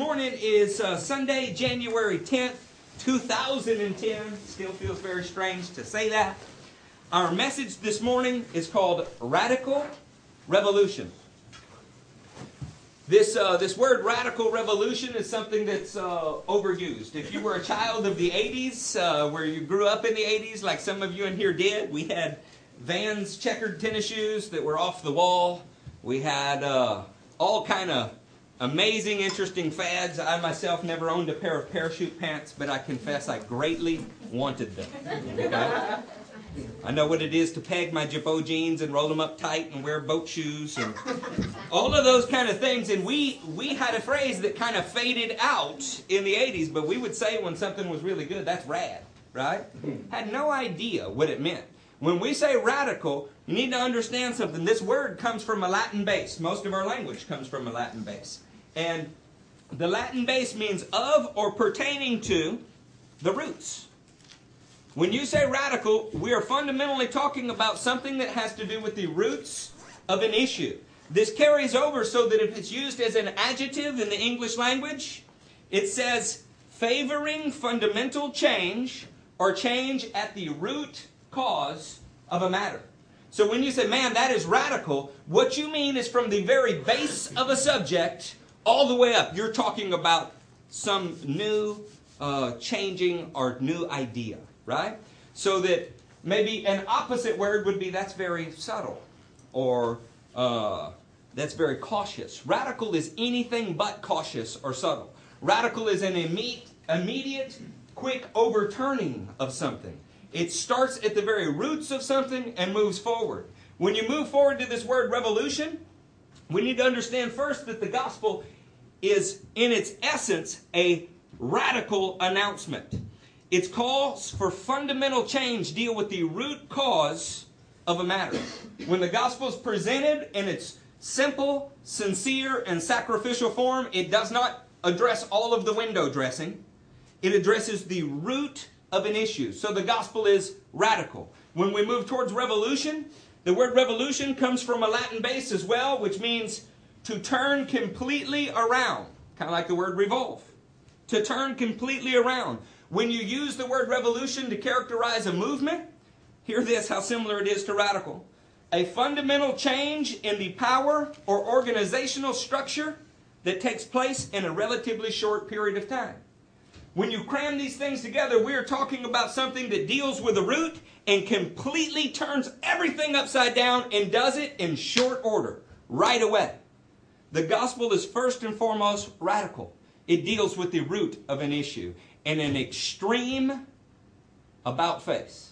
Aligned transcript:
morning 0.00 0.32
is 0.40 0.80
uh, 0.80 0.96
Sunday, 0.96 1.52
January 1.52 2.18
10th, 2.18 2.56
2010. 3.00 4.38
Still 4.46 4.72
feels 4.72 4.98
very 4.98 5.22
strange 5.22 5.70
to 5.72 5.84
say 5.84 6.08
that. 6.08 6.38
Our 7.12 7.30
message 7.32 7.76
this 7.80 8.00
morning 8.00 8.46
is 8.54 8.66
called 8.66 9.06
Radical 9.20 9.86
Revolution. 10.48 11.12
This, 13.08 13.36
uh, 13.36 13.58
this 13.58 13.76
word 13.76 14.02
radical 14.02 14.50
revolution 14.50 15.14
is 15.14 15.28
something 15.28 15.66
that's 15.66 15.96
uh, 15.96 16.36
overused. 16.48 17.14
If 17.14 17.34
you 17.34 17.42
were 17.42 17.56
a 17.56 17.62
child 17.62 18.06
of 18.06 18.16
the 18.16 18.30
80s, 18.30 18.96
uh, 18.98 19.28
where 19.28 19.44
you 19.44 19.60
grew 19.60 19.86
up 19.86 20.06
in 20.06 20.14
the 20.14 20.22
80s, 20.22 20.62
like 20.62 20.80
some 20.80 21.02
of 21.02 21.14
you 21.14 21.26
in 21.26 21.36
here 21.36 21.52
did, 21.52 21.92
we 21.92 22.04
had 22.04 22.38
Vans 22.78 23.36
checkered 23.36 23.78
tennis 23.78 24.06
shoes 24.06 24.48
that 24.48 24.64
were 24.64 24.78
off 24.78 25.02
the 25.02 25.12
wall. 25.12 25.62
We 26.02 26.22
had 26.22 26.64
uh, 26.64 27.02
all 27.38 27.66
kind 27.66 27.90
of 27.90 28.14
amazing, 28.60 29.20
interesting 29.20 29.70
fads. 29.70 30.18
I 30.18 30.40
myself 30.40 30.84
never 30.84 31.10
owned 31.10 31.28
a 31.28 31.34
pair 31.34 31.58
of 31.58 31.72
parachute 31.72 32.18
pants, 32.20 32.54
but 32.56 32.70
I 32.70 32.78
confess 32.78 33.28
I 33.28 33.40
greatly 33.40 34.04
wanted 34.30 34.76
them. 34.76 34.88
Okay? 35.38 36.02
I 36.84 36.90
know 36.90 37.06
what 37.06 37.22
it 37.22 37.34
is 37.34 37.52
to 37.52 37.60
peg 37.60 37.92
my 37.92 38.06
Jabot 38.06 38.44
jeans 38.44 38.82
and 38.82 38.92
roll 38.92 39.08
them 39.08 39.20
up 39.20 39.38
tight 39.38 39.72
and 39.72 39.84
wear 39.84 40.00
boat 40.00 40.28
shoes 40.28 40.76
and 40.78 40.94
all 41.70 41.94
of 41.94 42.04
those 42.04 42.26
kind 42.26 42.48
of 42.48 42.58
things. 42.58 42.90
And 42.90 43.04
we 43.04 43.40
we 43.54 43.74
had 43.74 43.94
a 43.94 44.00
phrase 44.00 44.40
that 44.42 44.56
kind 44.56 44.76
of 44.76 44.84
faded 44.84 45.36
out 45.40 46.02
in 46.08 46.24
the 46.24 46.34
80s, 46.34 46.72
but 46.72 46.86
we 46.86 46.96
would 46.96 47.14
say 47.14 47.42
when 47.42 47.56
something 47.56 47.88
was 47.88 48.02
really 48.02 48.24
good, 48.24 48.44
that's 48.44 48.66
rad, 48.66 49.02
right? 49.32 49.64
Had 50.10 50.32
no 50.32 50.50
idea 50.50 51.08
what 51.08 51.30
it 51.30 51.40
meant. 51.40 51.64
When 52.00 52.18
we 52.18 52.34
say 52.34 52.56
radical, 52.56 53.28
you 53.46 53.54
need 53.54 53.72
to 53.72 53.78
understand 53.78 54.34
something. 54.34 54.64
This 54.64 54.80
word 54.80 55.18
comes 55.18 55.44
from 55.44 55.62
a 55.62 55.68
Latin 55.68 56.04
base. 56.04 56.40
Most 56.40 56.66
of 56.66 56.72
our 56.72 56.86
language 56.86 57.28
comes 57.28 57.46
from 57.46 57.68
a 57.68 57.70
Latin 57.70 58.00
base. 58.00 58.40
And 58.74 59.12
the 59.72 59.88
Latin 59.88 60.24
base 60.24 60.54
means 60.54 60.84
of 60.92 61.32
or 61.34 61.52
pertaining 61.52 62.20
to 62.22 62.58
the 63.22 63.32
roots. 63.32 63.86
When 64.94 65.12
you 65.12 65.24
say 65.24 65.48
radical, 65.48 66.10
we 66.12 66.32
are 66.32 66.40
fundamentally 66.40 67.06
talking 67.06 67.50
about 67.50 67.78
something 67.78 68.18
that 68.18 68.30
has 68.30 68.54
to 68.56 68.66
do 68.66 68.80
with 68.80 68.96
the 68.96 69.06
roots 69.06 69.72
of 70.08 70.22
an 70.22 70.34
issue. 70.34 70.78
This 71.08 71.32
carries 71.32 71.74
over 71.74 72.04
so 72.04 72.28
that 72.28 72.42
if 72.42 72.56
it's 72.56 72.72
used 72.72 73.00
as 73.00 73.14
an 73.14 73.28
adjective 73.36 74.00
in 74.00 74.08
the 74.08 74.18
English 74.18 74.56
language, 74.56 75.22
it 75.70 75.88
says 75.88 76.42
favoring 76.70 77.52
fundamental 77.52 78.30
change 78.30 79.06
or 79.38 79.52
change 79.52 80.06
at 80.14 80.34
the 80.34 80.48
root 80.50 81.06
cause 81.30 82.00
of 82.28 82.42
a 82.42 82.50
matter. 82.50 82.82
So 83.30 83.48
when 83.48 83.62
you 83.62 83.70
say, 83.70 83.86
man, 83.86 84.14
that 84.14 84.32
is 84.32 84.44
radical, 84.44 85.12
what 85.26 85.56
you 85.56 85.70
mean 85.70 85.96
is 85.96 86.08
from 86.08 86.30
the 86.30 86.42
very 86.42 86.80
base 86.80 87.30
of 87.36 87.48
a 87.48 87.56
subject 87.56 88.34
all 88.64 88.88
the 88.88 88.94
way 88.94 89.14
up. 89.14 89.36
You're 89.36 89.52
talking 89.52 89.92
about 89.92 90.32
some 90.68 91.16
new, 91.24 91.84
uh, 92.20 92.52
changing, 92.52 93.30
or 93.34 93.56
new 93.60 93.88
idea 93.90 94.38
right? 94.70 94.98
So 95.34 95.60
that 95.60 95.92
maybe 96.22 96.66
an 96.66 96.84
opposite 96.86 97.36
word 97.36 97.66
would 97.66 97.80
be 97.80 97.90
that's 97.90 98.12
very 98.12 98.52
subtle 98.52 99.02
or 99.52 99.98
uh, 100.34 100.92
that's 101.34 101.54
very 101.54 101.76
cautious. 101.76 102.46
Radical 102.46 102.94
is 102.94 103.12
anything 103.18 103.74
but 103.74 104.00
cautious 104.00 104.56
or 104.62 104.72
subtle. 104.72 105.12
Radical 105.40 105.88
is 105.88 106.02
an 106.02 106.16
immediate, 106.16 107.58
quick 107.94 108.26
overturning 108.34 109.28
of 109.40 109.52
something. 109.52 109.98
It 110.32 110.52
starts 110.52 111.04
at 111.04 111.16
the 111.16 111.22
very 111.22 111.50
roots 111.50 111.90
of 111.90 112.02
something 112.02 112.54
and 112.56 112.72
moves 112.72 112.98
forward. 112.98 113.46
When 113.78 113.96
you 113.96 114.08
move 114.08 114.28
forward 114.28 114.60
to 114.60 114.66
this 114.66 114.84
word 114.84 115.10
revolution, 115.10 115.84
we 116.50 116.62
need 116.62 116.76
to 116.78 116.84
understand 116.84 117.32
first 117.32 117.66
that 117.66 117.80
the 117.80 117.88
gospel 117.88 118.44
is, 119.02 119.42
in 119.54 119.72
its 119.72 119.92
essence, 120.02 120.62
a 120.74 121.08
radical 121.38 122.16
announcement. 122.20 123.00
Its 123.50 123.66
calls 123.66 124.30
for 124.30 124.50
fundamental 124.50 125.24
change 125.24 125.74
deal 125.74 125.94
with 125.94 126.08
the 126.10 126.22
root 126.22 126.68
cause 126.68 127.46
of 127.86 128.00
a 128.00 128.04
matter. 128.04 128.38
When 128.86 129.00
the 129.00 129.08
gospel 129.08 129.48
is 129.48 129.56
presented 129.56 130.28
in 130.36 130.48
its 130.48 130.78
simple, 131.00 131.72
sincere, 131.82 132.62
and 132.66 132.80
sacrificial 132.82 133.50
form, 133.50 133.88
it 133.92 134.10
does 134.10 134.30
not 134.30 134.66
address 134.84 135.26
all 135.30 135.54
of 135.54 135.64
the 135.64 135.72
window 135.72 136.10
dressing. 136.12 136.64
It 137.22 137.34
addresses 137.34 137.84
the 137.84 138.02
root 138.04 138.68
of 138.92 139.06
an 139.06 139.16
issue. 139.16 139.52
So 139.52 139.72
the 139.72 139.82
gospel 139.82 140.26
is 140.26 140.56
radical. 140.72 141.32
When 141.54 141.72
we 141.72 141.84
move 141.84 142.06
towards 142.06 142.32
revolution, 142.32 143.06
the 143.44 143.54
word 143.54 143.74
revolution 143.74 144.34
comes 144.34 144.62
from 144.62 144.82
a 144.82 144.88
Latin 144.88 145.22
base 145.22 145.52
as 145.52 145.64
well, 145.64 145.98
which 145.98 146.20
means 146.20 146.66
to 147.04 147.18
turn 147.18 147.66
completely 147.66 148.50
around, 148.50 149.06
kind 149.36 149.48
of 149.48 149.52
like 149.52 149.68
the 149.68 149.74
word 149.74 149.96
revolve. 149.96 150.42
To 151.08 151.24
turn 151.24 151.54
completely 151.54 152.16
around. 152.16 152.58
When 152.90 153.10
you 153.10 153.20
use 153.20 153.56
the 153.56 153.66
word 153.66 153.88
revolution 153.88 154.50
to 154.50 154.56
characterize 154.56 155.26
a 155.26 155.32
movement, 155.32 155.84
hear 156.44 156.62
this 156.62 156.88
how 156.88 157.00
similar 157.00 157.40
it 157.40 157.48
is 157.48 157.64
to 157.64 157.74
radical. 157.74 158.26
A 158.72 158.84
fundamental 158.84 159.54
change 159.54 160.14
in 160.20 160.38
the 160.38 160.50
power 160.50 161.12
or 161.26 161.44
organizational 161.44 162.34
structure 162.34 162.98
that 163.44 163.60
takes 163.60 163.84
place 163.84 164.28
in 164.30 164.44
a 164.44 164.52
relatively 164.52 165.10
short 165.10 165.48
period 165.48 165.76
of 165.76 165.88
time. 165.88 166.16
When 166.94 167.12
you 167.12 167.22
cram 167.22 167.56
these 167.56 167.76
things 167.76 168.02
together, 168.02 168.42
we 168.42 168.54
are 168.54 168.64
talking 168.64 169.04
about 169.04 169.30
something 169.30 169.70
that 169.70 169.86
deals 169.86 170.20
with 170.20 170.34
the 170.34 170.42
root 170.42 170.80
and 171.06 171.24
completely 171.24 172.08
turns 172.08 172.50
everything 172.64 173.14
upside 173.14 173.54
down 173.54 173.84
and 173.92 174.10
does 174.10 174.36
it 174.36 174.56
in 174.58 174.74
short 174.74 175.20
order, 175.22 175.62
right 175.88 176.20
away. 176.20 176.56
The 177.30 177.44
gospel 177.44 177.92
is 177.92 178.04
first 178.04 178.42
and 178.42 178.56
foremost 178.56 179.10
radical. 179.20 179.72
It 180.08 180.24
deals 180.24 180.56
with 180.56 180.72
the 180.72 180.80
root 180.80 181.22
of 181.28 181.40
an 181.40 181.52
issue 181.52 181.94
and 182.26 182.40
an 182.40 182.56
extreme 182.56 183.66
about 184.66 185.04
face. 185.04 185.50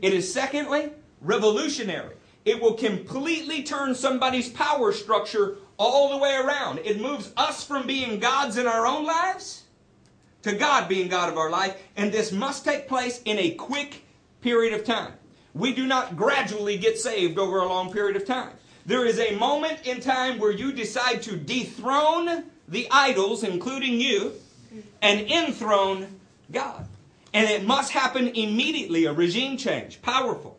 It 0.00 0.14
is, 0.14 0.32
secondly, 0.32 0.90
revolutionary. 1.20 2.14
It 2.46 2.62
will 2.62 2.74
completely 2.74 3.62
turn 3.62 3.94
somebody's 3.94 4.48
power 4.48 4.92
structure 4.94 5.58
all 5.76 6.08
the 6.08 6.16
way 6.16 6.34
around. 6.34 6.78
It 6.78 6.98
moves 6.98 7.30
us 7.36 7.62
from 7.62 7.86
being 7.86 8.20
gods 8.20 8.56
in 8.56 8.66
our 8.66 8.86
own 8.86 9.04
lives 9.04 9.64
to 10.42 10.52
God 10.52 10.88
being 10.88 11.08
God 11.08 11.30
of 11.30 11.38
our 11.38 11.50
life, 11.50 11.76
and 11.96 12.12
this 12.12 12.32
must 12.32 12.64
take 12.64 12.88
place 12.88 13.20
in 13.24 13.38
a 13.38 13.52
quick 13.52 14.04
period 14.40 14.72
of 14.72 14.84
time. 14.84 15.12
We 15.54 15.72
do 15.74 15.86
not 15.86 16.16
gradually 16.16 16.76
get 16.76 16.98
saved 16.98 17.38
over 17.38 17.58
a 17.58 17.68
long 17.68 17.92
period 17.92 18.16
of 18.16 18.24
time. 18.24 18.52
There 18.86 19.04
is 19.04 19.18
a 19.18 19.36
moment 19.36 19.86
in 19.86 20.00
time 20.00 20.38
where 20.38 20.52
you 20.52 20.72
decide 20.72 21.22
to 21.22 21.36
dethrone 21.36 22.44
the 22.68 22.88
idols, 22.90 23.42
including 23.42 24.00
you, 24.00 24.32
and 25.02 25.20
enthrone 25.30 26.20
God. 26.52 26.86
And 27.34 27.50
it 27.50 27.66
must 27.66 27.92
happen 27.92 28.28
immediately, 28.28 29.04
a 29.04 29.12
regime 29.12 29.56
change. 29.56 30.00
Powerful. 30.00 30.58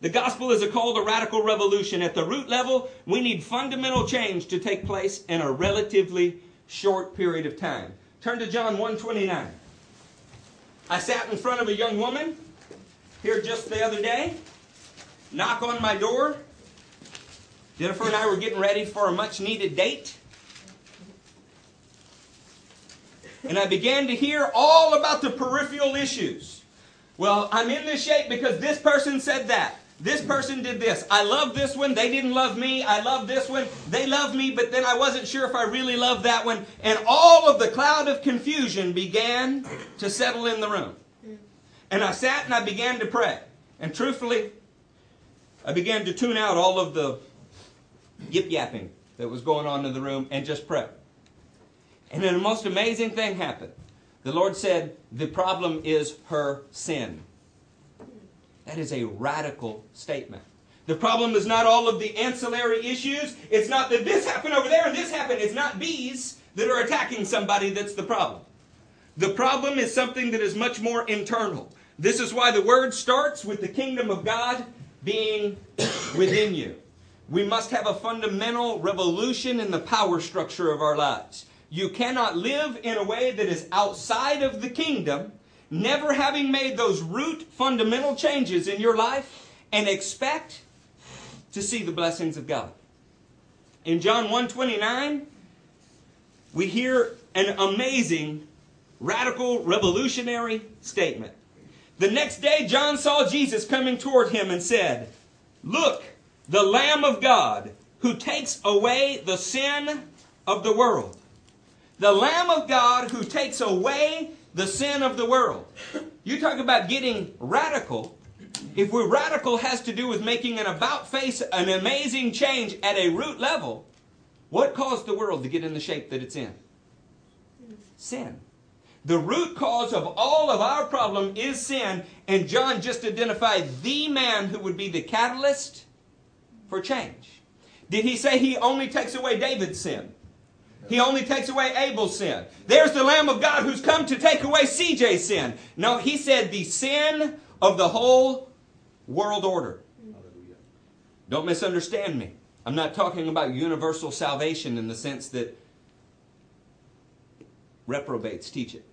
The 0.00 0.08
gospel 0.08 0.50
is 0.50 0.62
a 0.62 0.68
call 0.68 0.94
to 0.94 1.02
radical 1.02 1.42
revolution. 1.42 2.00
At 2.00 2.14
the 2.14 2.24
root 2.24 2.48
level, 2.48 2.88
we 3.04 3.20
need 3.20 3.42
fundamental 3.42 4.06
change 4.06 4.46
to 4.48 4.58
take 4.58 4.86
place 4.86 5.24
in 5.26 5.42
a 5.42 5.52
relatively 5.52 6.38
short 6.66 7.14
period 7.14 7.44
of 7.44 7.58
time. 7.58 7.92
Turn 8.22 8.38
to 8.38 8.46
John 8.46 8.78
129. 8.78 9.48
I 10.90 10.98
sat 10.98 11.30
in 11.30 11.38
front 11.38 11.60
of 11.60 11.68
a 11.68 11.74
young 11.74 11.98
woman 11.98 12.36
here 13.22 13.40
just 13.40 13.70
the 13.70 13.84
other 13.84 14.00
day. 14.00 14.34
Knock 15.32 15.62
on 15.62 15.80
my 15.80 15.96
door. 15.96 16.36
Jennifer 17.78 18.04
and 18.04 18.14
I 18.16 18.26
were 18.26 18.36
getting 18.36 18.58
ready 18.58 18.84
for 18.84 19.08
a 19.08 19.12
much 19.12 19.40
needed 19.40 19.76
date. 19.76 20.16
and 23.44 23.58
I 23.58 23.66
began 23.66 24.06
to 24.06 24.14
hear 24.14 24.50
all 24.54 24.94
about 24.94 25.22
the 25.22 25.30
peripheral 25.30 25.96
issues. 25.96 26.62
Well, 27.16 27.48
I'm 27.52 27.68
in 27.68 27.84
this 27.84 28.02
shape 28.02 28.28
because 28.28 28.60
this 28.60 28.78
person 28.78 29.20
said 29.20 29.48
that. 29.48 29.79
This 30.00 30.24
person 30.24 30.62
did 30.62 30.80
this. 30.80 31.06
I 31.10 31.24
love 31.24 31.54
this 31.54 31.76
one. 31.76 31.94
They 31.94 32.10
didn't 32.10 32.32
love 32.32 32.56
me. 32.56 32.82
I 32.82 33.00
love 33.00 33.28
this 33.28 33.50
one. 33.50 33.66
They 33.90 34.06
love 34.06 34.34
me, 34.34 34.50
but 34.50 34.72
then 34.72 34.84
I 34.84 34.96
wasn't 34.96 35.28
sure 35.28 35.46
if 35.46 35.54
I 35.54 35.64
really 35.64 35.96
loved 35.96 36.24
that 36.24 36.46
one. 36.46 36.64
And 36.82 36.98
all 37.06 37.48
of 37.48 37.58
the 37.58 37.68
cloud 37.68 38.08
of 38.08 38.22
confusion 38.22 38.94
began 38.94 39.66
to 39.98 40.08
settle 40.08 40.46
in 40.46 40.60
the 40.60 40.70
room. 40.70 40.96
And 41.90 42.02
I 42.02 42.12
sat 42.12 42.46
and 42.46 42.54
I 42.54 42.64
began 42.64 42.98
to 43.00 43.06
pray. 43.06 43.40
And 43.78 43.94
truthfully, 43.94 44.52
I 45.66 45.72
began 45.72 46.06
to 46.06 46.14
tune 46.14 46.38
out 46.38 46.56
all 46.56 46.80
of 46.80 46.94
the 46.94 47.18
yip 48.30 48.50
yapping 48.50 48.90
that 49.18 49.28
was 49.28 49.42
going 49.42 49.66
on 49.66 49.84
in 49.84 49.92
the 49.92 50.00
room 50.00 50.28
and 50.30 50.46
just 50.46 50.66
pray. 50.66 50.86
And 52.10 52.22
then 52.22 52.34
the 52.34 52.40
most 52.40 52.64
amazing 52.64 53.10
thing 53.10 53.36
happened. 53.36 53.72
The 54.22 54.32
Lord 54.32 54.56
said, 54.56 54.96
The 55.12 55.26
problem 55.26 55.82
is 55.84 56.16
her 56.26 56.62
sin. 56.70 57.22
That 58.66 58.78
is 58.78 58.92
a 58.92 59.04
radical 59.04 59.84
statement. 59.92 60.42
The 60.86 60.94
problem 60.94 61.34
is 61.34 61.46
not 61.46 61.66
all 61.66 61.88
of 61.88 62.00
the 62.00 62.16
ancillary 62.16 62.84
issues. 62.86 63.36
It's 63.50 63.68
not 63.68 63.90
that 63.90 64.04
this 64.04 64.26
happened 64.26 64.54
over 64.54 64.68
there 64.68 64.86
and 64.86 64.96
this 64.96 65.10
happened. 65.10 65.40
It's 65.40 65.54
not 65.54 65.78
bees 65.78 66.38
that 66.56 66.68
are 66.68 66.80
attacking 66.80 67.24
somebody 67.24 67.70
that's 67.70 67.94
the 67.94 68.02
problem. 68.02 68.42
The 69.16 69.30
problem 69.30 69.78
is 69.78 69.94
something 69.94 70.30
that 70.30 70.40
is 70.40 70.56
much 70.56 70.80
more 70.80 71.06
internal. 71.06 71.72
This 71.98 72.18
is 72.18 72.32
why 72.32 72.50
the 72.50 72.62
word 72.62 72.94
starts 72.94 73.44
with 73.44 73.60
the 73.60 73.68
kingdom 73.68 74.10
of 74.10 74.24
God 74.24 74.64
being 75.04 75.56
within 76.16 76.54
you. 76.54 76.76
We 77.28 77.44
must 77.44 77.70
have 77.70 77.86
a 77.86 77.94
fundamental 77.94 78.80
revolution 78.80 79.60
in 79.60 79.70
the 79.70 79.78
power 79.78 80.20
structure 80.20 80.72
of 80.72 80.80
our 80.80 80.96
lives. 80.96 81.46
You 81.68 81.90
cannot 81.90 82.36
live 82.36 82.80
in 82.82 82.96
a 82.96 83.04
way 83.04 83.30
that 83.30 83.46
is 83.46 83.68
outside 83.70 84.42
of 84.42 84.60
the 84.60 84.70
kingdom, 84.70 85.32
never 85.70 86.12
having 86.12 86.50
made 86.50 86.76
those 86.76 87.00
root 87.00 87.42
fundamental 87.42 88.16
changes 88.16 88.66
in 88.68 88.80
your 88.80 88.96
life, 88.96 89.48
and 89.72 89.88
expect 89.88 90.62
to 91.52 91.62
see 91.62 91.82
the 91.82 91.92
blessings 91.92 92.36
of 92.36 92.46
God. 92.46 92.70
In 93.84 94.00
John 94.00 94.24
129, 94.24 95.26
we 96.52 96.66
hear 96.66 97.16
an 97.34 97.56
amazing, 97.58 98.46
radical, 98.98 99.62
revolutionary 99.62 100.62
statement. 100.80 101.32
The 101.98 102.10
next 102.10 102.40
day, 102.40 102.66
John 102.66 102.98
saw 102.98 103.28
Jesus 103.28 103.64
coming 103.64 103.98
toward 103.98 104.30
him 104.30 104.50
and 104.50 104.62
said, 104.62 105.08
Look, 105.62 106.02
the 106.48 106.62
Lamb 106.62 107.04
of 107.04 107.20
God 107.20 107.72
who 108.00 108.14
takes 108.14 108.60
away 108.64 109.22
the 109.24 109.36
sin 109.36 110.08
of 110.46 110.64
the 110.64 110.74
world. 110.74 111.16
The 111.98 112.12
Lamb 112.12 112.50
of 112.50 112.66
God 112.66 113.10
who 113.10 113.22
takes 113.22 113.60
away 113.60 114.30
the 114.54 114.66
sin 114.66 115.02
of 115.02 115.16
the 115.16 115.26
world. 115.26 115.66
You 116.24 116.40
talk 116.40 116.58
about 116.58 116.88
getting 116.88 117.34
radical. 117.38 118.18
If 118.76 118.92
we're 118.92 119.08
radical 119.08 119.58
has 119.58 119.80
to 119.82 119.92
do 119.92 120.08
with 120.08 120.24
making 120.24 120.58
an 120.58 120.66
about 120.66 121.08
face, 121.08 121.40
an 121.40 121.68
amazing 121.68 122.32
change 122.32 122.76
at 122.82 122.96
a 122.96 123.10
root 123.10 123.38
level, 123.40 123.86
what 124.50 124.74
caused 124.74 125.06
the 125.06 125.14
world 125.14 125.42
to 125.44 125.48
get 125.48 125.64
in 125.64 125.74
the 125.74 125.80
shape 125.80 126.10
that 126.10 126.22
it's 126.22 126.36
in? 126.36 126.54
Sin. 127.96 128.40
The 129.04 129.18
root 129.18 129.56
cause 129.56 129.92
of 129.92 130.06
all 130.16 130.50
of 130.50 130.60
our 130.60 130.84
problem 130.84 131.34
is 131.36 131.64
sin, 131.64 132.04
and 132.28 132.48
John 132.48 132.82
just 132.82 133.04
identified 133.04 133.82
the 133.82 134.08
man 134.08 134.48
who 134.48 134.58
would 134.58 134.76
be 134.76 134.88
the 134.88 135.00
catalyst 135.00 135.84
for 136.68 136.80
change. 136.80 137.40
Did 137.88 138.04
he 138.04 138.16
say 138.16 138.38
he 138.38 138.56
only 138.58 138.88
takes 138.88 139.14
away 139.14 139.38
David's 139.38 139.80
sin? 139.80 140.14
He 140.90 140.98
only 140.98 141.22
takes 141.22 141.48
away 141.48 141.72
Abel's 141.76 142.18
sin. 142.18 142.44
There's 142.66 142.90
the 142.90 143.04
Lamb 143.04 143.28
of 143.28 143.40
God 143.40 143.62
who's 143.62 143.80
come 143.80 144.04
to 144.06 144.18
take 144.18 144.42
away 144.42 144.62
CJ's 144.62 145.24
sin. 145.24 145.54
No, 145.76 145.98
he 145.98 146.16
said 146.16 146.50
the 146.50 146.64
sin 146.64 147.36
of 147.62 147.78
the 147.78 147.88
whole 147.88 148.50
world 149.06 149.44
order. 149.44 149.82
Don't 151.28 151.46
misunderstand 151.46 152.18
me. 152.18 152.34
I'm 152.66 152.74
not 152.74 152.92
talking 152.92 153.28
about 153.28 153.54
universal 153.54 154.10
salvation 154.10 154.76
in 154.76 154.88
the 154.88 154.96
sense 154.96 155.28
that 155.28 155.56
reprobates 157.86 158.50
teach 158.50 158.74
it. 158.74 158.84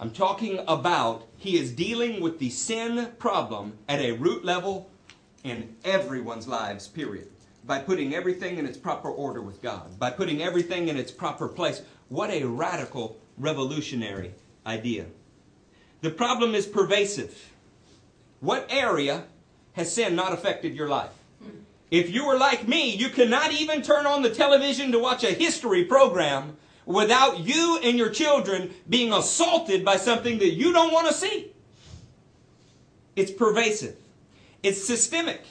I'm 0.00 0.10
talking 0.10 0.64
about 0.66 1.28
he 1.36 1.56
is 1.56 1.70
dealing 1.70 2.20
with 2.20 2.40
the 2.40 2.50
sin 2.50 3.12
problem 3.20 3.78
at 3.88 4.00
a 4.00 4.12
root 4.12 4.44
level 4.44 4.90
in 5.44 5.76
everyone's 5.84 6.48
lives, 6.48 6.88
period. 6.88 7.28
By 7.66 7.78
putting 7.78 8.14
everything 8.14 8.58
in 8.58 8.66
its 8.66 8.76
proper 8.76 9.10
order 9.10 9.40
with 9.40 9.62
God, 9.62 9.98
by 9.98 10.10
putting 10.10 10.42
everything 10.42 10.88
in 10.88 10.96
its 10.96 11.10
proper 11.10 11.48
place. 11.48 11.82
What 12.08 12.30
a 12.30 12.44
radical, 12.44 13.16
revolutionary 13.38 14.34
idea. 14.66 15.06
The 16.02 16.10
problem 16.10 16.54
is 16.54 16.66
pervasive. 16.66 17.50
What 18.40 18.66
area 18.68 19.24
has 19.72 19.94
sin 19.94 20.14
not 20.14 20.32
affected 20.32 20.74
your 20.74 20.88
life? 20.88 21.10
If 21.90 22.10
you 22.10 22.24
are 22.24 22.36
like 22.36 22.68
me, 22.68 22.94
you 22.94 23.08
cannot 23.08 23.52
even 23.52 23.80
turn 23.80 24.04
on 24.04 24.22
the 24.22 24.30
television 24.30 24.92
to 24.92 24.98
watch 24.98 25.24
a 25.24 25.32
history 25.32 25.84
program 25.84 26.56
without 26.86 27.40
you 27.40 27.78
and 27.82 27.96
your 27.96 28.10
children 28.10 28.74
being 28.88 29.12
assaulted 29.12 29.84
by 29.84 29.96
something 29.96 30.38
that 30.38 30.54
you 30.54 30.72
don't 30.72 30.92
want 30.92 31.06
to 31.08 31.14
see. 31.14 31.52
It's 33.16 33.30
pervasive. 33.30 33.96
It's 34.62 34.84
systemic, 34.84 35.42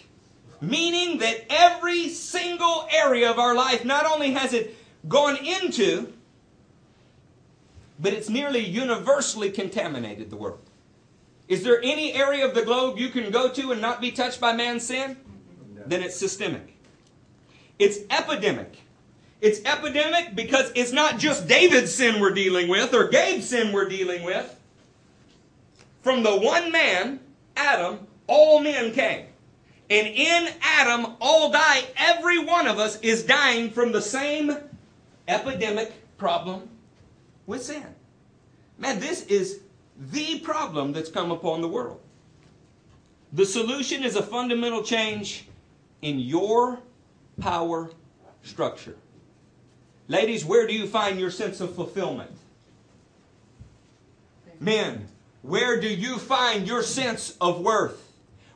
meaning 0.63 1.19
that 1.19 1.45
every 1.49 2.07
single 2.09 2.87
area 2.91 3.29
of 3.29 3.37
our 3.37 3.53
life 3.53 3.83
not 3.83 4.05
only 4.05 4.31
has 4.31 4.53
it 4.53 4.75
gone 5.07 5.35
into, 5.37 6.13
but 7.99 8.13
it's 8.13 8.29
nearly 8.29 8.59
universally 8.59 9.51
contaminated 9.51 10.29
the 10.29 10.37
world. 10.37 10.59
Is 11.47 11.63
there 11.63 11.81
any 11.83 12.13
area 12.13 12.47
of 12.47 12.55
the 12.55 12.63
globe 12.63 12.97
you 12.97 13.09
can 13.09 13.29
go 13.29 13.49
to 13.49 13.71
and 13.71 13.81
not 13.81 13.99
be 13.99 14.11
touched 14.11 14.39
by 14.39 14.53
man's 14.53 14.87
sin? 14.87 15.17
Then 15.85 16.01
it's 16.01 16.15
systemic. 16.15 16.77
It's 17.77 17.99
epidemic. 18.09 18.77
It's 19.41 19.59
epidemic 19.65 20.35
because 20.35 20.71
it's 20.73 20.93
not 20.93 21.19
just 21.19 21.47
David's 21.49 21.93
sin 21.93 22.21
we're 22.21 22.33
dealing 22.33 22.69
with 22.69 22.93
or 22.93 23.09
Gabe's 23.09 23.49
sin 23.49 23.73
we're 23.73 23.89
dealing 23.89 24.23
with. 24.23 24.57
From 26.01 26.23
the 26.23 26.37
one 26.37 26.71
man, 26.71 27.19
Adam, 27.57 28.07
all 28.27 28.61
men 28.61 28.93
came. 28.93 29.25
And 29.89 30.07
in 30.07 30.49
Adam, 30.61 31.15
all 31.19 31.51
die. 31.51 31.83
Every 31.97 32.43
one 32.43 32.67
of 32.67 32.79
us 32.79 32.99
is 33.01 33.23
dying 33.23 33.69
from 33.69 33.91
the 33.91 34.01
same 34.01 34.55
epidemic 35.27 35.91
problem 36.17 36.69
with 37.45 37.63
sin. 37.63 37.85
Man, 38.77 38.99
this 38.99 39.25
is 39.25 39.59
the 40.11 40.39
problem 40.39 40.93
that's 40.93 41.09
come 41.09 41.31
upon 41.31 41.61
the 41.61 41.67
world. 41.67 41.99
The 43.33 43.45
solution 43.45 44.03
is 44.03 44.15
a 44.15 44.23
fundamental 44.23 44.83
change 44.83 45.47
in 46.01 46.19
your 46.19 46.79
power 47.39 47.91
structure. 48.43 48.95
Ladies, 50.07 50.45
where 50.45 50.67
do 50.67 50.73
you 50.73 50.87
find 50.87 51.19
your 51.19 51.31
sense 51.31 51.61
of 51.61 51.75
fulfillment? 51.75 52.31
Men, 54.59 55.07
where 55.41 55.79
do 55.79 55.87
you 55.87 56.17
find 56.17 56.67
your 56.67 56.83
sense 56.83 57.35
of 57.41 57.59
worth? 57.59 58.02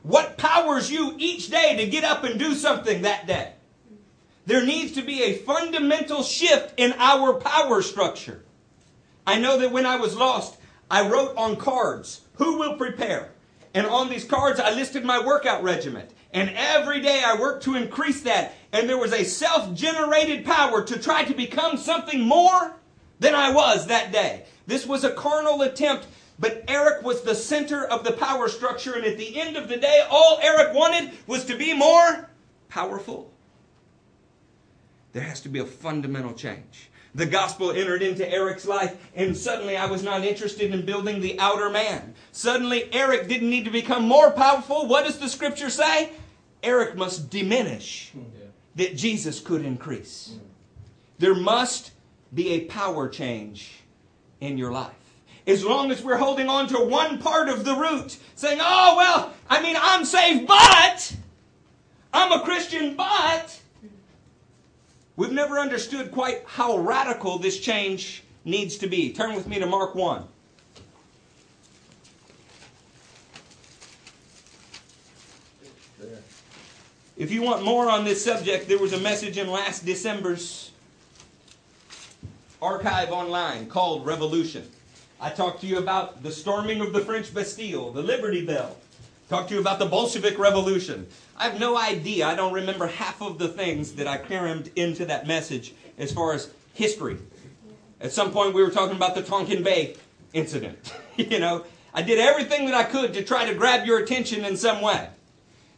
What 0.03 0.37
powers 0.37 0.91
you 0.91 1.15
each 1.17 1.49
day 1.49 1.75
to 1.77 1.87
get 1.87 2.03
up 2.03 2.23
and 2.23 2.39
do 2.39 2.53
something 2.53 3.01
that 3.01 3.27
day? 3.27 3.53
There 4.45 4.65
needs 4.65 4.93
to 4.93 5.01
be 5.01 5.23
a 5.23 5.37
fundamental 5.37 6.23
shift 6.23 6.73
in 6.77 6.93
our 6.97 7.33
power 7.33 7.81
structure. 7.81 8.43
I 9.25 9.39
know 9.39 9.57
that 9.59 9.73
when 9.73 9.85
I 9.85 9.97
was 9.97 10.15
lost, 10.15 10.57
I 10.89 11.09
wrote 11.09 11.35
on 11.35 11.57
cards, 11.57 12.21
who 12.35 12.57
will 12.57 12.77
prepare? 12.77 13.31
And 13.73 13.85
on 13.85 14.09
these 14.09 14.23
cards, 14.23 14.59
I 14.59 14.71
listed 14.71 15.03
my 15.03 15.23
workout 15.23 15.63
regiment. 15.63 16.11
And 16.31 16.49
every 16.55 17.01
day 17.01 17.21
I 17.25 17.39
worked 17.39 17.63
to 17.65 17.75
increase 17.75 18.21
that. 18.21 18.55
And 18.71 18.87
there 18.87 18.97
was 18.97 19.11
a 19.11 19.25
self 19.25 19.73
generated 19.73 20.45
power 20.45 20.81
to 20.83 20.97
try 20.97 21.23
to 21.25 21.33
become 21.33 21.77
something 21.77 22.21
more 22.21 22.77
than 23.19 23.35
I 23.35 23.51
was 23.51 23.87
that 23.87 24.11
day. 24.11 24.45
This 24.65 24.85
was 24.85 25.03
a 25.03 25.11
carnal 25.11 25.61
attempt 25.61 26.07
but 26.39 26.63
Eric 26.67 27.03
was 27.03 27.21
the 27.21 27.35
center 27.35 27.85
of 27.85 28.03
the 28.03 28.11
power 28.11 28.47
structure, 28.47 28.93
and 28.93 29.05
at 29.05 29.17
the 29.17 29.39
end 29.39 29.57
of 29.57 29.67
the 29.67 29.77
day, 29.77 30.05
all 30.09 30.39
Eric 30.41 30.73
wanted 30.73 31.11
was 31.25 31.45
to 31.45 31.57
be 31.57 31.73
more 31.73 32.29
powerful. 32.69 33.31
There 35.13 35.23
has 35.23 35.41
to 35.41 35.49
be 35.49 35.59
a 35.59 35.65
fundamental 35.65 36.33
change. 36.33 36.89
The 37.15 37.25
gospel 37.25 37.71
entered 37.71 38.03
into 38.03 38.29
Eric's 38.29 38.67
life, 38.67 38.95
and 39.15 39.35
suddenly 39.35 39.75
I 39.75 39.87
was 39.87 40.03
not 40.03 40.23
interested 40.23 40.71
in 40.71 40.85
building 40.85 41.21
the 41.21 41.39
outer 41.39 41.69
man. 41.69 42.13
Suddenly, 42.31 42.93
Eric 42.93 43.27
didn't 43.27 43.49
need 43.49 43.65
to 43.65 43.71
become 43.71 44.07
more 44.07 44.29
powerful. 44.29 44.85
What 44.85 45.05
does 45.05 45.17
the 45.17 45.29
scripture 45.29 45.71
say? 45.71 46.11
Eric 46.61 46.95
must 46.95 47.31
diminish 47.31 48.11
that 48.75 48.95
Jesus 48.95 49.39
could 49.39 49.65
increase. 49.65 50.35
There 51.17 51.33
must 51.33 51.91
be 52.31 52.49
a 52.51 52.65
power 52.65 53.09
change 53.09 53.81
in 54.39 54.59
your 54.59 54.71
life 54.71 55.06
as 55.47 55.63
long 55.63 55.91
as 55.91 56.03
we're 56.03 56.17
holding 56.17 56.49
on 56.49 56.67
to 56.67 56.77
one 56.77 57.19
part 57.19 57.47
of 57.47 57.63
the 57.63 57.73
root, 57.73 58.17
saying, 58.35 58.59
oh, 58.61 58.95
well, 58.97 59.33
I 59.49 59.61
mean, 59.63 59.77
I'm 59.79 60.03
saved, 60.03 60.45
but 60.45 61.15
I'm 62.13 62.33
a 62.33 62.43
Christian, 62.43 62.95
but 62.95 63.59
we've 65.15 65.31
never 65.31 65.57
understood 65.57 66.11
quite 66.11 66.43
how 66.45 66.77
radical 66.77 67.39
this 67.39 67.59
change 67.59 68.23
needs 68.43 68.77
to 68.77 68.87
be. 68.87 69.13
Turn 69.13 69.35
with 69.35 69.47
me 69.47 69.57
to 69.59 69.65
Mark 69.65 69.95
1. 69.95 70.23
If 77.15 77.31
you 77.31 77.41
want 77.41 77.63
more 77.63 77.89
on 77.89 78.03
this 78.03 78.23
subject, 78.23 78.67
there 78.67 78.77
was 78.77 78.93
a 78.93 78.99
message 78.99 79.39
in 79.39 79.49
last 79.49 79.85
December's 79.85 80.71
archive 82.61 83.11
online 83.11 83.67
called 83.67 84.05
Revolution. 84.05 84.69
I 85.19 85.31
talked 85.31 85.61
to 85.61 85.67
you 85.67 85.79
about 85.79 86.21
the 86.21 86.31
storming 86.31 86.79
of 86.79 86.93
the 86.93 86.99
French 86.99 87.33
Bastille, 87.33 87.91
the 87.91 88.03
Liberty 88.03 88.45
Bell. 88.45 88.77
Talked 89.29 89.49
to 89.49 89.55
you 89.55 89.61
about 89.61 89.79
the 89.79 89.87
Bolshevik 89.87 90.37
Revolution. 90.37 91.07
I 91.35 91.49
have 91.49 91.59
no 91.59 91.75
idea. 91.75 92.27
I 92.27 92.35
don't 92.35 92.53
remember 92.53 92.85
half 92.85 93.19
of 93.21 93.39
the 93.39 93.47
things 93.47 93.93
that 93.93 94.07
I 94.07 94.17
crammed 94.17 94.69
into 94.75 95.05
that 95.05 95.25
message 95.25 95.73
as 95.97 96.11
far 96.11 96.33
as 96.33 96.51
history. 96.75 97.17
At 97.99 98.11
some 98.11 98.31
point, 98.31 98.53
we 98.53 98.61
were 98.61 98.69
talking 98.69 98.95
about 98.95 99.15
the 99.15 99.23
Tonkin 99.23 99.63
Bay 99.63 99.95
incident. 100.33 100.93
you 101.17 101.39
know, 101.39 101.65
I 101.95 102.03
did 102.03 102.19
everything 102.19 102.67
that 102.67 102.75
I 102.75 102.83
could 102.83 103.15
to 103.15 103.23
try 103.23 103.45
to 103.45 103.55
grab 103.55 103.87
your 103.87 103.97
attention 103.97 104.45
in 104.45 104.55
some 104.55 104.81
way. 104.81 105.09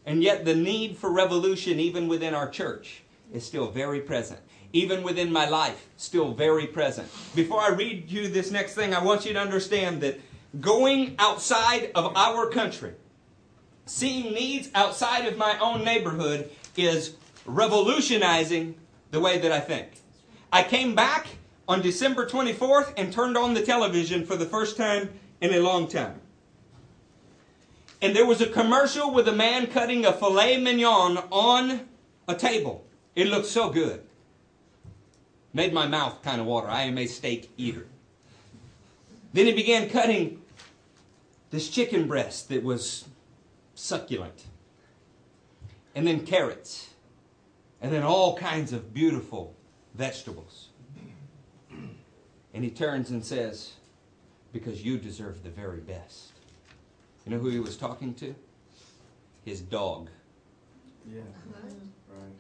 And 0.06 0.22
yet, 0.22 0.44
the 0.44 0.56
need 0.56 0.98
for 0.98 1.10
revolution, 1.10 1.80
even 1.80 2.10
within 2.10 2.36
our 2.36 2.50
church, 2.50 3.04
is 3.32 3.46
still 3.46 3.72
very 3.72 4.02
present 4.02 4.42
even 4.74 5.04
within 5.04 5.32
my 5.32 5.48
life, 5.48 5.88
still 5.98 6.34
very 6.34 6.68
present. 6.68 7.10
Before 7.36 7.60
I 7.60 7.70
read 7.70 8.10
you 8.10 8.28
this 8.28 8.52
next 8.52 8.76
thing, 8.76 8.94
I 8.94 9.04
want 9.04 9.26
you 9.26 9.34
to 9.34 9.40
understand 9.40 10.02
that 10.02 10.20
going 10.60 11.16
outside 11.18 11.92
of 11.96 12.16
our 12.16 12.50
country, 12.50 12.94
seeing 13.86 14.34
needs 14.34 14.70
outside 14.76 15.26
of 15.26 15.38
my 15.38 15.58
own 15.60 15.84
neighborhood, 15.84 16.52
is 16.78 17.16
revolutionizing 17.46 18.76
the 19.12 19.20
way 19.20 19.40
that 19.40 19.52
I 19.52 19.60
think. 19.60 19.88
I 20.52 20.64
came 20.64 20.96
back 20.96 21.28
on 21.68 21.82
December 21.82 22.28
24th 22.28 22.94
and 22.98 23.12
turned 23.12 23.38
on 23.38 23.54
the 23.54 23.62
television 23.62 24.26
for 24.26 24.36
the 24.36 24.46
first 24.46 24.78
time 24.78 25.10
in 25.42 25.54
a 25.54 25.60
long 25.60 25.88
time. 25.88 26.22
And 28.02 28.16
there 28.16 28.26
was 28.26 28.42
a 28.42 28.48
commercial 28.48 29.14
with 29.14 29.28
a 29.28 29.34
man 29.34 29.68
cutting 29.68 30.06
a 30.06 30.14
filet 30.14 30.58
mignon 30.58 31.18
on 31.32 31.88
a 32.28 32.36
table. 32.36 32.86
It 33.16 33.28
looked 33.28 33.48
so 33.48 33.70
good. 33.70 34.04
Made 35.54 35.74
my 35.74 35.88
mouth 35.88 36.22
kind 36.24 36.40
of 36.40 36.48
water. 36.48 36.68
I 36.68 36.84
am 36.84 36.98
a 36.98 37.08
steak 37.08 37.50
eater. 37.58 37.88
Then 39.34 39.46
he 39.46 39.52
began 39.52 39.90
cutting 39.90 40.42
this 41.52 41.70
chicken 41.70 42.08
breast 42.08 42.50
that 42.50 42.64
was 42.64 43.06
succulent. 43.76 44.46
And 45.96 46.06
then 46.06 46.26
carrots. 46.26 46.90
And 47.82 47.92
then 47.92 48.04
all 48.04 48.38
kinds 48.38 48.74
of 48.74 48.94
beautiful 48.94 49.56
vegetables. 49.96 50.70
And 52.54 52.64
he 52.64 52.70
turns 52.70 53.10
and 53.10 53.24
says, 53.24 53.74
Because 54.52 54.84
you 54.84 54.98
deserve 54.98 55.44
the 55.44 55.50
very 55.50 55.80
best. 55.80 56.32
You 57.26 57.32
know 57.32 57.40
who 57.40 57.50
he 57.50 57.60
was 57.60 57.78
talking 57.78 58.14
to? 58.16 58.36
His 59.46 59.62
dog. 59.62 60.10
Yeah. 61.08 61.22
Uh-huh. 61.22 61.68
Right. 62.10 62.34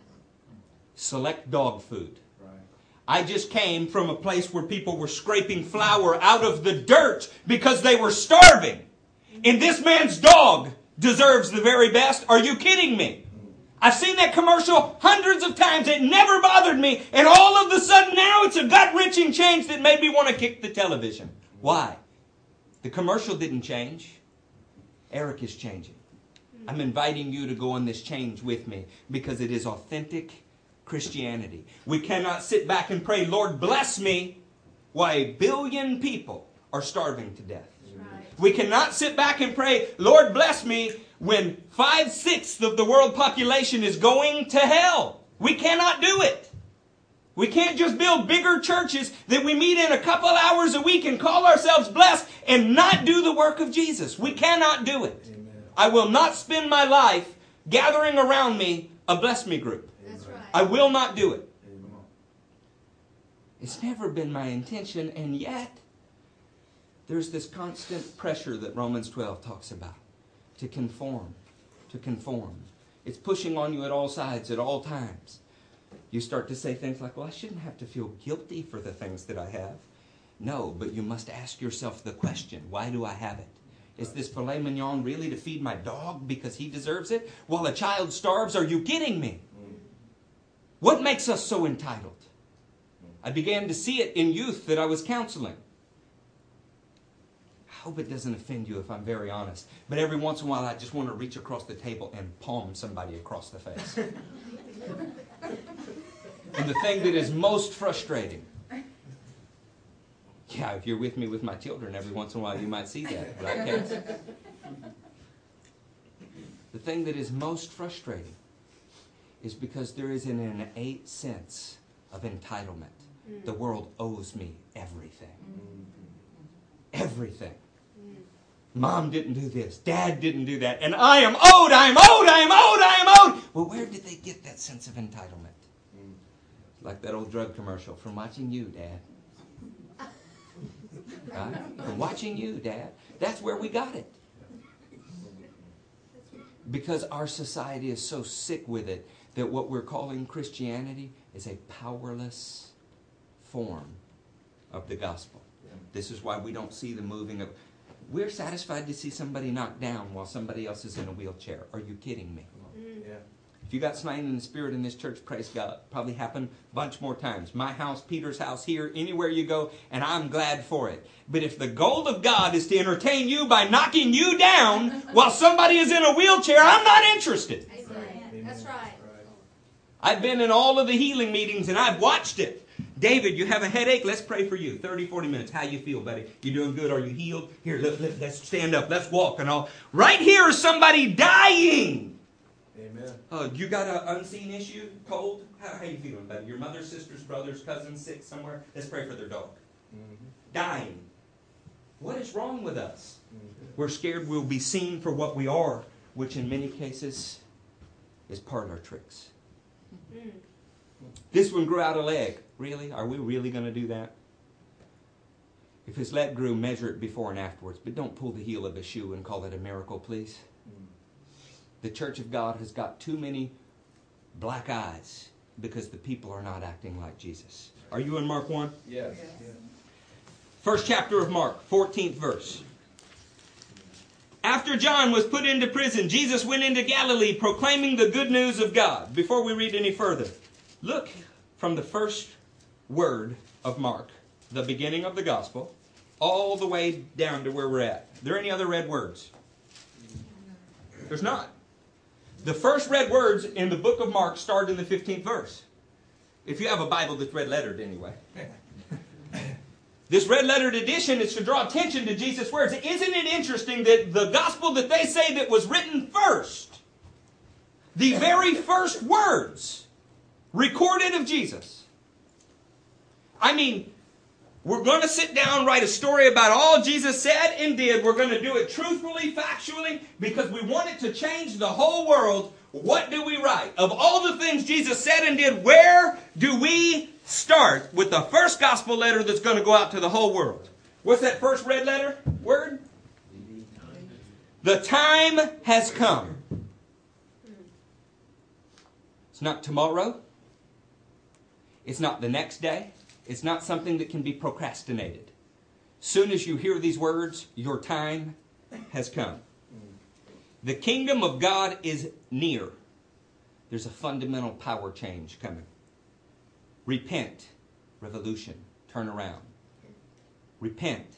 Select 0.96 1.52
dog 1.52 1.82
food. 1.82 2.20
I 3.10 3.24
just 3.24 3.50
came 3.50 3.88
from 3.88 4.12
a 4.12 4.16
place 4.16 4.54
where 4.54 4.62
people 4.62 4.96
were 4.96 5.08
scraping 5.08 5.64
flour 5.64 6.22
out 6.22 6.44
of 6.44 6.64
the 6.64 6.76
dirt 6.76 7.28
because 7.48 7.82
they 7.82 7.96
were 7.96 8.12
starving. 8.12 8.86
And 9.44 9.60
this 9.60 9.84
man's 9.84 10.20
dog 10.20 10.70
deserves 11.00 11.50
the 11.50 11.60
very 11.60 11.90
best. 11.90 12.24
Are 12.30 12.38
you 12.38 12.56
kidding 12.56 12.96
me? 12.96 13.26
I've 13.82 13.96
seen 13.96 14.16
that 14.18 14.34
commercial 14.34 14.96
hundreds 15.02 15.44
of 15.44 15.56
times. 15.56 15.88
It 15.88 16.04
never 16.04 16.40
bothered 16.40 16.78
me. 16.78 17.02
And 17.12 17.28
all 17.28 17.58
of 17.58 17.74
a 17.74 17.80
sudden 17.80 18.14
now 18.14 18.44
it's 18.44 18.58
a 18.58 18.68
gut 18.68 18.94
wrenching 18.94 19.32
change 19.32 19.66
that 19.70 19.82
made 19.82 20.02
me 20.02 20.10
want 20.10 20.28
to 20.28 20.36
kick 20.36 20.62
the 20.62 20.70
television. 20.70 21.32
Why? 21.62 21.98
The 22.84 22.92
commercial 22.92 23.36
didn't 23.36 23.64
change. 23.64 24.20
Eric 25.10 25.42
is 25.42 25.56
changing. 25.56 25.96
I'm 26.68 26.80
inviting 26.80 27.34
you 27.34 27.48
to 27.48 27.56
go 27.56 27.72
on 27.72 27.86
this 27.86 28.04
change 28.04 28.44
with 28.44 28.68
me 28.68 28.86
because 29.10 29.42
it 29.42 29.50
is 29.50 29.66
authentic 29.66 30.44
Christianity. 30.90 31.66
We 31.86 32.00
cannot 32.00 32.44
sit 32.44 32.68
back 32.68 32.90
and 32.90 33.06
pray, 33.06 33.26
Lord, 33.26 33.60
bless 33.60 34.00
me, 34.00 34.40
while 34.92 35.14
a 35.14 35.34
billion 35.34 36.02
people 36.02 36.50
are 36.74 36.82
starving 36.82 37.36
to 37.36 37.42
death. 37.44 37.70
We 38.40 38.52
cannot 38.52 38.94
sit 38.94 39.16
back 39.16 39.40
and 39.42 39.54
pray, 39.56 39.90
Lord, 39.98 40.34
bless 40.34 40.66
me, 40.66 40.94
when 41.20 41.62
five 41.70 42.12
sixths 42.12 42.62
of 42.64 42.78
the 42.78 42.86
world 42.86 43.14
population 43.14 43.84
is 43.84 43.98
going 43.98 44.50
to 44.50 44.60
hell. 44.60 45.22
We 45.38 45.56
cannot 45.56 46.02
do 46.02 46.22
it. 46.22 46.50
We 47.36 47.48
can't 47.48 47.78
just 47.78 47.98
build 47.98 48.28
bigger 48.28 48.60
churches 48.60 49.14
that 49.28 49.46
we 49.46 49.54
meet 49.54 49.78
in 49.78 49.92
a 49.92 49.98
couple 49.98 50.30
hours 50.30 50.74
a 50.76 50.82
week 50.82 51.06
and 51.06 51.20
call 51.20 51.46
ourselves 51.46 51.88
blessed 51.88 52.28
and 52.48 52.76
not 52.76 53.06
do 53.06 53.22
the 53.22 53.34
work 53.34 53.60
of 53.60 53.72
Jesus. 53.72 54.18
We 54.18 54.34
cannot 54.34 54.86
do 54.86 55.06
it. 55.06 55.26
Amen. 55.28 55.64
I 55.78 55.90
will 55.90 56.10
not 56.10 56.36
spend 56.36 56.70
my 56.70 56.84
life 56.86 57.36
gathering 57.70 58.18
around 58.18 58.58
me 58.58 58.92
a 59.08 59.16
bless 59.16 59.46
me 59.46 59.58
group. 59.58 59.90
I 60.54 60.64
will 60.64 60.90
not 60.90 61.16
do 61.16 61.34
it. 61.34 61.50
It's 63.62 63.84
never 63.84 64.10
been 64.10 64.32
my 64.32 64.46
intention, 64.46 65.10
and 65.12 65.36
yet 65.36 65.80
there's 67.08 67.32
this 67.32 67.46
constant 67.46 68.16
pressure 68.18 68.56
that 68.58 68.76
Romans 68.76 69.10
12 69.10 69.44
talks 69.44 69.72
about 69.72 69.96
to 70.58 70.68
conform, 70.68 71.36
to 71.90 71.98
conform. 71.98 72.56
It's 73.06 73.18
pushing 73.18 73.58
on 73.58 73.74
you 73.74 73.84
at 73.84 73.92
all 73.92 74.08
sides, 74.08 74.50
at 74.52 74.60
all 74.60 74.82
times. 74.82 75.40
You 76.12 76.22
start 76.22 76.48
to 76.50 76.56
say 76.56 76.74
things 76.74 77.02
like, 77.02 77.18
Well, 77.18 77.28
I 77.28 77.32
shouldn't 77.32 77.62
have 77.62 77.78
to 77.80 77.86
feel 77.86 78.10
guilty 78.24 78.62
for 78.62 78.80
the 78.80 78.92
things 78.92 79.26
that 79.26 79.38
I 79.38 79.50
have. 79.50 79.76
No, 80.40 80.74
but 80.78 80.94
you 80.94 81.02
must 81.02 81.30
ask 81.30 81.60
yourself 81.60 82.04
the 82.04 82.12
question 82.12 82.64
why 82.70 82.90
do 82.90 83.04
I 83.04 83.14
have 83.14 83.40
it? 83.40 83.48
Is 83.98 84.14
this 84.14 84.30
filet 84.30 84.60
mignon 84.60 85.04
really 85.04 85.30
to 85.30 85.36
feed 85.36 85.62
my 85.62 85.76
dog 85.76 86.26
because 86.26 86.56
he 86.56 86.70
deserves 86.70 87.12
it? 87.12 87.30
While 87.48 87.66
a 87.66 87.74
child 87.74 88.14
starves? 88.14 88.56
Are 88.56 88.64
you 88.64 88.82
kidding 88.82 89.20
me? 89.20 89.42
What 90.80 91.02
makes 91.02 91.28
us 91.28 91.46
so 91.46 91.66
entitled? 91.66 92.16
I 93.24 93.32
began 93.32 93.68
to 93.68 93.74
see 93.74 94.02
it 94.02 94.16
in 94.16 94.32
youth 94.32 94.66
that 94.68 94.80
I 94.80 94.86
was 94.86 95.02
counseling. 95.02 95.58
I 97.70 97.84
hope 97.84 98.00
it 98.00 98.10
doesn't 98.10 98.34
offend 98.34 98.68
you 98.68 98.80
if 98.80 98.90
I'm 98.90 99.04
very 99.04 99.30
honest. 99.30 99.68
But 99.90 100.00
every 100.00 100.18
once 100.18 100.42
in 100.42 100.48
a 100.48 100.50
while, 100.50 100.66
I 100.66 100.76
just 100.76 100.94
want 100.94 101.10
to 101.10 101.14
reach 101.14 101.36
across 101.36 101.66
the 101.66 101.76
table 101.76 102.14
and 102.18 102.38
palm 102.40 102.76
somebody 102.76 103.16
across 103.16 103.50
the 103.50 103.60
face. 103.60 103.98
and 103.98 104.14
the 106.70 106.74
thing 106.82 107.04
that 107.04 107.16
is 107.16 107.32
most 107.32 107.74
frustrating, 107.74 108.46
yeah, 110.50 110.72
if 110.72 110.88
you're 110.88 110.98
with 110.98 111.18
me 111.18 111.28
with 111.28 111.44
my 111.44 111.56
children, 111.56 111.96
every 111.96 112.12
once 112.12 112.34
in 112.34 112.40
a 112.40 112.44
while 112.44 112.60
you 112.60 112.68
might 112.68 112.88
see 112.88 113.06
that, 113.06 113.42
right, 113.42 113.66
Cass? 113.66 113.94
The 116.72 116.80
thing 116.80 117.04
that 117.06 117.16
is 117.16 117.32
most 117.32 117.72
frustrating 117.72 118.36
is 119.44 119.54
because 119.54 119.94
there 119.94 120.12
is 120.12 120.26
an 120.26 120.40
innate 120.40 121.08
sense 121.08 121.78
of 122.12 122.24
entitlement. 122.24 122.98
Mm. 123.30 123.46
The 123.46 123.54
world 123.54 123.94
owes 124.00 124.36
me 124.36 124.56
everything. 124.76 125.28
Mm. 125.52 125.86
Everything. 126.94 127.54
Mm. 128.00 128.16
Mom 128.74 129.10
didn't 129.12 129.34
do 129.34 129.48
this. 129.50 129.78
Dad 129.78 130.20
didn't 130.20 130.46
do 130.46 130.60
that. 130.60 130.80
And 130.82 130.94
I 130.96 131.20
am 131.20 131.36
owed, 131.36 131.72
I 131.72 131.88
am 131.88 131.98
owed, 131.98 132.28
I 132.28 132.40
am 132.40 132.52
owed, 132.52 132.82
I 132.82 132.98
am 133.00 133.34
owed. 133.36 133.44
Well, 133.54 133.66
where 133.66 133.86
did 133.86 134.04
they 134.06 134.16
get 134.16 134.44
that 134.44 134.60
sense 134.60 134.88
of 134.88 134.96
entitlement? 134.96 135.54
Like 136.82 137.02
that 137.02 137.14
old 137.14 137.32
drug 137.32 137.56
commercial 137.56 137.96
from 137.96 138.16
watching 138.16 138.52
you, 138.52 138.66
Dad. 138.66 139.00
Right? 141.28 141.56
From 141.78 141.98
watching 141.98 142.38
you, 142.38 142.56
Dad. 142.56 142.92
That's 143.20 143.42
where 143.42 143.58
we 143.58 143.70
got 143.70 143.96
it. 143.96 144.12
Because 146.70 147.04
our 147.06 147.28
society 147.28 147.92
is 147.92 148.06
so 148.06 148.24
sick 148.24 148.68
with 148.68 148.88
it 148.88 149.08
that 149.40 149.48
what 149.48 149.70
we're 149.70 149.82
calling 149.82 150.26
Christianity 150.26 151.14
is 151.34 151.48
a 151.48 151.56
powerless 151.70 152.72
form 153.42 153.96
of 154.72 154.88
the 154.88 154.96
gospel. 154.96 155.42
This 155.94 156.12
is 156.12 156.24
why 156.24 156.38
we 156.38 156.52
don't 156.52 156.74
see 156.74 156.94
the 156.94 157.02
moving 157.02 157.42
of. 157.42 157.50
We're 158.10 158.30
satisfied 158.30 158.86
to 158.88 158.94
see 158.94 159.10
somebody 159.10 159.50
knocked 159.50 159.80
down 159.80 160.14
while 160.14 160.26
somebody 160.26 160.68
else 160.68 160.86
is 160.86 160.98
in 160.98 161.08
a 161.08 161.12
wheelchair. 161.12 161.66
Are 161.74 161.80
you 161.80 161.96
kidding 161.96 162.36
me? 162.36 162.46
Mm. 162.78 163.08
Yeah. 163.08 163.16
If 163.66 163.74
you 163.74 163.80
got 163.80 163.96
slain 163.96 164.20
in 164.20 164.36
the 164.36 164.42
spirit 164.42 164.74
in 164.74 164.82
this 164.82 164.96
church, 164.96 165.24
praise 165.26 165.48
God. 165.48 165.78
Probably 165.92 166.14
happened 166.14 166.50
a 166.72 166.76
bunch 166.76 167.02
more 167.02 167.16
times. 167.16 167.54
My 167.54 167.72
house, 167.72 168.02
Peter's 168.02 168.40
house, 168.40 168.66
here, 168.66 168.92
anywhere 168.96 169.30
you 169.30 169.46
go, 169.46 169.70
and 169.92 170.04
I'm 170.04 170.28
glad 170.28 170.66
for 170.66 170.90
it. 170.90 171.06
But 171.28 171.44
if 171.44 171.60
the 171.60 171.68
goal 171.68 172.08
of 172.08 172.24
God 172.24 172.56
is 172.56 172.68
to 172.68 172.78
entertain 172.80 173.30
you 173.30 173.48
by 173.48 173.68
knocking 173.68 174.14
you 174.14 174.38
down 174.38 174.90
while 175.14 175.30
somebody 175.30 175.78
is 175.78 175.92
in 175.92 176.04
a 176.04 176.14
wheelchair, 176.14 176.60
I'm 176.60 176.84
not 176.84 177.04
interested. 177.16 177.70
Amen. 177.72 178.44
That's 178.44 178.64
right. 178.64 178.99
I've 180.02 180.22
been 180.22 180.40
in 180.42 180.52
all 180.52 180.80
of 180.80 180.88
the 180.88 180.94
healing 180.98 181.32
meetings 181.32 181.68
and 181.70 181.78
I've 181.78 182.00
watched 182.02 182.40
it. 182.40 182.66
David, 182.98 183.38
you 183.38 183.46
have 183.46 183.64
a 183.64 183.70
headache? 183.70 184.06
Let's 184.06 184.22
pray 184.22 184.48
for 184.48 184.56
you. 184.56 184.78
30, 184.78 185.08
40 185.08 185.28
minutes. 185.28 185.52
How 185.52 185.64
you 185.64 185.80
feel, 185.80 186.00
buddy? 186.02 186.26
You 186.42 186.54
doing 186.54 186.76
good? 186.76 186.92
Are 186.92 187.00
you 187.00 187.14
healed? 187.14 187.50
Here, 187.64 187.80
let, 187.80 188.00
let, 188.00 188.20
let's 188.20 188.46
stand 188.46 188.76
up. 188.76 188.90
Let's 188.90 189.12
walk 189.12 189.40
and 189.40 189.50
all. 189.50 189.70
Right 189.92 190.20
here 190.20 190.50
is 190.50 190.58
somebody 190.58 191.14
dying. 191.14 192.18
Amen. 192.78 193.14
Oh, 193.32 193.50
you 193.54 193.68
got 193.68 193.88
an 193.88 194.18
unseen 194.18 194.52
issue? 194.52 194.90
Cold? 195.08 195.46
How, 195.60 195.78
how 195.78 195.84
you 195.84 195.98
feeling, 195.98 196.26
buddy? 196.26 196.46
Your 196.46 196.58
mother, 196.58 196.82
sisters, 196.84 197.22
brothers, 197.24 197.62
cousins 197.64 198.04
sick 198.04 198.24
somewhere? 198.24 198.64
Let's 198.74 198.88
pray 198.88 199.08
for 199.08 199.16
their 199.16 199.28
dog. 199.28 199.50
Mhm. 199.94 200.16
Dying. 200.54 201.00
What 202.00 202.18
is 202.18 202.34
wrong 202.34 202.64
with 202.64 202.78
us? 202.78 203.18
Mhm. 203.36 203.76
We're 203.76 203.90
scared 203.90 204.28
we'll 204.30 204.44
be 204.44 204.60
seen 204.60 205.02
for 205.02 205.12
what 205.12 205.36
we 205.36 205.48
are, 205.48 205.84
which 206.14 206.38
in 206.38 206.48
many 206.48 206.70
cases 206.70 207.40
is 208.30 208.40
part 208.40 208.66
of 208.66 208.72
our 208.72 208.78
tricks. 208.78 209.29
Mm. 210.14 210.32
This 211.32 211.52
one 211.52 211.66
grew 211.66 211.82
out 211.82 211.98
a 211.98 212.02
leg. 212.02 212.40
Really? 212.58 212.92
Are 212.92 213.06
we 213.06 213.18
really 213.18 213.52
going 213.52 213.66
to 213.66 213.72
do 213.72 213.88
that? 213.88 214.14
If 215.88 215.96
his 215.96 216.14
leg 216.14 216.36
grew, 216.36 216.56
measure 216.56 216.90
it 216.90 217.00
before 217.00 217.32
and 217.32 217.40
afterwards, 217.40 217.80
but 217.84 217.96
don't 217.96 218.16
pull 218.16 218.32
the 218.32 218.44
heel 218.44 218.66
of 218.66 218.78
a 218.78 218.84
shoe 218.84 219.14
and 219.14 219.24
call 219.24 219.44
it 219.46 219.54
a 219.54 219.58
miracle, 219.58 220.00
please. 220.00 220.38
Mm. 220.70 220.86
The 221.82 221.90
church 221.90 222.20
of 222.20 222.32
God 222.32 222.58
has 222.58 222.72
got 222.72 223.00
too 223.00 223.18
many 223.18 223.52
black 224.40 224.70
eyes 224.70 225.30
because 225.60 225.90
the 225.90 225.98
people 225.98 226.32
are 226.32 226.44
not 226.44 226.64
acting 226.64 227.00
like 227.00 227.18
Jesus. 227.18 227.72
Are 227.92 228.00
you 228.00 228.18
in 228.18 228.26
Mark 228.26 228.50
1? 228.50 228.72
Yes. 228.88 229.16
First 230.62 230.86
chapter 230.86 231.20
of 231.20 231.32
Mark, 231.32 231.68
14th 231.70 232.14
verse. 232.14 232.64
After 234.44 234.78
John 234.78 235.12
was 235.12 235.26
put 235.26 235.46
into 235.46 235.68
prison, 235.68 236.08
Jesus 236.08 236.46
went 236.46 236.64
into 236.64 236.82
Galilee 236.82 237.34
proclaiming 237.34 237.98
the 237.98 238.10
good 238.10 238.32
news 238.32 238.60
of 238.60 238.74
God. 238.74 239.14
Before 239.14 239.44
we 239.44 239.54
read 239.54 239.76
any 239.76 239.92
further, 239.92 240.28
look 240.82 241.10
from 241.58 241.76
the 241.76 241.82
first 241.82 242.30
word 242.88 243.36
of 243.66 243.80
Mark, 243.80 244.10
the 244.52 244.64
beginning 244.64 245.04
of 245.04 245.16
the 245.16 245.24
gospel, 245.24 245.76
all 246.20 246.56
the 246.56 246.68
way 246.68 247.04
down 247.18 247.44
to 247.44 247.52
where 247.52 247.68
we're 247.68 247.82
at. 247.82 248.08
Are 248.16 248.24
there 248.24 248.40
any 248.40 248.50
other 248.50 248.68
red 248.68 248.88
words? 248.88 249.30
There's 251.08 251.24
not. 251.24 251.50
The 252.46 252.54
first 252.54 252.90
red 252.90 253.12
words 253.12 253.44
in 253.44 253.70
the 253.70 253.76
book 253.76 254.00
of 254.00 254.14
Mark 254.14 254.38
start 254.38 254.70
in 254.70 254.78
the 254.78 254.84
15th 254.84 255.24
verse. 255.24 255.64
If 256.46 256.62
you 256.62 256.70
have 256.70 256.80
a 256.80 256.86
Bible 256.86 257.16
that's 257.16 257.34
red 257.34 257.50
lettered, 257.50 257.80
anyway. 257.80 258.14
This 260.10 260.28
red 260.28 260.46
lettered 260.46 260.74
edition 260.74 261.22
is 261.22 261.36
to 261.36 261.44
draw 261.44 261.68
attention 261.68 262.08
to 262.08 262.16
Jesus' 262.16 262.52
words. 262.52 262.74
Isn't 262.74 263.14
it 263.14 263.26
interesting 263.28 263.84
that 263.84 264.12
the 264.12 264.32
gospel 264.32 264.74
that 264.74 264.90
they 264.90 265.06
say 265.06 265.36
that 265.36 265.50
was 265.52 265.68
written 265.68 266.08
first, 266.08 266.80
the 267.96 268.14
very 268.14 268.56
first 268.56 269.04
words 269.04 269.86
recorded 270.52 271.14
of 271.14 271.28
Jesus? 271.28 271.86
I 273.40 273.54
mean, 273.54 273.92
we're 274.64 274.84
going 274.84 275.02
to 275.02 275.08
sit 275.08 275.36
down, 275.36 275.68
write 275.68 275.84
a 275.84 275.88
story 275.88 276.28
about 276.28 276.52
all 276.52 276.82
Jesus 276.82 277.22
said 277.22 277.56
and 277.60 277.78
did. 277.78 278.04
We're 278.04 278.14
going 278.14 278.30
to 278.30 278.42
do 278.42 278.58
it 278.58 278.70
truthfully, 278.70 279.34
factually, 279.34 280.02
because 280.20 280.50
we 280.50 280.62
want 280.64 280.90
it 280.90 281.00
to 281.00 281.14
change 281.14 281.58
the 281.58 281.68
whole 281.68 282.08
world. 282.08 282.54
What 282.72 283.10
do 283.10 283.24
we 283.24 283.38
write? 283.38 283.74
Of 283.78 283.92
all 283.92 284.24
the 284.24 284.38
things 284.38 284.66
Jesus 284.66 285.04
said 285.04 285.22
and 285.24 285.38
did, 285.38 285.64
where 285.64 286.18
do 286.38 286.60
we 286.60 287.10
start 287.30 287.94
with 287.94 288.10
the 288.10 288.22
first 288.22 288.60
gospel 288.60 288.98
letter 288.98 289.24
that's 289.24 289.40
going 289.40 289.58
to 289.58 289.64
go 289.64 289.74
out 289.74 289.92
to 289.92 290.00
the 290.00 290.10
whole 290.10 290.34
world? 290.34 290.70
What's 291.04 291.22
that 291.22 291.40
first 291.40 291.66
red 291.66 291.86
letter 291.86 292.18
word? 292.42 292.80
The 294.64 294.80
time 294.82 295.40
has 295.64 295.92
come. 295.92 296.36
It's 299.32 299.42
not 299.42 299.64
tomorrow. 299.64 300.20
It's 301.86 302.00
not 302.00 302.20
the 302.20 302.30
next 302.30 302.62
day. 302.62 302.92
It's 303.26 303.44
not 303.44 303.64
something 303.64 304.00
that 304.00 304.10
can 304.10 304.22
be 304.22 304.34
procrastinated. 304.34 305.32
Soon 306.02 306.32
as 306.32 306.46
you 306.46 306.58
hear 306.58 306.80
these 306.80 306.98
words, 306.98 307.48
your 307.56 307.80
time 307.80 308.36
has 308.92 309.10
come. 309.10 309.40
The 310.64 310.74
kingdom 310.74 311.24
of 311.24 311.40
God 311.40 311.78
is 311.84 312.10
near. 312.30 312.70
There's 313.70 313.86
a 313.86 313.90
fundamental 313.90 314.52
power 314.52 314.92
change 314.92 315.40
coming. 315.40 315.66
Repent, 316.90 317.50
revolution, 318.02 318.56
turn 318.92 319.08
around. 319.08 319.44
Repent 320.60 321.18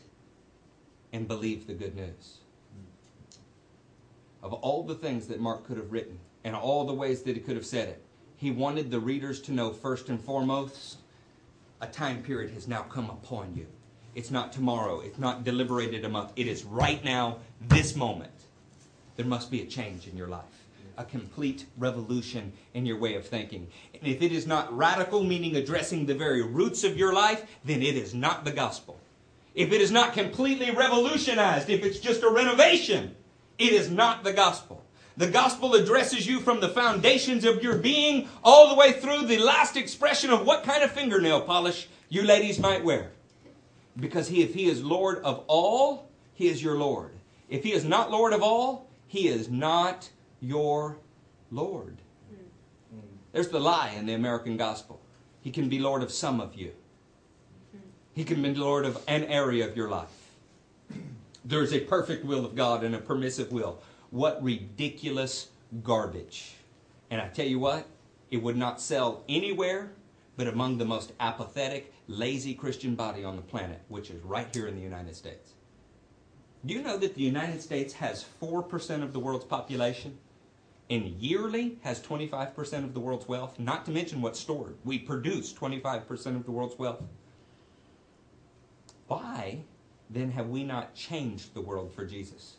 and 1.13 1.29
believe 1.29 1.65
the 1.65 1.73
good 1.73 1.95
news. 1.95 2.39
Of 4.43 4.51
all 4.51 4.83
the 4.83 4.95
things 4.95 5.27
that 5.27 5.39
Mark 5.39 5.65
could 5.65 5.77
have 5.77 5.93
written 5.93 6.19
and 6.43 6.57
all 6.57 6.83
the 6.83 6.93
ways 6.93 7.21
that 7.21 7.37
he 7.37 7.41
could 7.41 7.55
have 7.55 7.65
said 7.65 7.87
it, 7.87 8.03
he 8.35 8.51
wanted 8.51 8.91
the 8.91 8.99
readers 8.99 9.39
to 9.43 9.53
know 9.53 9.71
first 9.71 10.09
and 10.09 10.19
foremost 10.19 10.97
a 11.79 11.87
time 11.87 12.21
period 12.21 12.51
has 12.51 12.67
now 12.67 12.81
come 12.81 13.09
upon 13.09 13.55
you. 13.55 13.67
It's 14.13 14.29
not 14.29 14.51
tomorrow. 14.51 14.99
It's 14.99 15.19
not 15.19 15.45
deliberated 15.45 16.03
a 16.03 16.09
month. 16.09 16.33
It 16.35 16.47
is 16.47 16.65
right 16.65 17.01
now, 17.01 17.37
this 17.61 17.95
moment. 17.95 18.33
There 19.15 19.25
must 19.25 19.49
be 19.49 19.61
a 19.61 19.65
change 19.67 20.05
in 20.05 20.17
your 20.17 20.27
life, 20.27 20.60
a 20.97 21.03
complete 21.03 21.65
revolution 21.77 22.51
in 22.73 22.85
your 22.85 22.97
way 22.97 23.15
of 23.15 23.25
thinking. 23.25 23.67
And 23.93 24.07
if 24.07 24.21
it 24.21 24.31
is 24.31 24.47
not 24.47 24.75
radical, 24.75 25.23
meaning 25.23 25.55
addressing 25.55 26.05
the 26.05 26.15
very 26.15 26.41
roots 26.41 26.83
of 26.83 26.97
your 26.97 27.13
life, 27.13 27.45
then 27.63 27.81
it 27.81 27.95
is 27.95 28.13
not 28.13 28.45
the 28.45 28.51
gospel. 28.51 28.99
If 29.53 29.71
it 29.71 29.81
is 29.81 29.91
not 29.91 30.13
completely 30.13 30.71
revolutionized, 30.71 31.69
if 31.69 31.83
it's 31.83 31.99
just 31.99 32.23
a 32.23 32.29
renovation, 32.29 33.15
it 33.57 33.73
is 33.73 33.89
not 33.89 34.23
the 34.23 34.33
gospel. 34.33 34.83
The 35.17 35.27
gospel 35.27 35.75
addresses 35.75 36.25
you 36.25 36.39
from 36.39 36.61
the 36.61 36.69
foundations 36.69 37.43
of 37.43 37.61
your 37.61 37.77
being 37.77 38.29
all 38.43 38.69
the 38.69 38.75
way 38.75 38.93
through 38.93 39.27
the 39.27 39.37
last 39.37 39.75
expression 39.75 40.29
of 40.31 40.45
what 40.45 40.63
kind 40.63 40.83
of 40.83 40.91
fingernail 40.91 41.41
polish 41.41 41.89
you 42.09 42.23
ladies 42.23 42.59
might 42.59 42.83
wear. 42.83 43.11
Because 43.97 44.29
he, 44.29 44.41
if 44.41 44.53
he 44.53 44.67
is 44.67 44.83
Lord 44.83 45.19
of 45.23 45.43
all, 45.47 46.09
he 46.33 46.47
is 46.47 46.63
your 46.63 46.77
Lord. 46.77 47.11
If 47.49 47.63
he 47.63 47.73
is 47.73 47.83
not 47.83 48.09
Lord 48.09 48.31
of 48.31 48.41
all, 48.41 48.89
he 49.07 49.27
is 49.27 49.49
not 49.49 50.09
your 50.41 50.97
Lord. 51.51 51.97
There's 53.31 53.49
the 53.49 53.59
lie 53.59 53.93
in 53.97 54.05
the 54.05 54.13
American 54.13 54.57
gospel. 54.57 54.99
He 55.41 55.51
can 55.51 55.69
be 55.69 55.79
Lord 55.79 56.03
of 56.03 56.11
some 56.11 56.41
of 56.41 56.55
you. 56.55 56.73
He 58.13 58.23
can 58.23 58.41
be 58.41 58.53
Lord 58.53 58.85
of 58.85 59.01
an 59.07 59.23
area 59.25 59.67
of 59.67 59.77
your 59.77 59.89
life. 59.89 60.09
There's 61.45 61.73
a 61.73 61.79
perfect 61.79 62.25
will 62.25 62.45
of 62.45 62.55
God 62.55 62.83
and 62.83 62.93
a 62.93 62.99
permissive 62.99 63.51
will. 63.51 63.81
What 64.09 64.43
ridiculous 64.43 65.47
garbage. 65.83 66.55
And 67.09 67.21
I 67.21 67.29
tell 67.29 67.47
you 67.47 67.59
what, 67.59 67.87
it 68.29 68.43
would 68.43 68.57
not 68.57 68.81
sell 68.81 69.23
anywhere 69.29 69.91
but 70.37 70.47
among 70.47 70.77
the 70.77 70.85
most 70.85 71.11
apathetic, 71.19 71.93
lazy 72.07 72.53
Christian 72.53 72.95
body 72.95 73.23
on 73.23 73.35
the 73.35 73.41
planet, 73.41 73.79
which 73.89 74.09
is 74.09 74.23
right 74.23 74.47
here 74.53 74.67
in 74.67 74.75
the 74.75 74.81
United 74.81 75.15
States. 75.15 75.53
Do 76.65 76.73
you 76.73 76.81
know 76.81 76.97
that 76.97 77.15
the 77.15 77.21
United 77.21 77.61
States 77.61 77.93
has 77.93 78.25
4% 78.41 79.03
of 79.03 79.13
the 79.13 79.19
world's 79.19 79.45
population 79.45 80.17
and 80.91 81.07
yearly 81.21 81.79
has 81.83 82.01
25% 82.01 82.83
of 82.83 82.93
the 82.93 82.99
world's 82.99 83.27
wealth? 83.27 83.57
Not 83.57 83.85
to 83.85 83.91
mention 83.91 84.21
what's 84.21 84.39
stored. 84.39 84.75
We 84.83 84.99
produce 84.99 85.53
25% 85.53 86.35
of 86.35 86.45
the 86.45 86.51
world's 86.51 86.77
wealth. 86.77 87.01
Why 89.07 89.61
then 90.09 90.31
have 90.31 90.49
we 90.49 90.65
not 90.65 90.93
changed 90.93 91.53
the 91.53 91.61
world 91.61 91.93
for 91.93 92.05
Jesus? 92.05 92.57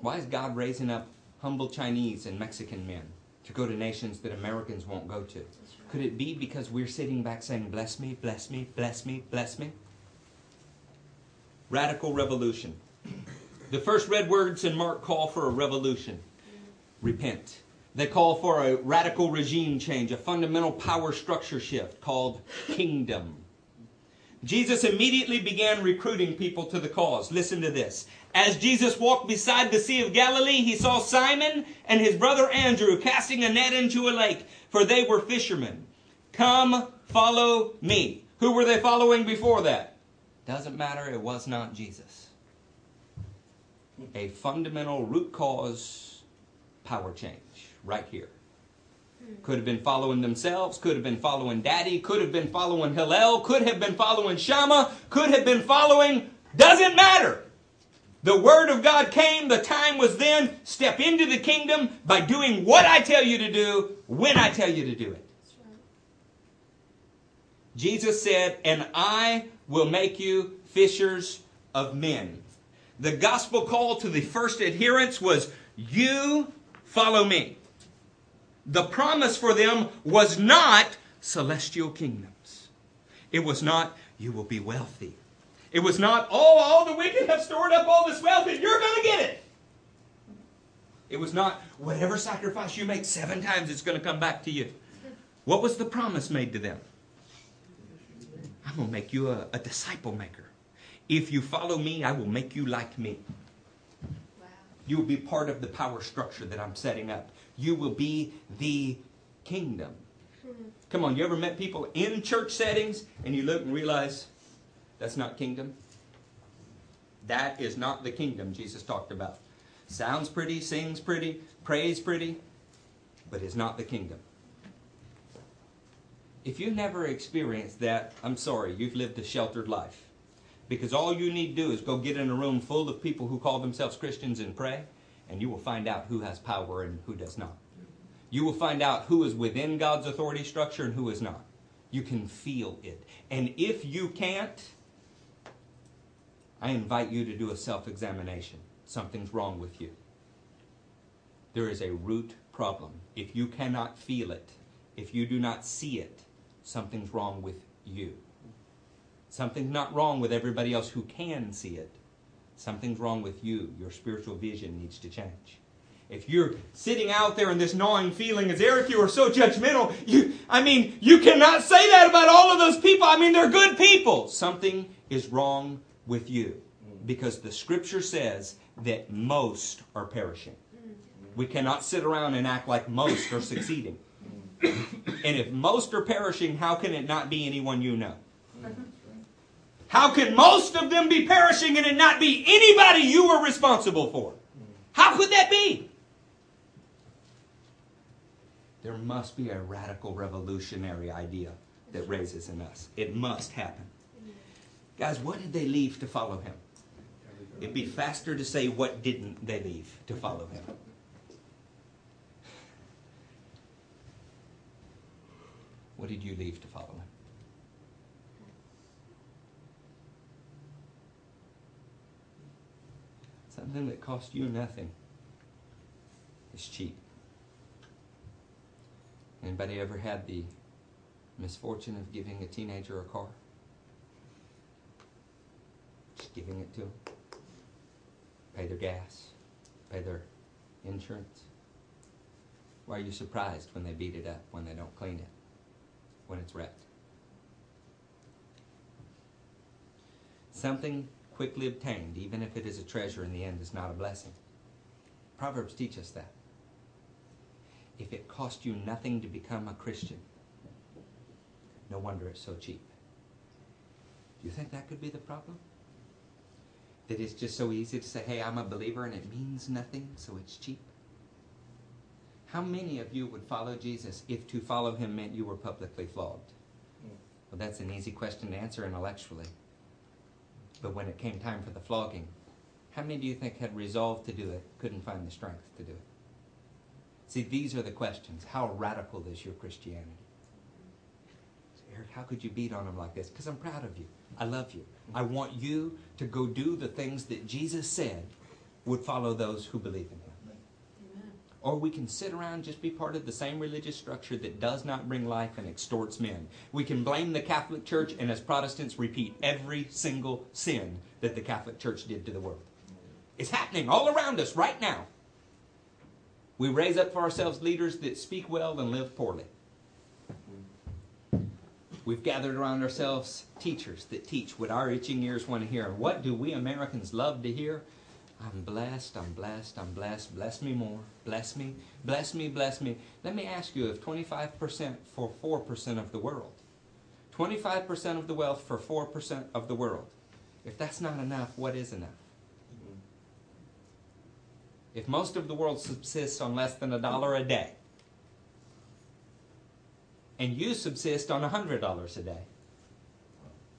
Why 0.00 0.16
is 0.16 0.26
God 0.26 0.56
raising 0.56 0.90
up 0.90 1.06
humble 1.40 1.70
Chinese 1.70 2.26
and 2.26 2.36
Mexican 2.38 2.84
men 2.84 3.02
to 3.44 3.52
go 3.52 3.66
to 3.66 3.74
nations 3.74 4.18
that 4.20 4.32
Americans 4.32 4.84
won't 4.84 5.06
go 5.06 5.22
to? 5.22 5.46
Could 5.88 6.00
it 6.00 6.18
be 6.18 6.34
because 6.34 6.68
we're 6.68 6.88
sitting 6.88 7.22
back 7.22 7.44
saying, 7.44 7.70
Bless 7.70 8.00
me, 8.00 8.18
bless 8.20 8.50
me, 8.50 8.66
bless 8.74 9.06
me, 9.06 9.22
bless 9.30 9.58
me? 9.60 9.70
Radical 11.70 12.12
revolution. 12.12 12.74
The 13.70 13.80
first 13.80 14.08
red 14.08 14.28
words 14.28 14.64
in 14.64 14.76
Mark 14.76 15.02
call 15.02 15.28
for 15.28 15.46
a 15.46 15.50
revolution 15.50 16.20
repent. 17.00 17.62
They 17.94 18.06
call 18.06 18.36
for 18.36 18.64
a 18.64 18.76
radical 18.76 19.30
regime 19.30 19.78
change, 19.78 20.10
a 20.10 20.16
fundamental 20.16 20.72
power 20.72 21.12
structure 21.12 21.60
shift 21.60 22.00
called 22.00 22.40
kingdom. 22.66 23.36
Jesus 24.42 24.84
immediately 24.84 25.40
began 25.40 25.82
recruiting 25.82 26.34
people 26.34 26.66
to 26.66 26.78
the 26.78 26.88
cause. 26.88 27.32
Listen 27.32 27.60
to 27.62 27.70
this. 27.70 28.06
As 28.34 28.56
Jesus 28.58 28.98
walked 28.98 29.28
beside 29.28 29.70
the 29.70 29.78
Sea 29.78 30.04
of 30.04 30.12
Galilee, 30.12 30.62
he 30.62 30.76
saw 30.76 30.98
Simon 30.98 31.64
and 31.86 32.00
his 32.00 32.16
brother 32.16 32.50
Andrew 32.50 32.98
casting 32.98 33.44
a 33.44 33.48
net 33.48 33.72
into 33.72 34.08
a 34.08 34.10
lake, 34.10 34.46
for 34.70 34.84
they 34.84 35.04
were 35.04 35.20
fishermen. 35.20 35.86
Come, 36.32 36.88
follow 37.06 37.74
me. 37.80 38.24
Who 38.40 38.52
were 38.52 38.64
they 38.64 38.80
following 38.80 39.24
before 39.24 39.62
that? 39.62 39.96
Doesn't 40.46 40.76
matter, 40.76 41.08
it 41.10 41.20
was 41.20 41.46
not 41.46 41.72
Jesus. 41.72 42.23
A 44.14 44.28
fundamental 44.28 45.06
root 45.06 45.32
cause 45.32 46.22
power 46.84 47.12
change 47.12 47.68
right 47.84 48.06
here. 48.10 48.28
Hmm. 49.24 49.34
Could 49.42 49.56
have 49.56 49.64
been 49.64 49.82
following 49.82 50.20
themselves, 50.20 50.78
could 50.78 50.94
have 50.94 51.02
been 51.02 51.20
following 51.20 51.62
daddy, 51.62 52.00
could 52.00 52.20
have 52.20 52.32
been 52.32 52.48
following 52.48 52.94
Hillel, 52.94 53.40
could 53.40 53.62
have 53.62 53.80
been 53.80 53.94
following 53.94 54.36
Shammai, 54.36 54.90
could 55.10 55.30
have 55.30 55.44
been 55.44 55.62
following, 55.62 56.30
doesn't 56.56 56.96
matter. 56.96 57.44
The 58.24 58.40
word 58.40 58.70
of 58.70 58.82
God 58.82 59.10
came, 59.10 59.48
the 59.48 59.58
time 59.58 59.98
was 59.98 60.16
then. 60.16 60.58
Step 60.64 60.98
into 60.98 61.26
the 61.26 61.38
kingdom 61.38 61.90
by 62.06 62.22
doing 62.22 62.64
what 62.64 62.86
I 62.86 63.00
tell 63.00 63.22
you 63.22 63.36
to 63.38 63.52
do 63.52 63.96
when 64.06 64.38
I 64.38 64.48
tell 64.48 64.70
you 64.70 64.86
to 64.86 64.94
do 64.94 65.12
it. 65.12 65.24
Jesus 67.76 68.22
said, 68.22 68.58
And 68.64 68.86
I 68.94 69.46
will 69.68 69.84
make 69.84 70.18
you 70.18 70.58
fishers 70.64 71.40
of 71.74 71.94
men. 71.94 72.43
The 73.00 73.12
gospel 73.16 73.62
call 73.62 73.96
to 73.96 74.08
the 74.08 74.20
first 74.20 74.60
adherents 74.60 75.20
was, 75.20 75.50
You 75.76 76.52
follow 76.84 77.24
me. 77.24 77.58
The 78.66 78.84
promise 78.84 79.36
for 79.36 79.52
them 79.52 79.88
was 80.04 80.38
not 80.38 80.96
celestial 81.20 81.90
kingdoms. 81.90 82.68
It 83.32 83.40
was 83.40 83.62
not, 83.62 83.96
You 84.18 84.32
will 84.32 84.44
be 84.44 84.60
wealthy. 84.60 85.16
It 85.72 85.80
was 85.80 85.98
not, 85.98 86.28
oh, 86.30 86.58
all 86.58 86.84
the 86.84 86.94
wicked 86.94 87.28
have 87.28 87.42
stored 87.42 87.72
up 87.72 87.88
all 87.88 88.06
this 88.06 88.22
wealth 88.22 88.46
and 88.46 88.60
you're 88.60 88.78
going 88.78 88.94
to 88.94 89.02
get 89.02 89.20
it. 89.20 89.42
It 91.10 91.18
was 91.18 91.34
not, 91.34 91.60
whatever 91.78 92.16
sacrifice 92.16 92.76
you 92.76 92.84
make 92.84 93.04
seven 93.04 93.42
times, 93.42 93.70
it's 93.70 93.82
going 93.82 93.98
to 93.98 94.04
come 94.04 94.20
back 94.20 94.44
to 94.44 94.52
you. 94.52 94.72
What 95.44 95.62
was 95.62 95.76
the 95.76 95.84
promise 95.84 96.30
made 96.30 96.52
to 96.52 96.60
them? 96.60 96.80
I'm 98.66 98.76
going 98.76 98.88
to 98.88 98.92
make 98.92 99.12
you 99.12 99.30
a, 99.30 99.48
a 99.52 99.58
disciple 99.58 100.12
maker. 100.12 100.43
If 101.08 101.32
you 101.32 101.40
follow 101.42 101.76
me, 101.76 102.02
I 102.02 102.12
will 102.12 102.26
make 102.26 102.56
you 102.56 102.66
like 102.66 102.98
me. 102.98 103.18
Wow. 104.02 104.46
You 104.86 104.98
will 104.98 105.04
be 105.04 105.16
part 105.16 105.50
of 105.50 105.60
the 105.60 105.66
power 105.66 106.00
structure 106.02 106.46
that 106.46 106.58
I'm 106.58 106.74
setting 106.74 107.10
up. 107.10 107.30
You 107.56 107.74
will 107.74 107.90
be 107.90 108.32
the 108.58 108.96
kingdom. 109.44 109.92
Hmm. 110.42 110.64
Come 110.90 111.04
on, 111.04 111.16
you 111.16 111.24
ever 111.24 111.36
met 111.36 111.58
people 111.58 111.88
in 111.94 112.22
church 112.22 112.52
settings 112.52 113.04
and 113.24 113.34
you 113.34 113.42
look 113.42 113.62
and 113.62 113.72
realize 113.72 114.26
that's 114.98 115.16
not 115.16 115.36
kingdom? 115.36 115.74
That 117.26 117.60
is 117.60 117.76
not 117.76 118.04
the 118.04 118.10
kingdom 118.10 118.52
Jesus 118.52 118.82
talked 118.82 119.12
about. 119.12 119.38
Sounds 119.86 120.28
pretty, 120.28 120.60
sings 120.60 121.00
pretty, 121.00 121.40
prays 121.62 122.00
pretty, 122.00 122.36
but 123.30 123.42
is 123.42 123.54
not 123.54 123.76
the 123.76 123.84
kingdom. 123.84 124.18
If 126.44 126.60
you've 126.60 126.74
never 126.74 127.06
experienced 127.06 127.80
that, 127.80 128.12
I'm 128.22 128.36
sorry, 128.36 128.74
you've 128.74 128.94
lived 128.94 129.18
a 129.18 129.24
sheltered 129.24 129.68
life. 129.68 130.04
Because 130.68 130.94
all 130.94 131.12
you 131.12 131.32
need 131.32 131.56
to 131.56 131.62
do 131.62 131.70
is 131.72 131.80
go 131.80 131.98
get 131.98 132.16
in 132.16 132.30
a 132.30 132.34
room 132.34 132.60
full 132.60 132.88
of 132.88 133.02
people 133.02 133.28
who 133.28 133.38
call 133.38 133.58
themselves 133.58 133.96
Christians 133.96 134.40
and 134.40 134.56
pray, 134.56 134.84
and 135.28 135.40
you 135.40 135.50
will 135.50 135.58
find 135.58 135.86
out 135.86 136.06
who 136.08 136.20
has 136.20 136.38
power 136.38 136.82
and 136.82 137.00
who 137.06 137.14
does 137.14 137.36
not. 137.36 137.56
You 138.30 138.44
will 138.44 138.52
find 138.52 138.82
out 138.82 139.04
who 139.04 139.24
is 139.24 139.34
within 139.34 139.78
God's 139.78 140.06
authority 140.06 140.42
structure 140.42 140.84
and 140.84 140.94
who 140.94 141.10
is 141.10 141.22
not. 141.22 141.44
You 141.90 142.02
can 142.02 142.26
feel 142.26 142.78
it. 142.82 143.06
And 143.30 143.54
if 143.56 143.84
you 143.84 144.08
can't, 144.08 144.70
I 146.60 146.70
invite 146.70 147.10
you 147.10 147.24
to 147.26 147.36
do 147.36 147.50
a 147.50 147.56
self 147.56 147.86
examination. 147.86 148.58
Something's 148.86 149.32
wrong 149.32 149.58
with 149.58 149.80
you. 149.80 149.90
There 151.52 151.68
is 151.68 151.80
a 151.80 151.92
root 151.92 152.34
problem. 152.52 152.92
If 153.14 153.36
you 153.36 153.46
cannot 153.46 153.98
feel 153.98 154.32
it, 154.32 154.50
if 154.96 155.14
you 155.14 155.26
do 155.26 155.38
not 155.38 155.64
see 155.64 156.00
it, 156.00 156.22
something's 156.62 157.14
wrong 157.14 157.42
with 157.42 157.64
you. 157.84 158.14
Something's 159.34 159.72
not 159.72 159.92
wrong 159.92 160.20
with 160.20 160.32
everybody 160.32 160.72
else 160.72 160.90
who 160.90 161.02
can 161.02 161.52
see 161.52 161.70
it. 161.70 161.90
Something's 162.54 163.00
wrong 163.00 163.20
with 163.20 163.42
you. 163.42 163.74
Your 163.80 163.90
spiritual 163.90 164.36
vision 164.36 164.78
needs 164.78 164.96
to 165.00 165.08
change. 165.08 165.58
If 166.08 166.28
you're 166.28 166.54
sitting 166.72 167.10
out 167.10 167.34
there 167.34 167.50
in 167.50 167.58
this 167.58 167.74
gnawing 167.74 168.12
feeling 168.12 168.48
as 168.52 168.60
Eric, 168.60 168.90
you 168.90 169.00
are 169.02 169.08
so 169.08 169.30
judgmental, 169.30 169.92
you 170.06 170.34
I 170.48 170.62
mean, 170.62 170.98
you 171.00 171.18
cannot 171.18 171.64
say 171.64 171.90
that 171.90 172.08
about 172.08 172.28
all 172.28 172.52
of 172.52 172.60
those 172.60 172.78
people. 172.78 173.08
I 173.08 173.18
mean, 173.18 173.32
they're 173.32 173.50
good 173.50 173.76
people. 173.76 174.28
Something 174.28 174.88
is 175.10 175.26
wrong 175.26 175.80
with 176.06 176.30
you. 176.30 176.62
Because 177.04 177.40
the 177.40 177.50
scripture 177.50 178.02
says 178.02 178.54
that 178.84 179.10
most 179.12 179.82
are 179.96 180.06
perishing. 180.06 180.54
We 181.34 181.46
cannot 181.46 181.82
sit 181.82 182.04
around 182.04 182.34
and 182.34 182.46
act 182.46 182.68
like 182.68 182.88
most 182.88 183.32
are 183.32 183.40
succeeding. 183.40 183.98
and 184.62 185.36
if 185.36 185.50
most 185.50 185.92
are 185.92 186.02
perishing, 186.02 186.58
how 186.58 186.76
can 186.76 186.94
it 186.94 187.08
not 187.08 187.30
be 187.30 187.48
anyone 187.48 187.82
you 187.82 187.96
know? 187.96 188.14
How 189.94 190.10
can 190.10 190.34
most 190.34 190.74
of 190.74 190.90
them 190.90 191.08
be 191.08 191.24
perishing 191.24 191.76
and 191.76 191.86
it 191.86 191.96
not 191.96 192.18
be 192.18 192.42
anybody 192.48 193.06
you 193.06 193.28
were 193.28 193.44
responsible 193.44 194.10
for? 194.10 194.34
How 194.90 195.16
could 195.16 195.30
that 195.30 195.48
be? 195.48 195.88
There 198.82 198.98
must 198.98 199.36
be 199.36 199.50
a 199.50 199.60
radical 199.60 200.12
revolutionary 200.12 201.12
idea 201.12 201.52
that 201.92 202.08
raises 202.08 202.48
in 202.48 202.60
us. 202.60 202.88
It 202.96 203.14
must 203.14 203.52
happen. 203.52 203.84
Guys, 204.98 205.20
what 205.20 205.38
did 205.38 205.52
they 205.52 205.66
leave 205.66 206.00
to 206.00 206.08
follow 206.08 206.38
him? 206.38 206.54
It'd 207.60 207.72
be 207.72 207.86
faster 207.86 208.34
to 208.34 208.44
say, 208.44 208.66
what 208.66 209.00
didn't 209.00 209.46
they 209.46 209.62
leave 209.62 209.96
to 210.08 210.16
follow 210.16 210.46
him? 210.46 210.64
What 215.96 216.08
did 216.08 216.24
you 216.24 216.34
leave 216.34 216.60
to 216.62 216.66
follow 216.66 216.88
him? 216.88 217.13
Something 223.64 223.86
that 223.86 224.02
cost 224.02 224.34
you 224.34 224.44
nothing 224.44 224.90
is 226.54 226.68
cheap. 226.68 226.98
Anybody 229.42 229.80
ever 229.80 229.96
had 229.96 230.26
the 230.26 230.44
misfortune 231.38 231.96
of 231.96 232.12
giving 232.12 232.42
a 232.42 232.46
teenager 232.46 233.00
a 233.00 233.04
car? 233.04 233.28
Just 236.18 236.34
giving 236.34 236.60
it 236.60 236.74
to 236.74 236.80
them. 236.80 236.92
Pay 238.54 238.66
their 238.66 238.76
gas, 238.76 239.28
pay 239.90 240.02
their 240.02 240.24
insurance. 240.84 241.44
Why 242.84 242.96
are 242.96 243.00
you 243.00 243.12
surprised 243.12 243.70
when 243.72 243.82
they 243.82 243.92
beat 243.92 244.14
it 244.14 244.26
up, 244.26 244.42
when 244.50 244.66
they 244.66 244.74
don't 244.74 244.94
clean 244.94 245.14
it, 245.14 245.28
when 246.26 246.38
it's 246.38 246.54
wrecked? 246.54 246.84
Something 250.52 251.08
quickly 251.34 251.66
obtained, 251.66 252.16
even 252.16 252.42
if 252.42 252.56
it 252.56 252.66
is 252.66 252.78
a 252.78 252.84
treasure 252.84 253.24
in 253.24 253.32
the 253.32 253.44
end, 253.44 253.60
is 253.60 253.74
not 253.74 253.90
a 253.90 253.94
blessing. 253.94 254.32
Proverbs 255.36 255.74
teach 255.74 255.98
us 255.98 256.10
that. 256.10 256.32
If 257.98 258.12
it 258.12 258.28
cost 258.28 258.64
you 258.64 258.74
nothing 258.74 259.20
to 259.20 259.28
become 259.28 259.68
a 259.68 259.74
Christian, 259.74 260.18
no 261.90 261.98
wonder 261.98 262.28
it's 262.28 262.40
so 262.40 262.54
cheap. 262.54 262.82
Do 264.40 264.48
you 264.48 264.50
think 264.50 264.70
that 264.72 264.88
could 264.88 265.00
be 265.00 265.10
the 265.10 265.18
problem? 265.18 265.58
That 267.08 267.20
it's 267.20 267.34
just 267.34 267.56
so 267.56 267.72
easy 267.72 267.98
to 267.98 268.08
say, 268.08 268.22
hey, 268.26 268.42
I'm 268.42 268.58
a 268.58 268.64
believer 268.64 269.04
and 269.04 269.14
it 269.14 269.32
means 269.32 269.68
nothing, 269.68 270.08
so 270.16 270.36
it's 270.36 270.56
cheap? 270.56 270.80
How 272.46 272.62
many 272.62 273.00
of 273.00 273.12
you 273.12 273.26
would 273.26 273.42
follow 273.42 273.74
Jesus 273.74 274.22
if 274.28 274.46
to 274.48 274.60
follow 274.60 274.94
him 274.94 275.16
meant 275.16 275.34
you 275.34 275.44
were 275.44 275.56
publicly 275.56 276.06
flogged? 276.06 276.52
Hmm. 277.02 277.14
Well, 277.50 277.58
that's 277.58 277.80
an 277.80 277.92
easy 277.92 278.12
question 278.12 278.50
to 278.52 278.56
answer 278.56 278.86
intellectually. 278.86 279.46
But 280.82 280.94
when 280.94 281.08
it 281.08 281.18
came 281.18 281.38
time 281.38 281.62
for 281.62 281.70
the 281.70 281.80
flogging, 281.80 282.28
how 282.90 283.02
many 283.02 283.16
do 283.16 283.26
you 283.26 283.34
think 283.34 283.58
had 283.58 283.74
resolved 283.74 284.26
to 284.26 284.32
do 284.32 284.50
it, 284.50 284.62
couldn't 284.78 285.04
find 285.04 285.26
the 285.26 285.30
strength 285.30 285.64
to 285.76 285.82
do 285.82 285.92
it? 285.92 286.00
See, 287.26 287.42
these 287.42 287.74
are 287.74 287.82
the 287.82 287.90
questions. 287.90 288.44
How 288.44 288.72
radical 288.74 289.24
is 289.30 289.44
your 289.44 289.54
Christianity? 289.54 290.10
Eric, 291.94 292.08
how 292.12 292.22
could 292.22 292.42
you 292.42 292.50
beat 292.50 292.72
on 292.72 292.86
him 292.86 292.96
like 292.96 293.14
this? 293.14 293.28
Because 293.28 293.46
I'm 293.46 293.56
proud 293.56 293.84
of 293.84 293.96
you. 293.96 294.06
I 294.38 294.44
love 294.44 294.72
you. 294.72 294.84
I 295.14 295.22
want 295.22 295.52
you 295.54 295.98
to 296.18 296.24
go 296.24 296.46
do 296.46 296.76
the 296.76 296.88
things 296.88 297.24
that 297.26 297.46
Jesus 297.46 297.88
said 297.88 298.26
would 298.84 299.00
follow 299.00 299.32
those 299.32 299.66
who 299.66 299.78
believe 299.78 300.08
in 300.10 300.18
him. 300.18 300.23
Or 301.64 301.76
we 301.76 301.88
can 301.88 302.06
sit 302.06 302.34
around 302.34 302.62
just 302.62 302.82
be 302.82 302.90
part 302.90 303.16
of 303.16 303.24
the 303.24 303.32
same 303.32 303.58
religious 303.58 303.96
structure 303.96 304.36
that 304.36 304.60
does 304.60 304.84
not 304.84 305.08
bring 305.08 305.26
life 305.26 305.56
and 305.56 305.66
extorts 305.66 306.20
men. 306.20 306.46
We 306.72 306.84
can 306.84 307.02
blame 307.02 307.32
the 307.32 307.40
Catholic 307.40 307.86
Church 307.86 308.14
and 308.18 308.30
as 308.30 308.38
Protestants 308.38 308.98
repeat 308.98 309.34
every 309.42 309.86
single 309.88 310.44
sin 310.52 310.98
that 311.22 311.34
the 311.34 311.40
Catholic 311.40 311.78
Church 311.78 312.06
did 312.06 312.26
to 312.26 312.32
the 312.32 312.38
world. 312.38 312.60
It's 313.38 313.48
happening 313.48 313.88
all 313.88 314.10
around 314.10 314.38
us 314.40 314.54
right 314.54 314.78
now. 314.78 315.06
We 316.58 316.68
raise 316.68 316.98
up 316.98 317.14
for 317.14 317.22
ourselves 317.22 317.62
leaders 317.62 317.96
that 318.00 318.18
speak 318.18 318.50
well 318.50 318.78
and 318.78 318.90
live 318.90 319.16
poorly. 319.16 319.44
We've 322.04 322.22
gathered 322.22 322.56
around 322.56 322.82
ourselves 322.82 323.46
teachers 323.58 324.04
that 324.06 324.28
teach 324.28 324.58
what 324.58 324.70
our 324.70 324.90
itching 324.90 325.22
ears 325.22 325.48
want 325.48 325.62
to 325.62 325.68
hear. 325.68 325.86
And 325.86 325.98
what 325.98 326.22
do 326.22 326.34
we 326.34 326.52
Americans 326.52 327.14
love 327.14 327.42
to 327.42 327.50
hear? 327.50 327.84
I'm 328.44 328.62
blessed, 328.62 329.16
I'm 329.16 329.32
blessed, 329.32 329.78
I'm 329.78 329.92
blessed. 329.94 330.34
Bless 330.34 330.60
me 330.60 330.74
more. 330.74 331.00
Bless 331.24 331.56
me, 331.56 331.74
bless 332.04 332.34
me, 332.34 332.48
bless 332.48 332.80
me. 332.80 332.96
Let 333.22 333.34
me 333.34 333.46
ask 333.46 333.74
you 333.74 333.88
if 333.88 334.00
25% 334.00 334.96
for 335.14 335.32
4% 335.42 335.98
of 335.98 336.12
the 336.12 336.18
world, 336.18 336.52
25% 337.36 338.18
of 338.18 338.26
the 338.26 338.34
wealth 338.34 338.62
for 338.66 338.78
4% 338.78 339.44
of 339.54 339.68
the 339.68 339.74
world, 339.74 340.06
if 340.64 340.76
that's 340.76 341.00
not 341.00 341.18
enough, 341.18 341.56
what 341.56 341.74
is 341.74 341.92
enough? 341.92 342.08
Mm-hmm. 342.74 342.98
If 344.94 345.08
most 345.08 345.36
of 345.36 345.48
the 345.48 345.54
world 345.54 345.80
subsists 345.80 346.40
on 346.40 346.54
less 346.54 346.74
than 346.74 346.92
a 346.92 346.98
dollar 346.98 347.34
a 347.36 347.44
day, 347.44 347.72
and 350.38 350.52
you 350.60 350.74
subsist 350.74 351.30
on 351.30 351.44
a 351.44 351.48
$100 351.48 352.16
a 352.16 352.22
day, 352.22 352.42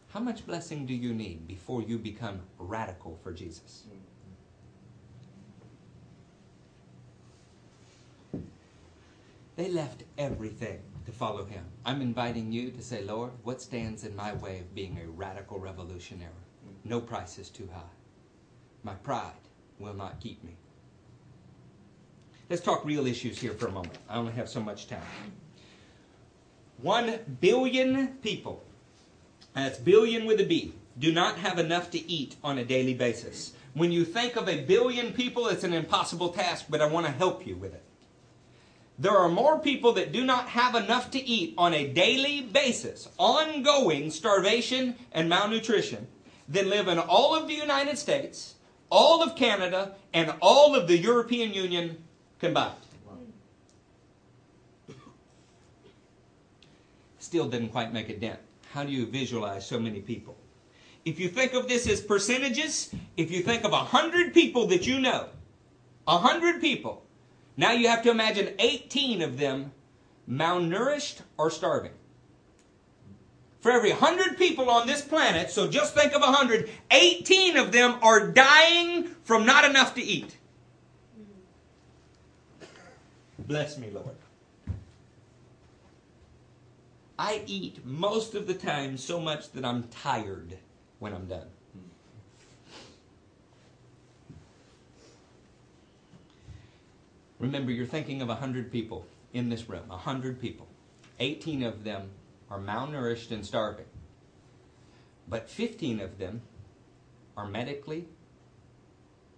how 0.10 0.21
much 0.21 0.45
blessing 0.47 0.86
do 0.86 0.93
you 0.93 1.13
need 1.13 1.47
before 1.47 1.82
you 1.82 1.97
become 1.97 2.39
radical 2.58 3.19
for 3.21 3.34
Jesus? 3.34 3.84
Mm. 3.89 4.14
They 9.56 9.70
left 9.70 10.04
everything 10.18 10.82
to 11.06 11.12
follow 11.12 11.46
him. 11.46 11.63
I'm 11.86 12.02
inviting 12.02 12.52
you 12.52 12.72
to 12.72 12.82
say, 12.82 13.04
Lord, 13.04 13.32
what 13.44 13.62
stands 13.62 14.04
in 14.04 14.15
my 14.15 14.34
way 14.34 14.60
of 14.60 14.76
being 14.76 15.00
a 15.00 15.10
radical 15.10 15.60
revolutionary? 15.60 16.32
No 16.84 17.00
price 17.00 17.38
is 17.38 17.50
too 17.50 17.70
high. 17.74 17.82
My 18.84 18.96
pride 18.96 19.32
will 19.80 19.94
not 19.94 20.20
keep 20.20 20.44
me. 20.44 20.58
Let's 22.50 22.62
talk 22.62 22.86
real 22.86 23.08
issues 23.08 23.39
here 23.39 23.54
for 23.54 23.68
a 23.68 23.72
moment. 23.72 23.98
I 24.10 24.18
only 24.18 24.34
have 24.34 24.50
so 24.50 24.60
much 24.60 24.88
time. 24.88 25.02
One 26.82 27.20
billion 27.39 28.08
people, 28.22 28.63
that's 29.54 29.80
billion 29.80 30.26
with 30.26 30.41
a 30.41 30.46
B, 30.46 30.74
do 31.00 31.13
not 31.13 31.38
have 31.38 31.60
enough 31.60 31.89
to 31.91 32.12
eat 32.12 32.36
on 32.44 32.58
a 32.58 32.65
daily 32.65 32.94
basis. 32.94 33.54
When 33.74 33.91
you 33.91 34.04
think 34.04 34.36
of 34.36 34.50
a 34.50 34.63
billion 34.63 35.13
people, 35.13 35.48
it's 35.48 35.63
an 35.63 35.74
impossible 35.74 36.30
task, 36.30 36.65
but 36.70 36.82
I 36.82 36.88
want 36.88 37.06
to 37.06 37.12
help 37.12 37.48
you 37.48 37.56
with 37.56 37.74
it. 37.74 37.84
There 38.97 39.17
are 39.17 39.29
more 39.29 39.60
people 39.60 39.91
that 39.93 40.13
do 40.13 40.23
not 40.23 40.47
have 40.49 40.73
enough 40.73 41.12
to 41.12 41.23
eat 41.23 41.53
on 41.58 41.73
a 41.73 41.88
daily 41.88 42.41
basis, 42.41 43.10
ongoing 43.17 44.10
starvation 44.10 44.95
and 45.12 45.27
malnutrition, 45.27 46.08
than 46.47 46.69
live 46.69 46.88
in 46.88 46.99
all 46.99 47.36
of 47.36 47.47
the 47.47 47.53
United 47.53 47.97
States, 47.97 48.55
all 48.89 49.21
of 49.21 49.36
Canada, 49.36 49.95
and 50.13 50.34
all 50.41 50.75
of 50.75 50.88
the 50.88 50.97
European 50.97 51.53
Union 51.53 51.97
combined. 52.39 52.75
Still 57.19 57.49
didn't 57.49 57.69
quite 57.69 57.91
make 57.91 58.10
a 58.10 58.15
dent. 58.15 58.39
How 58.71 58.84
do 58.84 58.91
you 58.91 59.05
visualize 59.05 59.65
so 59.65 59.79
many 59.79 59.99
people? 59.99 60.38
If 61.05 61.19
you 61.19 61.27
think 61.27 61.53
of 61.53 61.67
this 61.67 61.88
as 61.88 62.01
percentages, 62.01 62.93
if 63.17 63.31
you 63.31 63.41
think 63.41 63.63
of 63.63 63.73
a 63.73 63.77
hundred 63.77 64.34
people 64.34 64.67
that 64.67 64.88
you 64.88 64.99
know, 64.99 65.29
a 66.08 66.17
hundred 66.17 66.62
people, 66.62 67.05
now 67.58 67.72
you 67.72 67.88
have 67.88 68.04
to 68.04 68.12
imagine 68.12 68.54
18 68.60 69.22
of 69.22 69.38
them 69.38 69.72
malnourished 70.30 71.22
or 71.38 71.50
starving. 71.50 71.94
For 73.62 73.72
every 73.72 73.91
100 73.91 74.38
people 74.38 74.70
on 74.70 74.86
this 74.86 75.02
planet, 75.02 75.50
so 75.50 75.68
just 75.68 75.96
think 75.96 76.13
of 76.13 76.22
100, 76.22 76.70
18 76.91 77.58
of 77.58 77.72
them 77.72 77.98
are 78.02 78.28
dying 78.28 79.06
from 79.24 79.46
not 79.46 79.65
enough 79.65 79.96
to 79.96 80.02
eat. 80.04 80.38
Bless 83.39 83.78
me, 83.78 83.89
Lord. 83.91 84.15
I 87.18 87.41
eat 87.48 87.86
most 87.86 88.36
of 88.36 88.46
the 88.46 88.54
time 88.54 88.98
so 88.98 89.20
much 89.20 89.52
that 89.54 89.63
I'm 89.63 89.84
tired 89.84 90.58
when 91.00 91.13
I'm 91.13 91.26
done. 91.26 91.48
Remember, 97.39 97.71
you're 97.71 97.86
thinking 97.86 98.21
of 98.21 98.30
100 98.30 98.71
people 98.71 99.06
in 99.34 99.50
this 99.50 99.69
room, 99.69 99.88
100 99.88 100.39
people. 100.39 100.67
18 101.19 101.63
of 101.63 101.84
them 101.84 102.12
are 102.50 102.60
malnourished 102.60 103.32
and 103.32 103.45
starving. 103.45 103.86
But 105.28 105.50
15 105.50 106.00
of 106.00 106.17
them 106.17 106.41
are 107.36 107.48
medically 107.48 108.08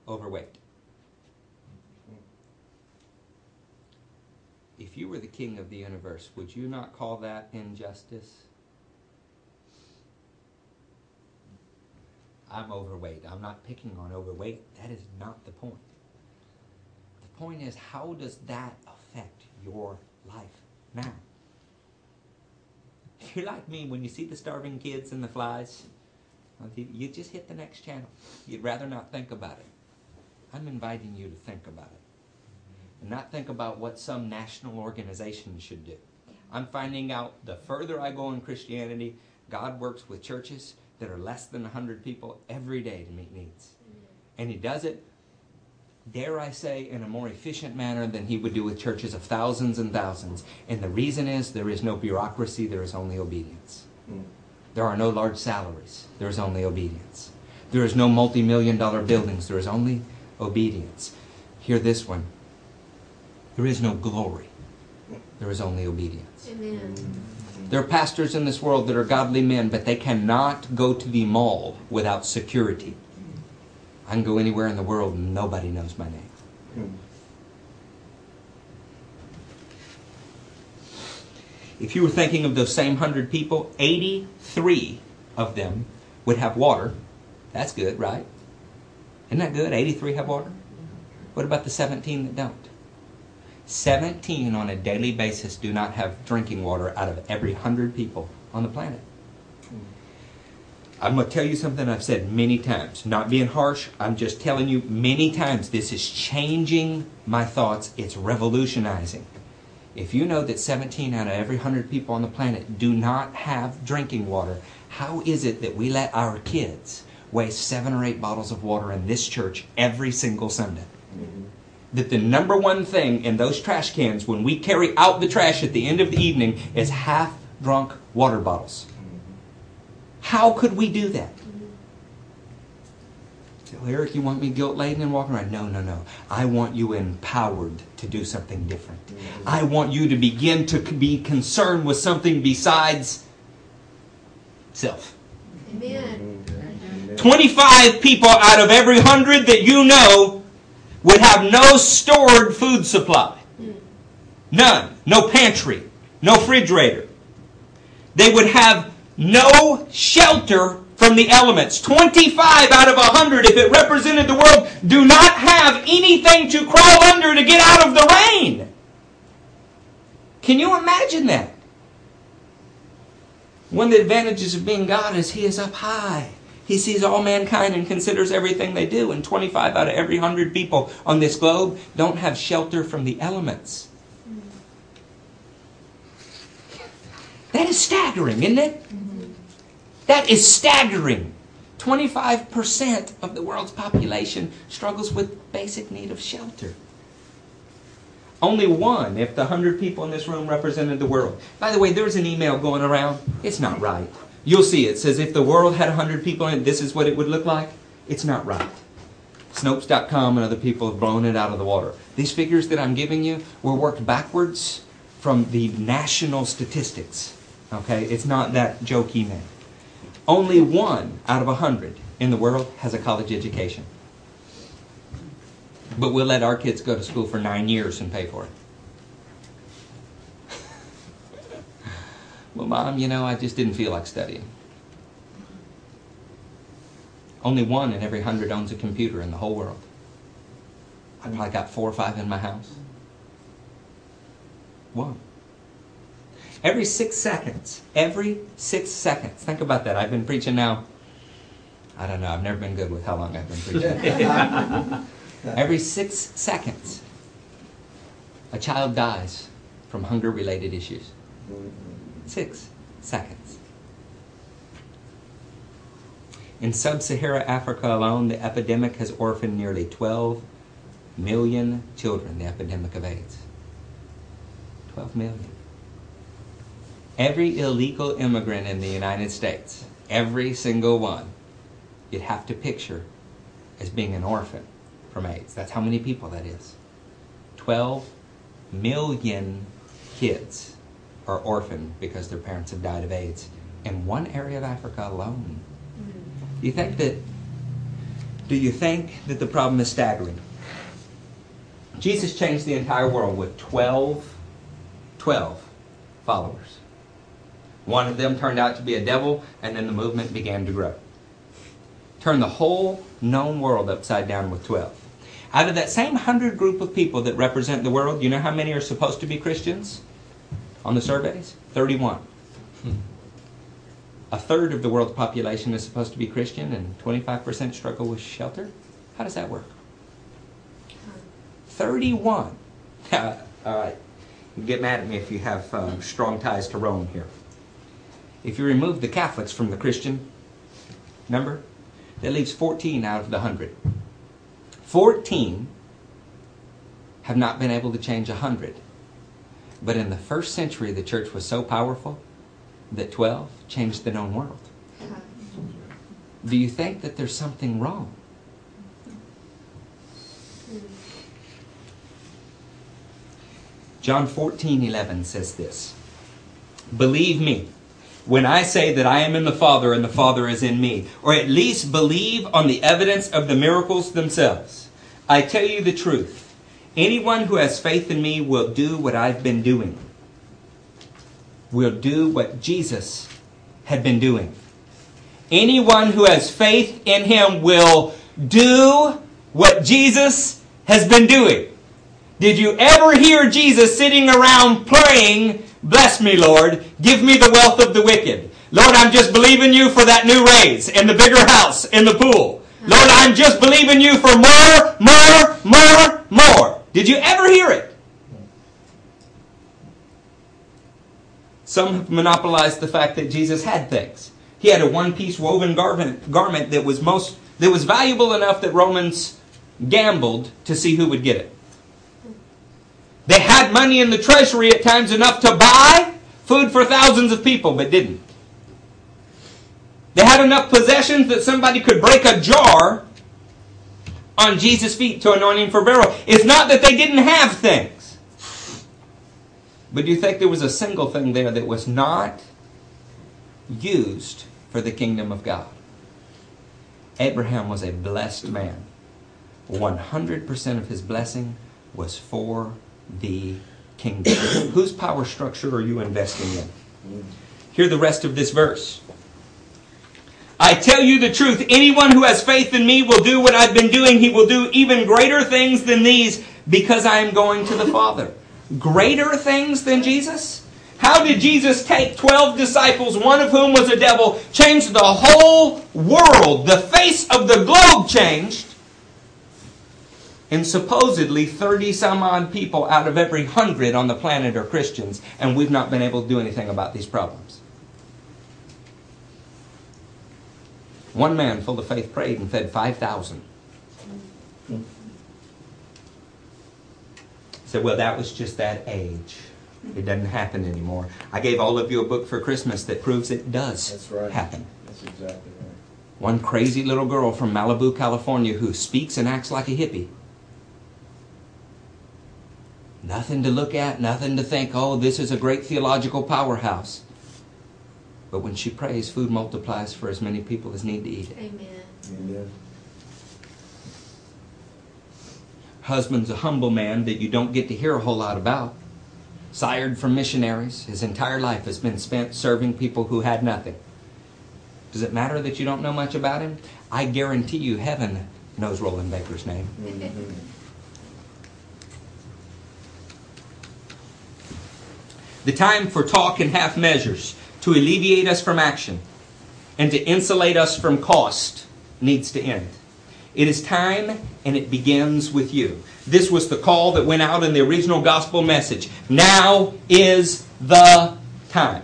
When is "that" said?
7.17-7.49, 14.75-14.91, 18.47-18.75, 40.99-41.09, 68.87-68.95, 89.39-89.53, 92.25-92.35, 110.43-110.59, 115.61-115.75, 121.93-122.09, 131.07-131.31, 149.47-149.61, 171.27-171.53, 187.53-187.69, 190.07-190.29, 212.69-212.79, 218.53-218.79, 249.85-249.95, 286.29-286.45, 296.97-297.15, 299.27-299.39, 315.75-315.89, 317.21-317.35, 329.35-329.49, 342.21-342.31, 352.89-353.11, 357.01-357.17, 368.93-369.07, 400.03-400.25, 413.15-413.31, 416.71-416.83, 417.59-417.71, 418.61-418.73, 431.27-431.43, 436.69-436.81, 441.51-441.67, 497.97-498.17, 498.57-498.83, 502.85-503.01, 527.05-527.21, 535.41-535.59, 556.91-557.05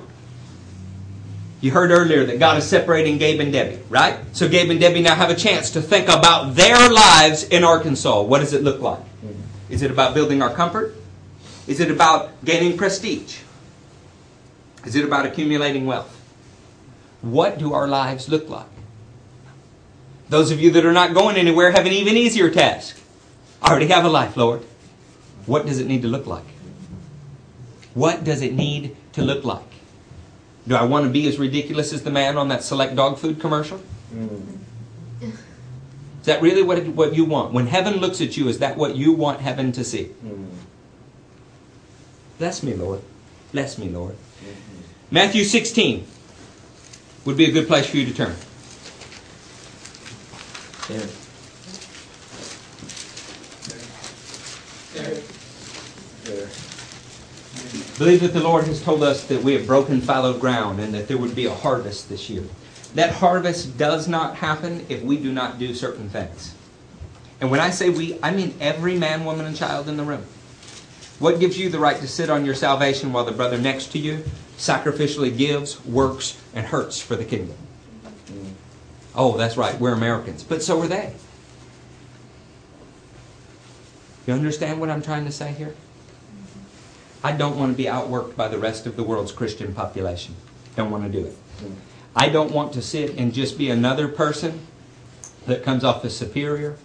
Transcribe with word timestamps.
You 1.61 1.72
heard 1.72 1.91
earlier 1.91 2.26
that 2.26 2.39
God 2.39 2.57
is 2.57 2.66
separating 2.66 3.18
Gabe 3.18 3.39
and 3.39 3.53
Debbie, 3.53 3.82
right? 3.88 4.20
So 4.34 4.49
Gabe 4.49 4.72
and 4.72 4.80
Debbie 4.82 5.03
now 5.03 5.16
have 5.16 5.30
a 5.30 5.36
chance 5.36 5.72
to 5.72 5.82
think 5.82 6.09
about 6.09 6.55
their 6.55 6.89
lives 6.89 7.45
in 7.45 7.64
Arkansas. 7.64 8.24
What 8.24 8.39
does 8.39 8.51
it 8.51 8.61
look 8.61 8.82
like? 8.82 8.99
Is 9.70 9.84
it 9.84 9.89
about 9.89 10.14
building 10.14 10.41
our 10.41 10.53
comfort? 10.53 10.95
Is 11.66 11.80
it 11.80 11.89
about 11.89 12.43
gaining 12.43 12.78
prestige? 12.78 13.38
Is 14.86 14.96
it 14.96 15.06
about 15.06 15.26
accumulating 15.26 15.86
wealth? 15.86 16.20
What 17.22 17.58
do 17.58 17.74
our 17.74 17.88
lives 17.88 18.28
look 18.28 18.50
like? 18.50 18.68
Those 20.30 20.52
of 20.52 20.60
you 20.60 20.72
that 20.72 20.86
are 20.86 20.94
not 20.94 21.14
going 21.14 21.38
anywhere 21.38 21.72
have 21.72 21.86
an 21.86 21.92
even 21.92 22.18
easier 22.18 22.50
task. 22.50 22.98
I 23.62 23.70
already 23.70 23.88
have 23.88 24.04
a 24.04 24.10
life, 24.10 24.36
Lord. 24.36 24.62
What 25.46 25.66
does 25.66 25.80
it 25.80 25.88
need 25.88 26.02
to 26.02 26.08
look 26.08 26.26
like? 26.26 26.46
What 27.94 28.24
does 28.24 28.42
it 28.42 28.54
need 28.54 28.96
to 29.14 29.22
look 29.22 29.46
like? 29.46 29.62
Do 30.68 30.76
I 30.76 30.84
want 30.84 31.06
to 31.06 31.12
be 31.12 31.28
as 31.28 31.38
ridiculous 31.38 31.94
as 31.94 32.04
the 32.04 32.12
man 32.12 32.38
on 32.38 32.48
that 32.48 32.64
select 32.64 32.96
dog 32.96 33.18
food 33.18 33.40
commercial? 33.40 33.82
Mm. 34.14 34.60
Is 35.22 36.28
that 36.28 36.42
really 36.42 36.64
what, 36.64 36.86
what 36.88 37.14
you 37.14 37.26
want? 37.26 37.54
When 37.54 37.68
heaven 37.68 37.98
looks 37.98 38.22
at 38.22 38.38
you, 38.38 38.48
is 38.48 38.60
that 38.60 38.78
what 38.78 38.96
you 38.96 39.12
want 39.12 39.42
heaven 39.42 39.72
to 39.74 39.84
see? 39.84 40.12
Mm. 40.26 40.48
Bless 42.40 42.64
me, 42.64 42.74
Lord. 42.74 43.02
Bless 43.52 43.78
me, 43.78 43.90
Lord. 43.90 44.16
Mm-hmm. 44.16 44.73
Matthew 45.14 45.43
16 45.43 46.07
would 47.26 47.38
be 47.38 47.45
a 47.45 47.51
good 47.51 47.68
place 47.68 47.86
for 47.86 47.97
you 47.97 48.05
to 48.07 48.14
turn. 48.16 48.36
There. 50.88 51.07
There. 54.95 55.22
There. 56.24 56.49
Believe 57.99 58.22
that 58.22 58.34
the 58.34 58.41
Lord 58.41 58.66
has 58.66 58.82
told 58.82 59.03
us 59.03 59.28
that 59.28 59.43
we 59.43 59.53
have 59.53 59.68
broken 59.68 60.01
fallow 60.01 60.36
ground 60.36 60.80
and 60.80 60.91
that 60.95 61.07
there 61.07 61.20
would 61.20 61.36
be 61.36 61.45
a 61.45 61.53
harvest 61.53 62.09
this 62.09 62.28
year. 62.28 62.45
That 62.95 63.14
harvest 63.14 63.78
does 63.78 64.07
not 64.07 64.38
happen 64.38 64.84
if 64.89 65.03
we 65.03 65.18
do 65.18 65.32
not 65.32 65.59
do 65.59 65.76
certain 65.76 66.09
things. 66.09 66.55
And 67.39 67.51
when 67.51 67.59
I 67.59 67.70
say 67.70 67.91
we, 67.91 68.18
I 68.24 68.32
mean 68.32 68.55
every 68.59 68.97
man, 68.97 69.26
woman, 69.26 69.45
and 69.45 69.55
child 69.55 69.88
in 69.88 69.95
the 69.95 70.03
room. 70.03 70.26
What 71.20 71.39
gives 71.39 71.57
you 71.57 71.70
the 71.70 71.80
right 71.80 71.99
to 71.99 72.07
sit 72.07 72.30
on 72.30 72.45
your 72.45 72.55
salvation 72.55 73.14
while 73.14 73.26
the 73.26 73.32
brother 73.32 73.57
next 73.57 73.91
to 73.93 73.99
you 73.99 74.24
sacrificially 74.57 75.36
gives, 75.36 75.84
works, 75.86 76.41
and 76.53 76.66
hurts 76.66 76.99
for 76.99 77.16
the 77.16 77.26
kingdom? 77.26 77.57
Oh, 79.16 79.38
that's 79.38 79.57
right, 79.57 79.80
we're 79.80 79.93
Americans. 79.93 80.43
But 80.43 80.64
so 80.64 80.82
are 80.82 80.88
they. 80.88 81.14
You 84.26 84.34
understand 84.34 84.80
what 84.80 84.89
I'm 84.89 85.01
trying 85.01 85.26
to 85.26 85.32
say 85.32 85.51
here? 85.51 85.76
I 87.24 87.32
don't 87.32 87.57
want 87.57 87.74
to 87.74 87.78
be 87.78 87.86
outworked 87.86 88.36
by 88.36 88.47
the 88.47 88.57
rest 88.57 88.86
of 88.86 88.95
the 88.95 89.03
world's 89.03 89.32
Christian 89.32 89.74
population. 89.74 90.36
Don't 90.76 90.91
want 90.91 91.03
to 91.03 91.09
do 91.09 91.26
it. 91.26 91.38
I 92.16 92.30
don't 92.30 92.51
want 92.51 92.74
to 92.74 92.82
sit 92.82 93.18
and 93.18 93.34
just 93.34 93.57
be 93.57 93.70
another 93.70 94.07
person 94.07 94.61
that 95.45 95.64
comes 95.64 95.84
off 95.84 96.03
as 96.05 96.16
superior, 96.16 96.78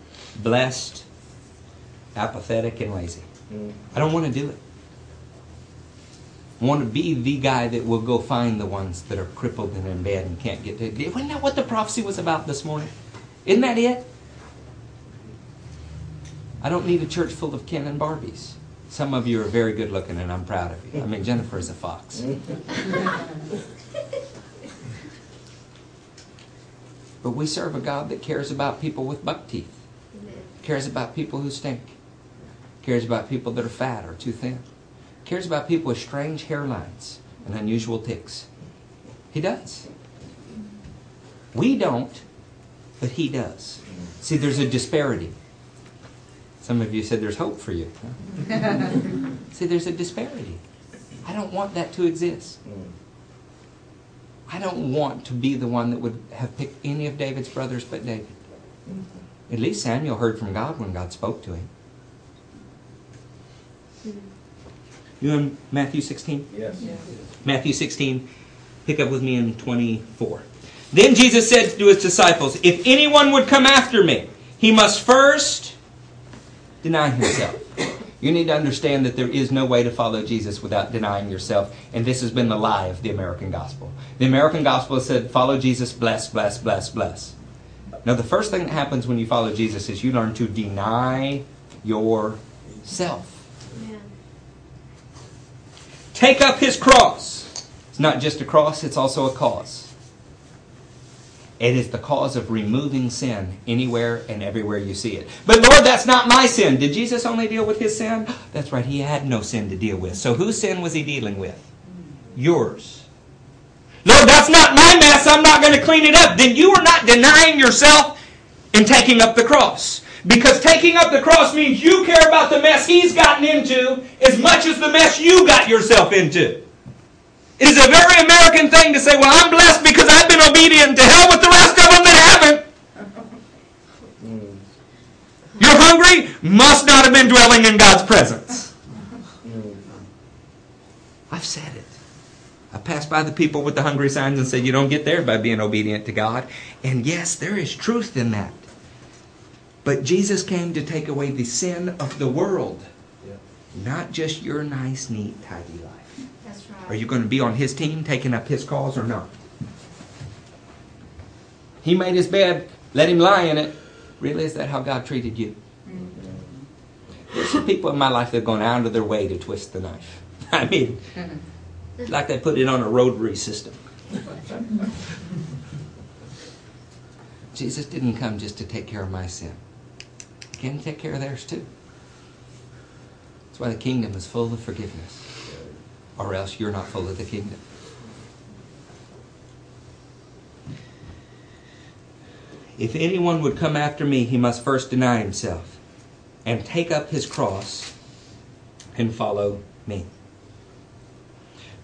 blessed, 0.42 1.04
apathetic, 2.16 2.80
and 2.80 2.94
lazy. 2.94 3.22
I 3.50 3.98
don't 3.98 4.12
want 4.12 4.26
to 4.26 4.32
do 4.32 4.50
it. 4.50 4.58
I 6.60 6.64
want 6.64 6.80
to 6.80 6.86
be 6.86 7.14
the 7.14 7.38
guy 7.38 7.68
that 7.68 7.86
will 7.86 8.00
go 8.00 8.18
find 8.18 8.60
the 8.60 8.66
ones 8.66 9.02
that 9.02 9.18
are 9.18 9.26
crippled 9.26 9.74
and 9.74 9.86
in 9.86 10.02
bed 10.02 10.26
and 10.26 10.40
can't 10.40 10.62
get 10.62 10.78
to. 10.78 10.86
Isn't 10.86 11.28
that 11.28 11.40
what 11.40 11.54
the 11.54 11.62
prophecy 11.62 12.02
was 12.02 12.18
about 12.18 12.46
this 12.46 12.64
morning? 12.64 12.88
Isn't 13.46 13.60
that 13.60 13.78
it? 13.78 14.04
I 16.60 16.68
don't 16.68 16.84
need 16.86 17.02
a 17.02 17.06
church 17.06 17.32
full 17.32 17.54
of 17.54 17.64
Ken 17.66 17.86
and 17.86 18.00
Barbies. 18.00 18.54
Some 18.90 19.14
of 19.14 19.28
you 19.28 19.40
are 19.40 19.44
very 19.44 19.72
good 19.72 19.92
looking, 19.92 20.18
and 20.18 20.32
I'm 20.32 20.44
proud 20.44 20.72
of 20.72 20.94
you. 20.94 21.00
I 21.02 21.06
mean, 21.06 21.22
Jennifer 21.22 21.58
is 21.58 21.70
a 21.70 21.74
fox. 21.74 22.24
but 27.22 27.30
we 27.30 27.46
serve 27.46 27.76
a 27.76 27.80
God 27.80 28.08
that 28.08 28.20
cares 28.22 28.50
about 28.50 28.80
people 28.80 29.04
with 29.04 29.24
buck 29.24 29.46
teeth, 29.46 29.72
cares 30.62 30.86
about 30.86 31.14
people 31.14 31.40
who 31.40 31.50
stink, 31.50 31.82
cares 32.88 33.04
about 33.04 33.28
people 33.28 33.52
that 33.52 33.62
are 33.62 33.68
fat 33.68 34.06
or 34.06 34.14
too 34.14 34.32
thin, 34.32 34.60
cares 35.26 35.44
about 35.44 35.68
people 35.68 35.88
with 35.88 35.98
strange 35.98 36.44
hairlines 36.44 37.18
and 37.44 37.54
unusual 37.54 37.98
ticks. 37.98 38.46
He 39.30 39.42
does. 39.42 39.88
We 41.52 41.76
don't, 41.76 42.22
but 42.98 43.10
He 43.10 43.28
does. 43.28 43.82
See, 44.22 44.38
there's 44.38 44.58
a 44.58 44.66
disparity. 44.66 45.34
Some 46.62 46.80
of 46.80 46.94
you 46.94 47.02
said 47.02 47.20
there's 47.20 47.36
hope 47.36 47.60
for 47.60 47.72
you. 47.72 47.92
See, 49.52 49.66
there's 49.66 49.86
a 49.86 49.92
disparity. 49.92 50.58
I 51.26 51.34
don't 51.34 51.52
want 51.52 51.74
that 51.74 51.92
to 51.92 52.06
exist. 52.06 52.58
I 54.50 54.58
don't 54.58 54.94
want 54.94 55.26
to 55.26 55.34
be 55.34 55.56
the 55.56 55.68
one 55.68 55.90
that 55.90 55.98
would 55.98 56.22
have 56.32 56.56
picked 56.56 56.82
any 56.86 57.06
of 57.06 57.18
David's 57.18 57.50
brothers 57.50 57.84
but 57.84 58.06
David. 58.06 58.28
At 59.52 59.58
least 59.58 59.82
Samuel 59.82 60.16
heard 60.16 60.38
from 60.38 60.54
God 60.54 60.80
when 60.80 60.94
God 60.94 61.12
spoke 61.12 61.42
to 61.42 61.52
him. 61.52 61.68
You 65.20 65.32
in 65.32 65.56
Matthew 65.72 66.00
16? 66.00 66.48
Yes. 66.56 66.80
yes. 66.80 66.98
Matthew 67.44 67.72
16. 67.72 68.28
Pick 68.86 69.00
up 69.00 69.10
with 69.10 69.22
me 69.22 69.36
in 69.36 69.54
24. 69.56 70.42
Then 70.92 71.14
Jesus 71.14 71.48
said 71.48 71.70
to 71.78 71.86
his 71.86 72.00
disciples, 72.00 72.58
If 72.62 72.86
anyone 72.86 73.32
would 73.32 73.48
come 73.48 73.66
after 73.66 74.02
me, 74.02 74.30
he 74.56 74.72
must 74.72 75.02
first 75.02 75.76
deny 76.82 77.10
himself. 77.10 77.56
You 78.20 78.32
need 78.32 78.46
to 78.46 78.54
understand 78.54 79.06
that 79.06 79.14
there 79.14 79.28
is 79.28 79.52
no 79.52 79.64
way 79.64 79.82
to 79.82 79.90
follow 79.90 80.24
Jesus 80.24 80.62
without 80.62 80.90
denying 80.90 81.30
yourself. 81.30 81.74
And 81.92 82.04
this 82.04 82.20
has 82.22 82.32
been 82.32 82.48
the 82.48 82.56
lie 82.56 82.86
of 82.86 83.02
the 83.02 83.10
American 83.10 83.50
gospel. 83.50 83.92
The 84.18 84.26
American 84.26 84.64
gospel 84.64 85.00
said, 85.00 85.30
follow 85.30 85.58
Jesus, 85.58 85.92
bless, 85.92 86.28
bless, 86.28 86.58
bless, 86.58 86.88
bless. 86.88 87.34
Now, 88.04 88.14
the 88.14 88.24
first 88.24 88.50
thing 88.50 88.64
that 88.64 88.72
happens 88.72 89.06
when 89.06 89.18
you 89.18 89.26
follow 89.26 89.54
Jesus 89.54 89.88
is 89.88 90.02
you 90.02 90.12
learn 90.12 90.34
to 90.34 90.48
deny 90.48 91.42
yourself. 91.84 93.37
Take 96.18 96.40
up 96.40 96.58
his 96.58 96.76
cross. 96.76 97.64
It's 97.90 98.00
not 98.00 98.18
just 98.18 98.40
a 98.40 98.44
cross, 98.44 98.82
it's 98.82 98.96
also 98.96 99.30
a 99.30 99.32
cause. 99.32 99.94
It 101.60 101.76
is 101.76 101.90
the 101.90 101.98
cause 101.98 102.34
of 102.34 102.50
removing 102.50 103.08
sin 103.08 103.56
anywhere 103.68 104.24
and 104.28 104.42
everywhere 104.42 104.78
you 104.78 104.94
see 104.94 105.16
it. 105.16 105.28
But 105.46 105.60
Lord, 105.60 105.86
that's 105.86 106.06
not 106.06 106.26
my 106.26 106.46
sin. 106.46 106.76
Did 106.80 106.92
Jesus 106.92 107.24
only 107.24 107.46
deal 107.46 107.64
with 107.64 107.78
his 107.78 107.96
sin? 107.96 108.26
That's 108.52 108.72
right, 108.72 108.84
he 108.84 108.98
had 108.98 109.28
no 109.28 109.42
sin 109.42 109.70
to 109.70 109.76
deal 109.76 109.96
with. 109.96 110.16
So 110.16 110.34
whose 110.34 110.60
sin 110.60 110.80
was 110.80 110.92
he 110.92 111.04
dealing 111.04 111.38
with? 111.38 111.56
Yours. 112.34 113.06
Lord, 114.04 114.28
that's 114.28 114.48
not 114.48 114.74
my 114.74 114.96
mess. 114.98 115.24
I'm 115.28 115.44
not 115.44 115.62
going 115.62 115.74
to 115.74 115.84
clean 115.84 116.04
it 116.04 116.16
up. 116.16 116.36
Then 116.36 116.56
you 116.56 116.72
are 116.72 116.82
not 116.82 117.06
denying 117.06 117.60
yourself 117.60 118.20
in 118.74 118.84
taking 118.84 119.20
up 119.20 119.36
the 119.36 119.44
cross. 119.44 120.02
Because 120.28 120.60
taking 120.60 120.94
up 120.96 121.10
the 121.10 121.22
cross 121.22 121.54
means 121.54 121.82
you 121.82 122.04
care 122.04 122.28
about 122.28 122.50
the 122.50 122.60
mess 122.60 122.86
he's 122.86 123.14
gotten 123.14 123.44
into 123.44 124.04
as 124.20 124.38
much 124.38 124.66
as 124.66 124.78
the 124.78 124.90
mess 124.90 125.18
you 125.18 125.46
got 125.46 125.68
yourself 125.68 126.12
into. 126.12 126.62
It 127.58 127.68
is 127.68 127.78
a 127.78 127.88
very 127.88 128.24
American 128.24 128.70
thing 128.70 128.92
to 128.92 129.00
say, 129.00 129.16
well, 129.16 129.32
I'm 129.32 129.50
blessed 129.50 129.82
because 129.82 130.06
I've 130.08 130.28
been 130.28 130.42
obedient. 130.42 130.96
To 130.98 131.02
hell 131.02 131.30
with 131.30 131.40
the 131.40 131.48
rest 131.48 131.78
of 131.78 131.84
them 131.90 132.04
that 132.04 132.18
haven't. 132.30 132.66
You're 135.60 135.76
hungry? 135.76 136.34
Must 136.42 136.86
not 136.86 137.04
have 137.04 137.14
been 137.14 137.28
dwelling 137.28 137.64
in 137.64 137.78
God's 137.78 138.02
presence. 138.02 138.74
I've 141.32 141.44
said 141.44 141.74
it. 141.74 141.84
I 142.72 142.78
passed 142.78 143.08
by 143.08 143.22
the 143.22 143.32
people 143.32 143.62
with 143.62 143.74
the 143.74 143.82
hungry 143.82 144.10
signs 144.10 144.38
and 144.38 144.46
said, 144.46 144.66
You 144.66 144.72
don't 144.72 144.90
get 144.90 145.06
there 145.06 145.22
by 145.22 145.38
being 145.38 145.58
obedient 145.58 146.04
to 146.04 146.12
God. 146.12 146.46
And 146.84 147.06
yes, 147.06 147.34
there 147.34 147.56
is 147.56 147.74
truth 147.74 148.14
in 148.14 148.30
that. 148.32 148.52
But 149.88 150.04
Jesus 150.04 150.42
came 150.42 150.74
to 150.74 150.84
take 150.84 151.08
away 151.08 151.30
the 151.30 151.44
sin 151.44 151.96
of 151.98 152.18
the 152.18 152.28
world, 152.28 152.84
not 153.74 154.12
just 154.12 154.42
your 154.42 154.62
nice, 154.62 155.08
neat, 155.08 155.42
tidy 155.42 155.78
life. 155.82 156.90
Are 156.90 156.94
you 156.94 157.06
going 157.06 157.22
to 157.22 157.28
be 157.28 157.40
on 157.40 157.54
his 157.54 157.72
team, 157.72 158.04
taking 158.04 158.34
up 158.34 158.48
his 158.48 158.64
cause, 158.64 158.98
or 158.98 159.04
not? 159.04 159.30
He 161.80 161.94
made 161.94 162.14
his 162.14 162.26
bed, 162.26 162.68
let 162.92 163.08
him 163.08 163.18
lie 163.18 163.44
in 163.44 163.56
it. 163.56 163.74
Really, 164.20 164.44
is 164.44 164.52
that 164.52 164.68
how 164.68 164.80
God 164.80 165.06
treated 165.06 165.38
you? 165.38 165.56
Mm-hmm. 165.88 167.34
There's 167.34 167.48
some 167.48 167.64
people 167.64 167.88
in 167.88 167.96
my 167.96 168.10
life 168.10 168.30
that 168.32 168.36
have 168.36 168.44
gone 168.44 168.60
out 168.60 168.84
of 168.84 168.92
their 168.92 169.02
way 169.02 169.26
to 169.26 169.38
twist 169.38 169.72
the 169.72 169.80
knife. 169.80 170.20
I 170.52 170.66
mean, 170.66 171.00
mm-hmm. 171.14 172.12
like 172.12 172.28
they 172.28 172.38
put 172.38 172.58
it 172.58 172.68
on 172.68 172.82
a 172.82 172.88
rotary 172.90 173.36
system. 173.36 173.72
Jesus 177.54 177.86
didn't 177.86 178.18
come 178.18 178.38
just 178.38 178.58
to 178.58 178.66
take 178.66 178.86
care 178.86 179.02
of 179.02 179.10
my 179.10 179.26
sin. 179.26 179.56
To 180.60 180.78
take 180.78 180.98
care 180.98 181.14
of 181.14 181.20
theirs 181.20 181.44
too. 181.44 181.64
That's 183.46 183.60
why 183.60 183.68
the 183.68 183.76
kingdom 183.76 184.14
is 184.14 184.26
full 184.26 184.52
of 184.52 184.60
forgiveness 184.60 185.24
or 186.18 186.34
else 186.34 186.58
you're 186.58 186.72
not 186.72 186.88
full 186.88 187.08
of 187.08 187.16
the 187.16 187.24
kingdom. 187.24 187.58
If 192.76 192.96
anyone 192.96 193.40
would 193.42 193.56
come 193.56 193.76
after 193.76 194.04
me, 194.04 194.24
he 194.24 194.36
must 194.36 194.64
first 194.64 194.90
deny 194.90 195.18
himself 195.18 195.78
and 196.44 196.64
take 196.64 196.90
up 196.90 197.10
his 197.10 197.24
cross 197.24 197.94
and 198.96 199.14
follow 199.14 199.62
me. 199.86 200.06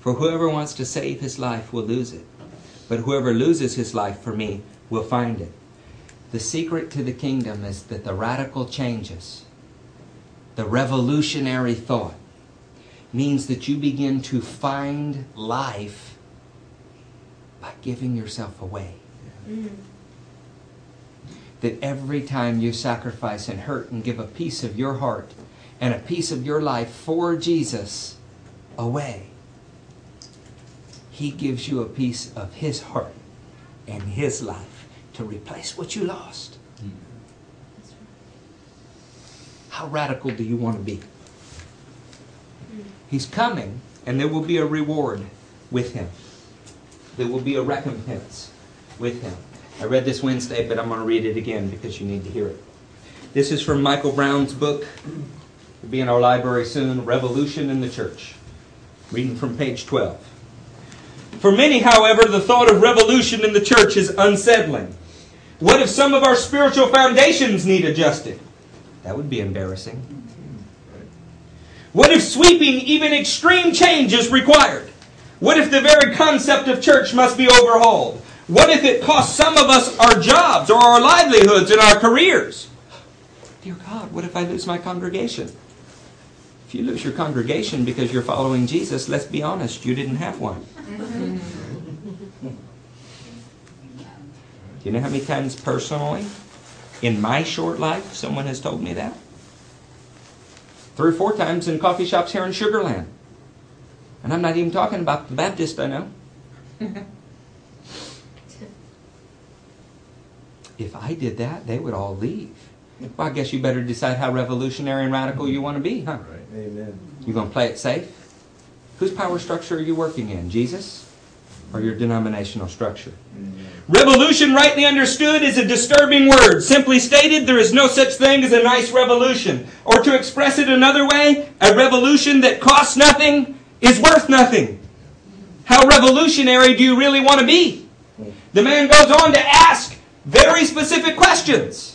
For 0.01 0.14
whoever 0.14 0.49
wants 0.49 0.75
to 0.75 0.85
save 0.85 1.20
his 1.20 1.39
life 1.39 1.72
will 1.72 1.85
lose 1.85 2.12
it, 2.12 2.27
but 2.89 3.01
whoever 3.01 3.33
loses 3.33 3.77
his 3.77 3.95
life 3.95 4.18
for 4.18 4.35
me 4.35 4.62
will 4.91 5.05
find 5.05 5.41
it. 5.41 5.53
The 6.35 6.41
secret 6.41 6.91
to 6.91 7.05
the 7.05 7.12
kingdom 7.12 7.64
is 7.64 7.85
that 7.85 8.03
the 8.03 8.12
radical 8.12 8.66
changes, 8.66 9.45
the 10.57 10.64
revolutionary 10.64 11.74
thought, 11.74 12.16
means 13.12 13.47
that 13.47 13.68
you 13.68 13.76
begin 13.76 14.20
to 14.22 14.41
find 14.41 15.26
life 15.37 16.18
by 17.61 17.70
giving 17.82 18.16
yourself 18.16 18.61
away. 18.61 18.95
Mm. 19.49 19.76
That 21.61 21.80
every 21.80 22.22
time 22.22 22.59
you 22.59 22.72
sacrifice 22.72 23.49
and 23.49 23.61
hurt 23.61 23.93
and 23.93 24.03
give 24.03 24.18
a 24.18 24.26
piece 24.26 24.64
of 24.64 24.76
your 24.76 24.95
heart 24.95 25.30
and 25.80 25.95
a 25.95 26.01
piece 26.01 26.32
of 26.32 26.45
your 26.45 26.61
life 26.61 26.91
for 26.91 27.37
Jesus 27.37 28.16
away, 28.76 29.26
He 31.12 31.30
gives 31.30 31.68
you 31.68 31.80
a 31.80 31.87
piece 31.87 32.35
of 32.35 32.55
His 32.55 32.82
heart 32.82 33.14
and 33.87 34.03
His 34.03 34.43
life 34.43 34.74
to 35.15 35.25
replace 35.25 35.77
what 35.77 35.97
you 35.97 36.05
lost. 36.05 36.57
Hmm. 36.81 36.91
How 39.71 39.87
radical 39.87 40.31
do 40.31 40.45
you 40.45 40.57
want 40.57 40.77
to 40.77 40.83
be? 40.83 40.97
Hmm. 42.71 42.83
He's 43.11 43.27
coming, 43.27 43.81
and 44.07 44.21
there 44.21 44.29
will 44.29 44.43
be 44.43 44.59
a 44.59 44.67
reward 44.67 45.23
with 45.71 45.95
him. 45.95 46.09
There 47.17 47.29
will 47.29 47.41
be 47.41 47.55
a 47.55 47.62
recompense 47.62 48.51
with 48.99 49.23
him. 49.23 49.37
I 49.81 49.85
read 49.85 50.05
this 50.05 50.23
Wednesday, 50.23 50.69
but 50.69 50.79
I'm 50.79 50.89
going 50.89 51.01
to 51.01 51.07
read 51.07 51.25
it 51.25 51.37
again 51.37 51.69
because 51.69 52.01
you 52.01 52.07
need 52.07 52.25
to 52.25 52.31
hear 52.31 52.49
it. 52.49 52.62
This 53.33 53.51
is 53.51 53.61
from 53.61 53.83
Michael 53.83 54.12
Brown's 54.12 54.55
book. 54.55 54.87
It'll 55.05 55.91
be 55.91 56.01
in 56.01 56.09
our 56.09 56.21
library 56.21 56.65
soon 56.65 57.05
Revolution 57.05 57.71
in 57.71 57.81
the 57.81 57.89
Church. 57.89 58.35
Reading 59.11 59.37
from 59.37 59.57
page 59.57 59.87
12. 59.87 60.31
For 61.41 61.53
many, 61.53 61.81
however, 61.81 62.25
the 62.25 62.41
thought 62.41 62.71
of 62.71 62.81
revolution 62.81 63.45
in 63.45 63.53
the 63.53 63.61
church 63.61 63.97
is 63.97 64.11
unsettling. 64.17 64.97
What 65.65 65.81
if 65.81 65.89
some 65.89 66.12
of 66.12 66.25
our 66.25 66.37
spiritual 66.37 66.89
foundations 66.89 67.65
need 67.65 67.87
adjusted? 67.87 68.39
That 69.03 69.17
would 69.17 69.31
be 69.31 69.41
embarrassing. 69.41 69.97
What 71.95 72.11
if 72.11 72.23
sweeping, 72.23 72.83
even 72.83 73.15
extreme 73.15 73.73
change 73.73 74.12
is 74.12 74.31
required? 74.31 74.91
What 75.41 75.57
if 75.57 75.71
the 75.71 75.81
very 75.81 76.15
concept 76.15 76.69
of 76.69 76.83
church 76.83 77.15
must 77.15 77.39
be 77.39 77.49
overhauled? 77.49 78.21
What 78.47 78.69
if 78.69 78.85
it 78.85 79.03
costs 79.03 79.35
some 79.35 79.57
of 79.57 79.71
us 79.71 79.99
our 79.99 80.21
jobs 80.21 80.69
or 80.69 80.77
our 80.77 81.01
livelihoods 81.01 81.71
and 81.71 81.81
our 81.81 81.99
careers? 81.99 82.69
Dear 83.62 83.77
God, 83.87 84.12
what 84.12 84.25
if 84.25 84.37
I 84.37 84.43
lose 84.43 84.67
my 84.67 84.77
congregation? 84.77 85.51
If 86.69 86.75
you 86.75 86.83
lose 86.83 87.03
your 87.03 87.15
congregation 87.15 87.87
because 87.87 88.12
you're 88.12 88.21
following 88.21 88.67
Jesus, 88.67 89.09
let's 89.09 89.25
be 89.25 89.43
honest, 89.43 89.87
you 89.87 89.95
didn't 89.95 90.17
have 90.17 90.41
one. 90.41 90.67
Do 94.85 94.91
you 94.91 94.97
know 94.97 95.01
how 95.01 95.09
many 95.09 95.24
times 95.24 95.57
personally, 95.57 96.26
in 97.01 97.18
my 97.18 97.43
short 97.43 97.80
life, 97.80 98.12
someone 98.12 98.45
has 98.45 98.61
told 98.61 98.82
me 98.82 98.93
that? 98.93 99.14
Three 100.95 101.09
or 101.09 101.14
four 101.14 101.35
times 101.35 101.66
in 101.68 101.78
coffee 101.78 102.05
shops 102.05 102.32
here 102.32 102.45
in 102.45 102.53
Sugar 102.53 102.82
Land. 102.82 103.09
And 104.22 104.35
I'm 104.35 104.43
not 104.43 104.59
even 104.59 104.70
talking 104.70 105.01
about 105.01 105.28
the 105.30 105.35
Baptist 105.35 105.80
I 105.80 105.87
know. 105.87 106.11
if 110.78 110.95
I 110.95 111.14
did 111.14 111.39
that, 111.39 111.66
they 111.66 111.78
would 111.78 111.95
all 111.95 112.14
leave. 112.14 112.55
Well, 113.16 113.28
I 113.28 113.30
guess 113.30 113.55
you 113.55 113.62
better 113.62 113.82
decide 113.82 114.18
how 114.18 114.32
revolutionary 114.32 115.05
and 115.05 115.12
radical 115.14 115.49
you 115.49 115.62
want 115.62 115.78
to 115.78 115.82
be, 115.82 116.03
huh? 116.03 116.18
Right. 116.18 116.41
Amen. 116.59 116.99
You 117.26 117.32
going 117.32 117.49
to 117.49 117.53
play 117.55 117.68
it 117.68 117.78
safe? 117.78 118.37
Whose 118.99 119.14
power 119.14 119.39
structure 119.39 119.78
are 119.78 119.80
you 119.80 119.95
working 119.95 120.28
in? 120.28 120.51
Jesus 120.51 121.04
or 121.75 121.81
your 121.81 121.95
denominational 121.95 122.68
structure? 122.68 123.11
Mm-hmm. 123.37 123.93
Revolution, 123.93 124.55
rightly 124.55 124.87
understood, 124.87 125.43
is 125.43 125.59
a 125.59 125.66
disturbing 125.66 126.29
word. 126.29 126.61
Simply 126.61 126.99
stated, 126.99 127.47
there 127.47 127.59
is 127.59 127.75
no 127.75 127.87
such 127.87 128.14
thing 128.14 128.43
as 128.45 128.53
a 128.53 128.62
nice 128.62 128.91
revolution. 128.93 129.66
Or 129.85 130.01
to 130.01 130.14
express 130.14 130.59
it 130.59 130.70
another 130.70 131.07
way, 131.07 131.51
a 131.61 131.75
revolution 131.75 132.41
that 132.43 132.61
costs 132.61 132.97
nothing 132.97 133.59
is 133.83 134.01
worth 134.01 134.31
nothing. 134.31 134.81
How 135.64 135.87
revolutionary 135.87 136.75
do 136.75 136.85
you 136.85 136.97
really 136.97 137.20
want 137.20 137.41
to 137.41 137.47
be? 137.47 137.87
The 138.53 138.62
man 138.62 138.89
goes 138.89 139.11
on 139.11 139.33
to 139.33 139.41
ask 139.41 139.99
very 140.25 140.64
specific 140.64 141.16
questions. 141.16 141.91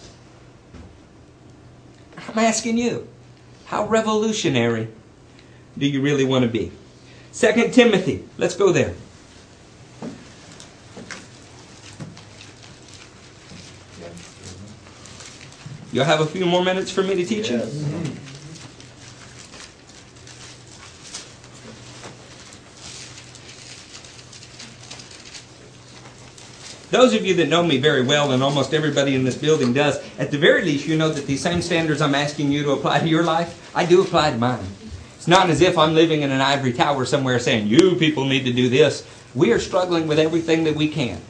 I'm 2.17 2.37
asking 2.37 2.77
you, 2.77 3.07
how 3.65 3.87
revolutionary 3.87 4.89
do 5.77 5.87
you 5.87 6.01
really 6.01 6.25
want 6.25 6.43
to 6.43 6.49
be? 6.49 6.71
Second 7.31 7.73
Timothy, 7.73 8.25
let's 8.37 8.55
go 8.55 8.71
there. 8.71 8.93
You'll 15.91 16.05
have 16.05 16.21
a 16.21 16.25
few 16.25 16.45
more 16.45 16.63
minutes 16.63 16.91
for 16.91 17.01
me 17.01 17.15
to 17.15 17.25
teach 17.25 17.49
you? 17.49 17.57
Yes. 17.57 18.19
Those 26.91 27.13
of 27.13 27.23
you 27.23 27.35
that 27.35 27.49
know 27.49 27.63
me 27.63 27.77
very 27.77 28.01
well, 28.01 28.31
and 28.31 28.41
almost 28.41 28.73
everybody 28.73 29.13
in 29.13 29.23
this 29.23 29.37
building 29.37 29.73
does, 29.73 29.99
at 30.17 30.31
the 30.31 30.39
very 30.39 30.63
least, 30.63 30.87
you 30.87 30.97
know 30.97 31.09
that 31.09 31.27
these 31.27 31.41
same 31.41 31.61
standards 31.61 32.01
I'm 32.01 32.15
asking 32.15 32.51
you 32.51 32.63
to 32.63 32.71
apply 32.71 32.99
to 32.99 33.07
your 33.07 33.23
life, 33.23 33.71
I 33.75 33.85
do 33.85 34.01
apply 34.01 34.31
to 34.31 34.37
mine. 34.37 34.65
It's 35.15 35.27
not 35.27 35.51
as 35.51 35.61
if 35.61 35.77
I'm 35.77 35.93
living 35.93 36.23
in 36.23 36.31
an 36.31 36.41
ivory 36.41 36.73
tower 36.73 37.05
somewhere 37.05 37.37
saying, 37.37 37.67
you 37.67 37.95
people 37.95 38.25
need 38.25 38.45
to 38.45 38.53
do 38.53 38.69
this. 38.69 39.05
We 39.35 39.51
are 39.51 39.59
struggling 39.59 40.07
with 40.07 40.17
everything 40.17 40.63
that 40.63 40.75
we 40.75 40.87
can. 40.87 41.21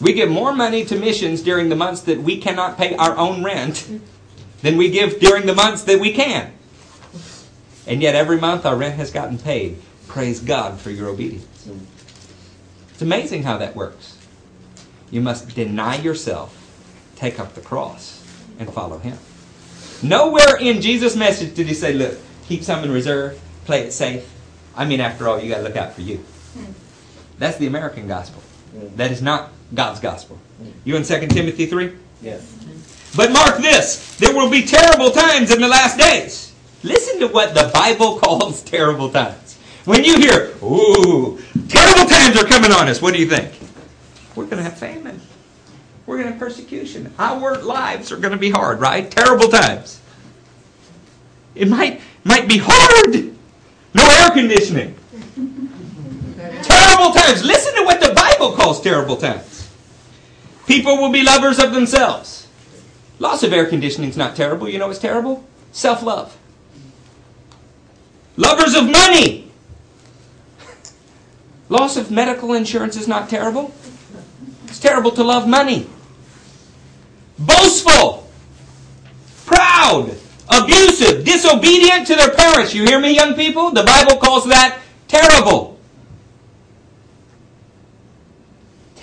We 0.00 0.12
give 0.12 0.30
more 0.30 0.52
money 0.52 0.84
to 0.84 0.96
missions 0.98 1.42
during 1.42 1.68
the 1.68 1.76
months 1.76 2.02
that 2.02 2.20
we 2.20 2.38
cannot 2.38 2.76
pay 2.76 2.94
our 2.96 3.16
own 3.16 3.42
rent 3.42 3.88
than 4.62 4.76
we 4.76 4.90
give 4.90 5.20
during 5.20 5.46
the 5.46 5.54
months 5.54 5.84
that 5.84 6.00
we 6.00 6.12
can. 6.12 6.52
And 7.86 8.02
yet 8.02 8.14
every 8.14 8.38
month 8.38 8.66
our 8.66 8.76
rent 8.76 8.96
has 8.96 9.10
gotten 9.10 9.38
paid. 9.38 9.78
Praise 10.08 10.40
God 10.40 10.80
for 10.80 10.90
your 10.90 11.08
obedience. 11.08 11.68
It's 12.90 13.02
amazing 13.02 13.44
how 13.44 13.58
that 13.58 13.76
works. 13.76 14.18
You 15.10 15.20
must 15.20 15.54
deny 15.54 15.96
yourself, 15.96 16.54
take 17.14 17.38
up 17.38 17.54
the 17.54 17.60
cross, 17.60 18.24
and 18.58 18.72
follow 18.72 18.98
Him. 18.98 19.18
Nowhere 20.02 20.56
in 20.58 20.80
Jesus' 20.80 21.16
message 21.16 21.54
did 21.54 21.68
He 21.68 21.74
say, 21.74 21.92
look, 21.92 22.18
keep 22.46 22.62
some 22.62 22.84
in 22.84 22.90
reserve, 22.90 23.40
play 23.64 23.82
it 23.82 23.92
safe. 23.92 24.28
I 24.74 24.84
mean, 24.84 25.00
after 25.00 25.28
all, 25.28 25.40
you 25.40 25.48
got 25.48 25.58
to 25.58 25.62
look 25.62 25.76
out 25.76 25.94
for 25.94 26.02
you. 26.02 26.24
That's 27.38 27.56
the 27.56 27.66
American 27.66 28.08
gospel. 28.08 28.42
That 28.96 29.10
is 29.10 29.22
not 29.22 29.52
God's 29.74 30.00
gospel. 30.00 30.38
You 30.84 30.96
in 30.96 31.02
2 31.02 31.26
Timothy 31.28 31.66
3? 31.66 31.92
Yes. 32.22 32.52
But 33.16 33.32
mark 33.32 33.58
this 33.58 34.16
there 34.16 34.34
will 34.34 34.50
be 34.50 34.64
terrible 34.64 35.10
times 35.10 35.50
in 35.50 35.60
the 35.60 35.68
last 35.68 35.98
days. 35.98 36.52
Listen 36.82 37.18
to 37.20 37.28
what 37.28 37.54
the 37.54 37.70
Bible 37.72 38.18
calls 38.22 38.62
terrible 38.62 39.10
times. 39.10 39.58
When 39.84 40.04
you 40.04 40.16
hear, 40.18 40.54
ooh, 40.62 41.38
terrible 41.68 42.10
times 42.10 42.36
are 42.36 42.46
coming 42.46 42.72
on 42.72 42.88
us, 42.88 43.00
what 43.00 43.14
do 43.14 43.20
you 43.20 43.28
think? 43.28 43.52
We're 44.34 44.44
going 44.44 44.58
to 44.58 44.64
have 44.64 44.78
famine. 44.78 45.20
We're 46.06 46.16
going 46.16 46.26
to 46.26 46.32
have 46.32 46.40
persecution. 46.40 47.12
Our 47.18 47.58
lives 47.62 48.12
are 48.12 48.16
going 48.16 48.32
to 48.32 48.38
be 48.38 48.50
hard, 48.50 48.80
right? 48.80 49.10
Terrible 49.10 49.48
times. 49.48 50.00
It 51.54 51.68
might, 51.68 52.00
might 52.24 52.48
be 52.48 52.58
hard. 52.58 53.34
No 53.94 54.08
air 54.20 54.30
conditioning. 54.30 54.94
terrible 56.62 57.12
times. 57.12 57.44
Listen 57.44 57.74
to 57.76 57.84
what 57.84 58.00
the 58.00 58.12
Bible 58.14 58.52
calls 58.52 58.80
terrible 58.80 59.16
times. 59.16 59.55
People 60.66 60.96
will 60.98 61.10
be 61.10 61.22
lovers 61.22 61.58
of 61.58 61.72
themselves. 61.72 62.46
Loss 63.18 63.42
of 63.44 63.52
air 63.52 63.66
conditioning 63.66 64.10
is 64.10 64.16
not 64.16 64.36
terrible. 64.36 64.68
You 64.68 64.78
know 64.78 64.88
what's 64.88 64.98
terrible? 64.98 65.44
Self 65.72 66.02
love. 66.02 66.36
Lovers 68.36 68.74
of 68.74 68.90
money. 68.90 69.50
Loss 71.68 71.96
of 71.96 72.10
medical 72.10 72.52
insurance 72.52 72.96
is 72.96 73.08
not 73.08 73.28
terrible. 73.28 73.72
It's 74.66 74.78
terrible 74.78 75.10
to 75.12 75.24
love 75.24 75.48
money. 75.48 75.88
Boastful. 77.38 78.28
Proud. 79.46 80.16
Abusive. 80.48 81.24
Disobedient 81.24 82.06
to 82.08 82.14
their 82.14 82.30
parents. 82.30 82.74
You 82.74 82.84
hear 82.84 83.00
me, 83.00 83.14
young 83.14 83.34
people? 83.34 83.70
The 83.70 83.84
Bible 83.84 84.16
calls 84.16 84.46
that 84.48 84.78
terrible. 85.08 85.75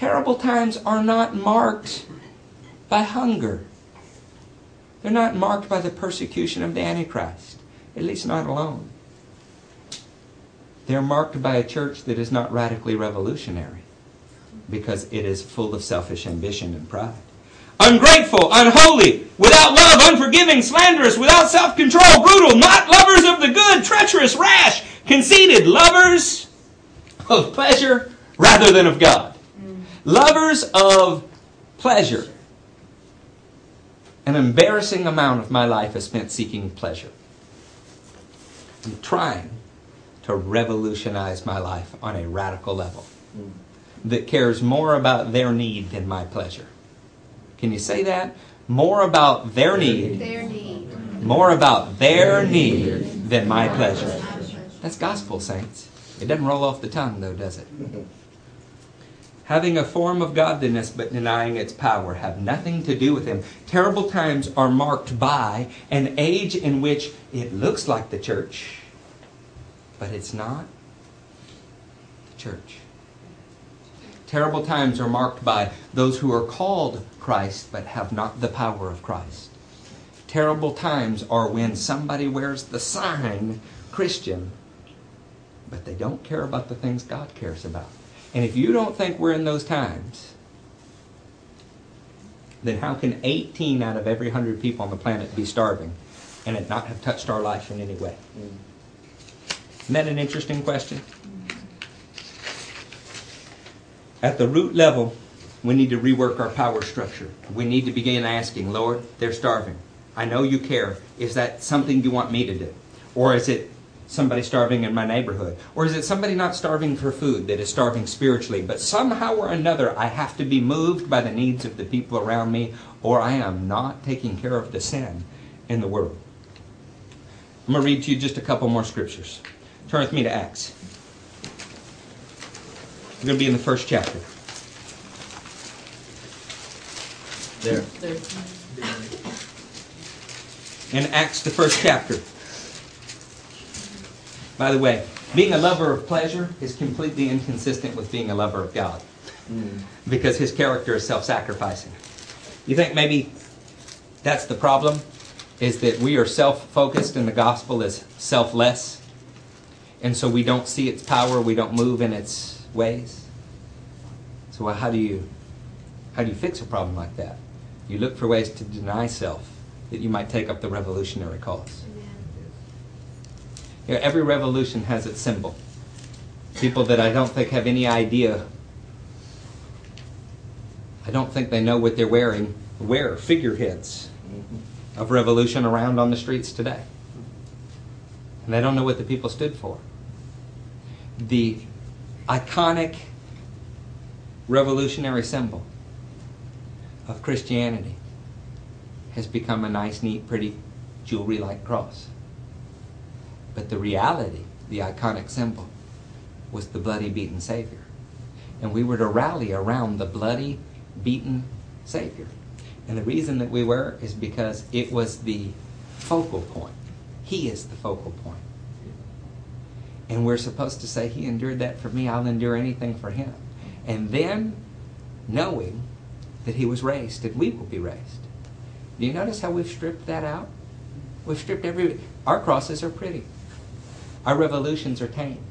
Terrible 0.04 0.36
times 0.36 0.76
are 0.86 1.02
not 1.02 1.34
marked 1.34 2.06
by 2.90 3.04
hunger. 3.04 3.64
They're 5.02 5.14
not 5.14 5.34
marked 5.34 5.70
by 5.70 5.80
the 5.80 5.90
persecution 5.90 6.62
of 6.62 6.74
the 6.74 6.82
Antichrist, 6.82 7.62
at 7.96 8.04
least 8.04 8.28
not 8.28 8.46
alone. 8.46 8.90
They're 10.88 11.02
marked 11.02 11.42
by 11.42 11.56
a 11.56 11.64
church 11.64 12.04
that 12.04 12.20
is 12.20 12.34
not 12.34 12.52
radically 12.52 12.96
revolutionary 12.96 13.84
because 14.70 15.06
it 15.06 15.24
is 15.24 15.42
full 15.42 15.74
of 15.74 15.82
selfish 15.82 16.28
ambition 16.28 16.74
and 16.76 16.90
pride. 16.90 17.16
Ungrateful, 17.80 18.50
unholy, 18.52 19.26
without 19.38 19.74
love, 19.74 20.02
unforgiving, 20.02 20.62
slanderous, 20.62 21.18
without 21.18 21.50
self 21.50 21.78
control, 21.78 22.22
brutal, 22.22 22.58
not 22.58 22.90
lovers 22.90 23.24
of 23.24 23.40
the 23.40 23.54
good, 23.54 23.86
treacherous, 23.86 24.36
rash, 24.36 24.84
conceited, 25.06 25.66
lovers 25.66 26.50
of 27.30 27.54
pleasure 27.54 28.12
rather 28.38 28.70
than 28.74 28.86
of 28.86 29.00
God. 29.00 29.33
Lovers 30.06 30.64
of 30.74 31.24
pleasure. 31.78 32.28
An 34.26 34.36
embarrassing 34.36 35.08
amount 35.08 35.42
of 35.42 35.52
my 35.52 35.66
life 35.66 35.96
is 35.96 36.06
spent 36.06 36.32
seeking 36.32 36.70
pleasure. 36.70 37.12
I'm 38.86 39.00
trying 39.02 39.50
to 40.24 40.36
revolutionize 40.36 41.46
my 41.46 41.58
life 41.58 41.96
on 42.04 42.16
a 42.16 42.28
radical 42.28 42.76
level 42.76 43.06
that 44.04 44.28
cares 44.28 44.62
more 44.62 44.96
about 44.96 45.32
their 45.32 45.54
need 45.54 45.92
than 45.92 46.08
my 46.08 46.26
pleasure. 46.26 46.68
Can 47.58 47.72
you 47.72 47.80
say 47.80 48.04
that? 48.04 48.36
More 48.68 49.02
about 49.02 49.56
their 49.56 49.78
need. 49.78 50.20
Their 50.20 50.44
need. 50.44 50.90
More 51.22 51.52
about 51.52 52.00
their 52.00 52.46
need 52.46 53.30
than 53.30 53.48
my 53.48 53.70
pleasure. 53.70 54.22
That's 54.82 54.98
gospel, 54.98 55.40
saints. 55.40 55.90
It 56.20 56.28
doesn't 56.28 56.46
roll 56.46 56.66
off 56.66 56.82
the 56.82 56.90
tongue, 56.90 57.22
though, 57.22 57.34
does 57.34 57.58
it? 57.58 57.68
Having 59.54 59.78
a 59.78 59.84
form 59.84 60.24
of 60.24 60.34
godliness 60.34 60.90
but 60.90 61.14
denying 61.14 61.58
its 61.58 61.72
power 61.72 62.16
have 62.16 62.42
nothing 62.42 62.82
to 62.86 62.98
do 62.98 63.14
with 63.14 63.28
him. 63.28 63.44
Terrible 63.68 64.10
times 64.10 64.52
are 64.58 64.68
marked 64.68 65.20
by 65.20 65.68
an 65.92 66.16
age 66.18 66.56
in 66.56 66.82
which 66.82 67.12
it 67.32 67.54
looks 67.54 67.88
like 67.88 68.10
the 68.10 68.18
church, 68.18 68.80
but 70.00 70.10
it's 70.10 70.34
not 70.34 70.66
the 72.32 72.42
church. 72.42 72.80
Terrible 74.26 74.66
times 74.66 75.00
are 75.00 75.08
marked 75.08 75.46
by 75.46 75.70
those 75.94 76.18
who 76.18 76.34
are 76.34 76.48
called 76.48 77.06
Christ 77.20 77.72
but 77.72 77.86
have 77.86 78.12
not 78.12 78.42
the 78.42 78.48
power 78.48 78.90
of 78.90 79.04
Christ. 79.04 79.52
Terrible 80.26 80.74
times 80.74 81.24
are 81.30 81.48
when 81.48 81.76
somebody 81.76 82.28
wears 82.28 82.64
the 82.64 82.80
sign 82.80 83.62
Christian, 83.92 84.50
but 85.70 85.86
they 85.86 85.94
don't 85.94 86.24
care 86.24 86.42
about 86.42 86.70
the 86.70 86.76
things 86.76 87.04
God 87.04 87.36
cares 87.36 87.64
about. 87.64 87.90
And 88.34 88.44
if 88.44 88.56
you 88.56 88.74
don't 88.74 88.96
think 88.96 89.20
we're 89.20 89.34
in 89.34 89.46
those 89.46 89.64
times, 89.64 90.34
then 92.64 92.80
how 92.80 92.96
can 92.96 93.20
18 93.24 93.84
out 93.84 93.98
of 93.98 94.08
every 94.08 94.28
100 94.28 94.62
people 94.62 94.84
on 94.84 94.90
the 94.90 94.98
planet 94.98 95.36
be 95.36 95.46
starving 95.46 95.94
and 96.46 96.58
it 96.58 96.70
not 96.70 96.88
have 96.88 97.02
touched 97.02 97.30
our 97.30 97.42
life 97.42 97.70
in 97.70 97.80
any 97.80 97.96
way? 97.96 98.16
Mm. 98.38 98.52
Isn't 99.82 99.94
that 99.94 100.08
an 100.08 100.18
interesting 100.18 100.64
question? 100.64 101.02
At 104.22 104.38
the 104.38 104.48
root 104.48 104.74
level, 104.74 105.14
we 105.64 105.74
need 105.74 105.90
to 105.90 106.00
rework 106.00 106.40
our 106.40 106.50
power 106.50 106.82
structure. 106.82 107.30
We 107.54 107.66
need 107.66 107.86
to 107.86 107.92
begin 107.92 108.24
asking, 108.24 108.72
Lord, 108.72 109.04
they're 109.20 109.34
starving. 109.34 109.76
I 110.16 110.26
know 110.26 110.44
you 110.44 110.60
care. 110.60 110.98
Is 111.20 111.34
that 111.34 111.62
something 111.62 112.04
you 112.04 112.12
want 112.12 112.32
me 112.32 112.46
to 112.46 112.58
do? 112.58 112.74
Or 113.16 113.36
is 113.36 113.50
it 113.50 113.70
somebody 114.08 114.42
starving 114.42 114.84
in 114.84 114.94
my 114.94 115.06
neighborhood? 115.06 115.58
Or 115.76 115.86
is 115.86 115.96
it 115.96 116.04
somebody 116.04 116.36
not 116.36 116.56
starving 116.56 116.96
for 116.96 117.12
food 117.12 117.48
that 117.48 117.60
is 117.60 117.70
starving 117.70 118.08
spiritually? 118.08 118.62
But 118.62 118.80
somehow 118.80 119.36
or 119.36 119.50
another, 119.50 119.98
I 119.98 120.08
have 120.08 120.38
to 120.38 120.46
be 120.46 120.62
moved 120.62 121.10
by 121.10 121.22
the 121.22 121.32
needs 121.32 121.66
of 121.66 121.78
the 121.78 121.86
people 121.86 122.18
around 122.18 122.52
me, 122.52 122.74
or 123.02 123.22
I 123.22 123.34
am 123.34 123.68
not 123.68 124.04
taking 124.04 124.38
care 124.38 124.58
of 124.58 124.72
the 124.72 124.80
sin 124.80 125.26
in 125.70 125.82
the 125.82 125.88
world. 125.88 126.18
I'm 127.68 127.74
going 127.74 127.84
to 127.84 127.86
read 127.86 128.04
to 128.04 128.12
you 128.12 128.20
just 128.20 128.38
a 128.38 128.42
couple 128.42 128.68
more 128.68 128.84
scriptures. 128.84 129.42
Turn 129.88 130.02
with 130.02 130.12
me 130.12 130.24
to 130.24 130.32
Acts. 130.32 130.74
We're 133.20 133.28
going 133.28 133.40
to 133.40 133.40
be 133.40 133.48
in 133.48 133.54
the 133.54 133.60
first 133.60 133.88
chapter. 133.88 134.20
There. 137.62 137.84
In 140.92 141.10
Acts, 141.14 141.44
the 141.44 141.50
first 141.50 141.80
chapter. 141.80 142.20
By 144.58 144.72
the 144.72 144.80
way, 144.80 145.06
being 145.36 145.54
a 145.54 145.58
lover 145.58 145.92
of 145.92 146.06
pleasure 146.08 146.54
is 146.62 146.76
completely 146.76 147.30
inconsistent 147.30 147.96
with 147.96 148.12
being 148.12 148.30
a 148.30 148.36
lover 148.36 148.64
of 148.64 148.74
God 148.74 149.02
mm. 149.52 149.80
because 150.08 150.38
his 150.38 150.52
character 150.52 150.96
is 150.96 151.06
self 151.06 151.24
sacrificing. 151.24 151.92
You 152.68 152.76
think 152.76 152.94
maybe 152.94 153.32
that's 154.22 154.46
the 154.46 154.56
problem? 154.56 155.00
Is 155.60 155.82
that 155.82 156.00
we 156.00 156.18
are 156.18 156.26
self 156.26 156.68
focused 156.70 157.16
and 157.16 157.28
the 157.28 157.32
gospel 157.32 157.82
is 157.82 158.04
selfless? 158.18 159.02
And 160.02 160.16
so 160.16 160.30
we 160.30 160.44
don't 160.44 160.68
see 160.68 160.90
its 160.90 161.02
power, 161.02 161.40
we 161.42 161.56
don't 161.56 161.74
move 161.74 162.02
in 162.02 162.14
its 162.14 162.66
ways. 162.74 163.26
So 164.52 164.68
how 164.68 164.92
do 164.92 164.98
you 164.98 165.28
how 166.16 166.24
do 166.24 166.30
you 166.30 166.36
fix 166.36 166.62
a 166.62 166.66
problem 166.66 166.96
like 166.96 167.16
that? 167.18 167.38
You 167.88 167.98
look 167.98 168.18
for 168.18 168.28
ways 168.28 168.50
to 168.52 168.64
deny 168.64 169.08
self 169.08 169.50
that 169.90 170.00
you 170.00 170.10
might 170.10 170.30
take 170.30 170.50
up 170.50 170.62
the 170.62 170.70
revolutionary 170.70 171.40
cause. 171.40 171.84
You 173.88 173.96
know, 173.96 174.00
every 174.02 174.22
revolution 174.22 174.84
has 174.86 175.06
its 175.06 175.20
symbol. 175.20 175.56
People 176.56 176.84
that 176.86 177.00
I 177.00 177.12
don't 177.12 177.30
think 177.30 177.50
have 177.50 177.68
any 177.68 177.86
idea, 177.86 178.46
I 181.06 181.12
don't 181.12 181.32
think 181.34 181.50
they 181.50 181.62
know 181.62 181.78
what 181.78 181.98
they're 181.98 182.08
wearing, 182.08 182.54
wear 182.80 183.18
figureheads 183.18 184.10
mm-hmm. 184.28 185.02
of 185.02 185.12
revolution 185.12 185.66
around 185.66 186.00
on 186.00 186.12
the 186.12 186.18
streets 186.18 186.52
today. 186.54 186.84
And 188.46 188.54
they 188.54 188.62
don't 188.62 188.76
know 188.76 188.84
what 188.84 188.98
the 188.98 189.04
people 189.04 189.30
stood 189.30 189.56
for. 189.56 189.80
The 191.18 191.60
iconic 192.28 192.96
revolutionary 194.48 195.24
symbol 195.24 195.66
of 197.08 197.22
Christianity 197.22 197.96
has 199.16 199.28
become 199.28 199.64
a 199.64 199.70
nice, 199.70 200.02
neat, 200.04 200.28
pretty 200.28 200.56
jewelry 201.06 201.38
like 201.38 201.64
cross. 201.64 202.08
But 203.56 203.70
the 203.70 203.78
reality, 203.78 204.44
the 204.70 204.80
iconic 204.80 205.30
symbol, 205.30 205.68
was 206.52 206.68
the 206.68 206.80
bloody, 206.80 207.10
beaten 207.10 207.40
Savior. 207.40 207.80
And 208.62 208.74
we 208.74 208.84
were 208.84 208.98
to 208.98 209.08
rally 209.08 209.52
around 209.52 209.98
the 209.98 210.06
bloody, 210.06 210.60
beaten 211.04 211.44
Savior. 211.86 212.28
And 212.88 212.98
the 212.98 213.04
reason 213.04 213.40
that 213.40 213.50
we 213.50 213.64
were 213.64 213.98
is 214.02 214.14
because 214.14 214.64
it 214.72 214.92
was 214.92 215.20
the 215.20 215.50
focal 215.98 216.42
point. 216.42 216.74
He 217.24 217.50
is 217.50 217.66
the 217.66 217.76
focal 217.76 218.12
point. 218.24 218.38
And 220.10 220.26
we're 220.26 220.38
supposed 220.38 220.82
to 220.82 220.88
say, 220.88 221.08
He 221.08 221.26
endured 221.26 221.60
that 221.60 221.80
for 221.80 221.90
me, 221.90 222.08
I'll 222.08 222.28
endure 222.28 222.56
anything 222.56 222.96
for 222.96 223.12
Him. 223.12 223.34
And 223.88 224.10
then 224.10 224.56
knowing 225.28 225.82
that 226.46 226.56
He 226.56 226.66
was 226.66 226.84
raised 226.84 227.26
and 227.26 227.36
we 227.36 227.50
will 227.50 227.66
be 227.66 227.80
raised. 227.80 228.22
Do 229.00 229.06
you 229.06 229.14
notice 229.14 229.42
how 229.42 229.52
we've 229.52 229.68
stripped 229.68 230.06
that 230.06 230.24
out? 230.24 230.50
We've 231.26 231.40
stripped 231.40 231.66
every. 231.66 232.00
Our 232.28 232.42
crosses 232.42 232.84
are 232.84 232.90
pretty. 232.90 233.24
Our 234.26 234.36
revolutions 234.36 235.02
are 235.02 235.08
tame. 235.08 235.44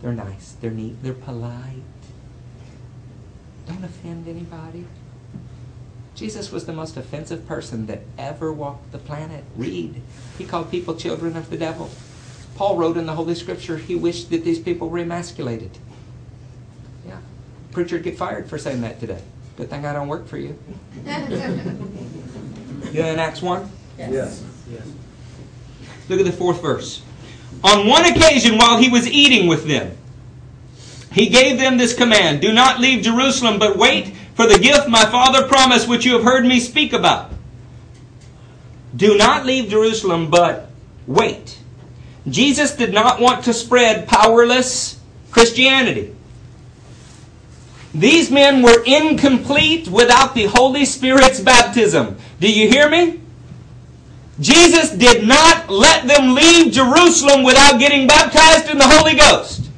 They're 0.00 0.12
nice. 0.12 0.56
They're 0.60 0.70
neat. 0.70 1.02
They're 1.02 1.12
polite. 1.12 1.82
Don't 3.66 3.84
offend 3.84 4.28
anybody. 4.28 4.86
Jesus 6.14 6.50
was 6.50 6.66
the 6.66 6.72
most 6.72 6.96
offensive 6.96 7.46
person 7.46 7.86
that 7.86 8.00
ever 8.16 8.52
walked 8.52 8.92
the 8.92 8.98
planet. 8.98 9.44
Read. 9.56 10.00
He 10.38 10.44
called 10.44 10.70
people 10.70 10.94
children 10.94 11.36
of 11.36 11.50
the 11.50 11.56
devil. 11.56 11.90
Paul 12.54 12.76
wrote 12.76 12.96
in 12.96 13.06
the 13.06 13.14
Holy 13.14 13.34
Scripture 13.34 13.76
he 13.76 13.94
wished 13.94 14.30
that 14.30 14.44
these 14.44 14.58
people 14.58 14.88
were 14.88 14.98
emasculated. 14.98 15.76
Yeah. 17.06 17.18
Preacher'd 17.72 18.02
get 18.02 18.16
fired 18.16 18.48
for 18.48 18.56
saying 18.56 18.80
that 18.80 18.98
today. 18.98 19.20
Good 19.56 19.68
thing 19.68 19.84
I 19.84 19.92
don't 19.92 20.08
work 20.08 20.26
for 20.26 20.38
you. 20.38 20.58
You 22.92 23.02
in 23.02 23.18
Acts 23.18 23.42
1? 23.42 23.68
Yes. 23.98 24.44
Yes. 24.70 24.86
Look 26.08 26.20
at 26.20 26.24
the 26.24 26.32
fourth 26.32 26.62
verse. 26.62 27.02
On 27.64 27.86
one 27.86 28.04
occasion, 28.04 28.58
while 28.58 28.78
he 28.78 28.88
was 28.88 29.08
eating 29.08 29.46
with 29.46 29.66
them, 29.66 29.96
he 31.12 31.28
gave 31.28 31.58
them 31.58 31.78
this 31.78 31.94
command 31.94 32.40
Do 32.40 32.52
not 32.52 32.78
leave 32.78 33.02
Jerusalem, 33.02 33.58
but 33.58 33.76
wait 33.76 34.14
for 34.34 34.46
the 34.46 34.58
gift 34.58 34.88
my 34.88 35.04
father 35.06 35.48
promised, 35.48 35.88
which 35.88 36.04
you 36.04 36.12
have 36.14 36.24
heard 36.24 36.44
me 36.44 36.60
speak 36.60 36.92
about. 36.92 37.32
Do 38.94 39.16
not 39.16 39.46
leave 39.46 39.70
Jerusalem, 39.70 40.30
but 40.30 40.70
wait. 41.06 41.58
Jesus 42.28 42.74
did 42.74 42.92
not 42.92 43.20
want 43.20 43.44
to 43.44 43.52
spread 43.52 44.08
powerless 44.08 45.00
Christianity. 45.30 46.14
These 47.94 48.30
men 48.30 48.62
were 48.62 48.82
incomplete 48.84 49.88
without 49.88 50.34
the 50.34 50.46
Holy 50.46 50.84
Spirit's 50.84 51.40
baptism. 51.40 52.18
Do 52.40 52.52
you 52.52 52.68
hear 52.68 52.90
me? 52.90 53.20
Jesus 54.40 54.90
did 54.90 55.26
not 55.26 55.70
let 55.70 56.06
them 56.06 56.34
leave 56.34 56.72
Jerusalem 56.72 57.42
without 57.42 57.78
getting 57.78 58.06
baptized 58.06 58.68
in 58.70 58.78
the 58.78 58.86
Holy 58.86 59.14
Ghost. 59.14 59.70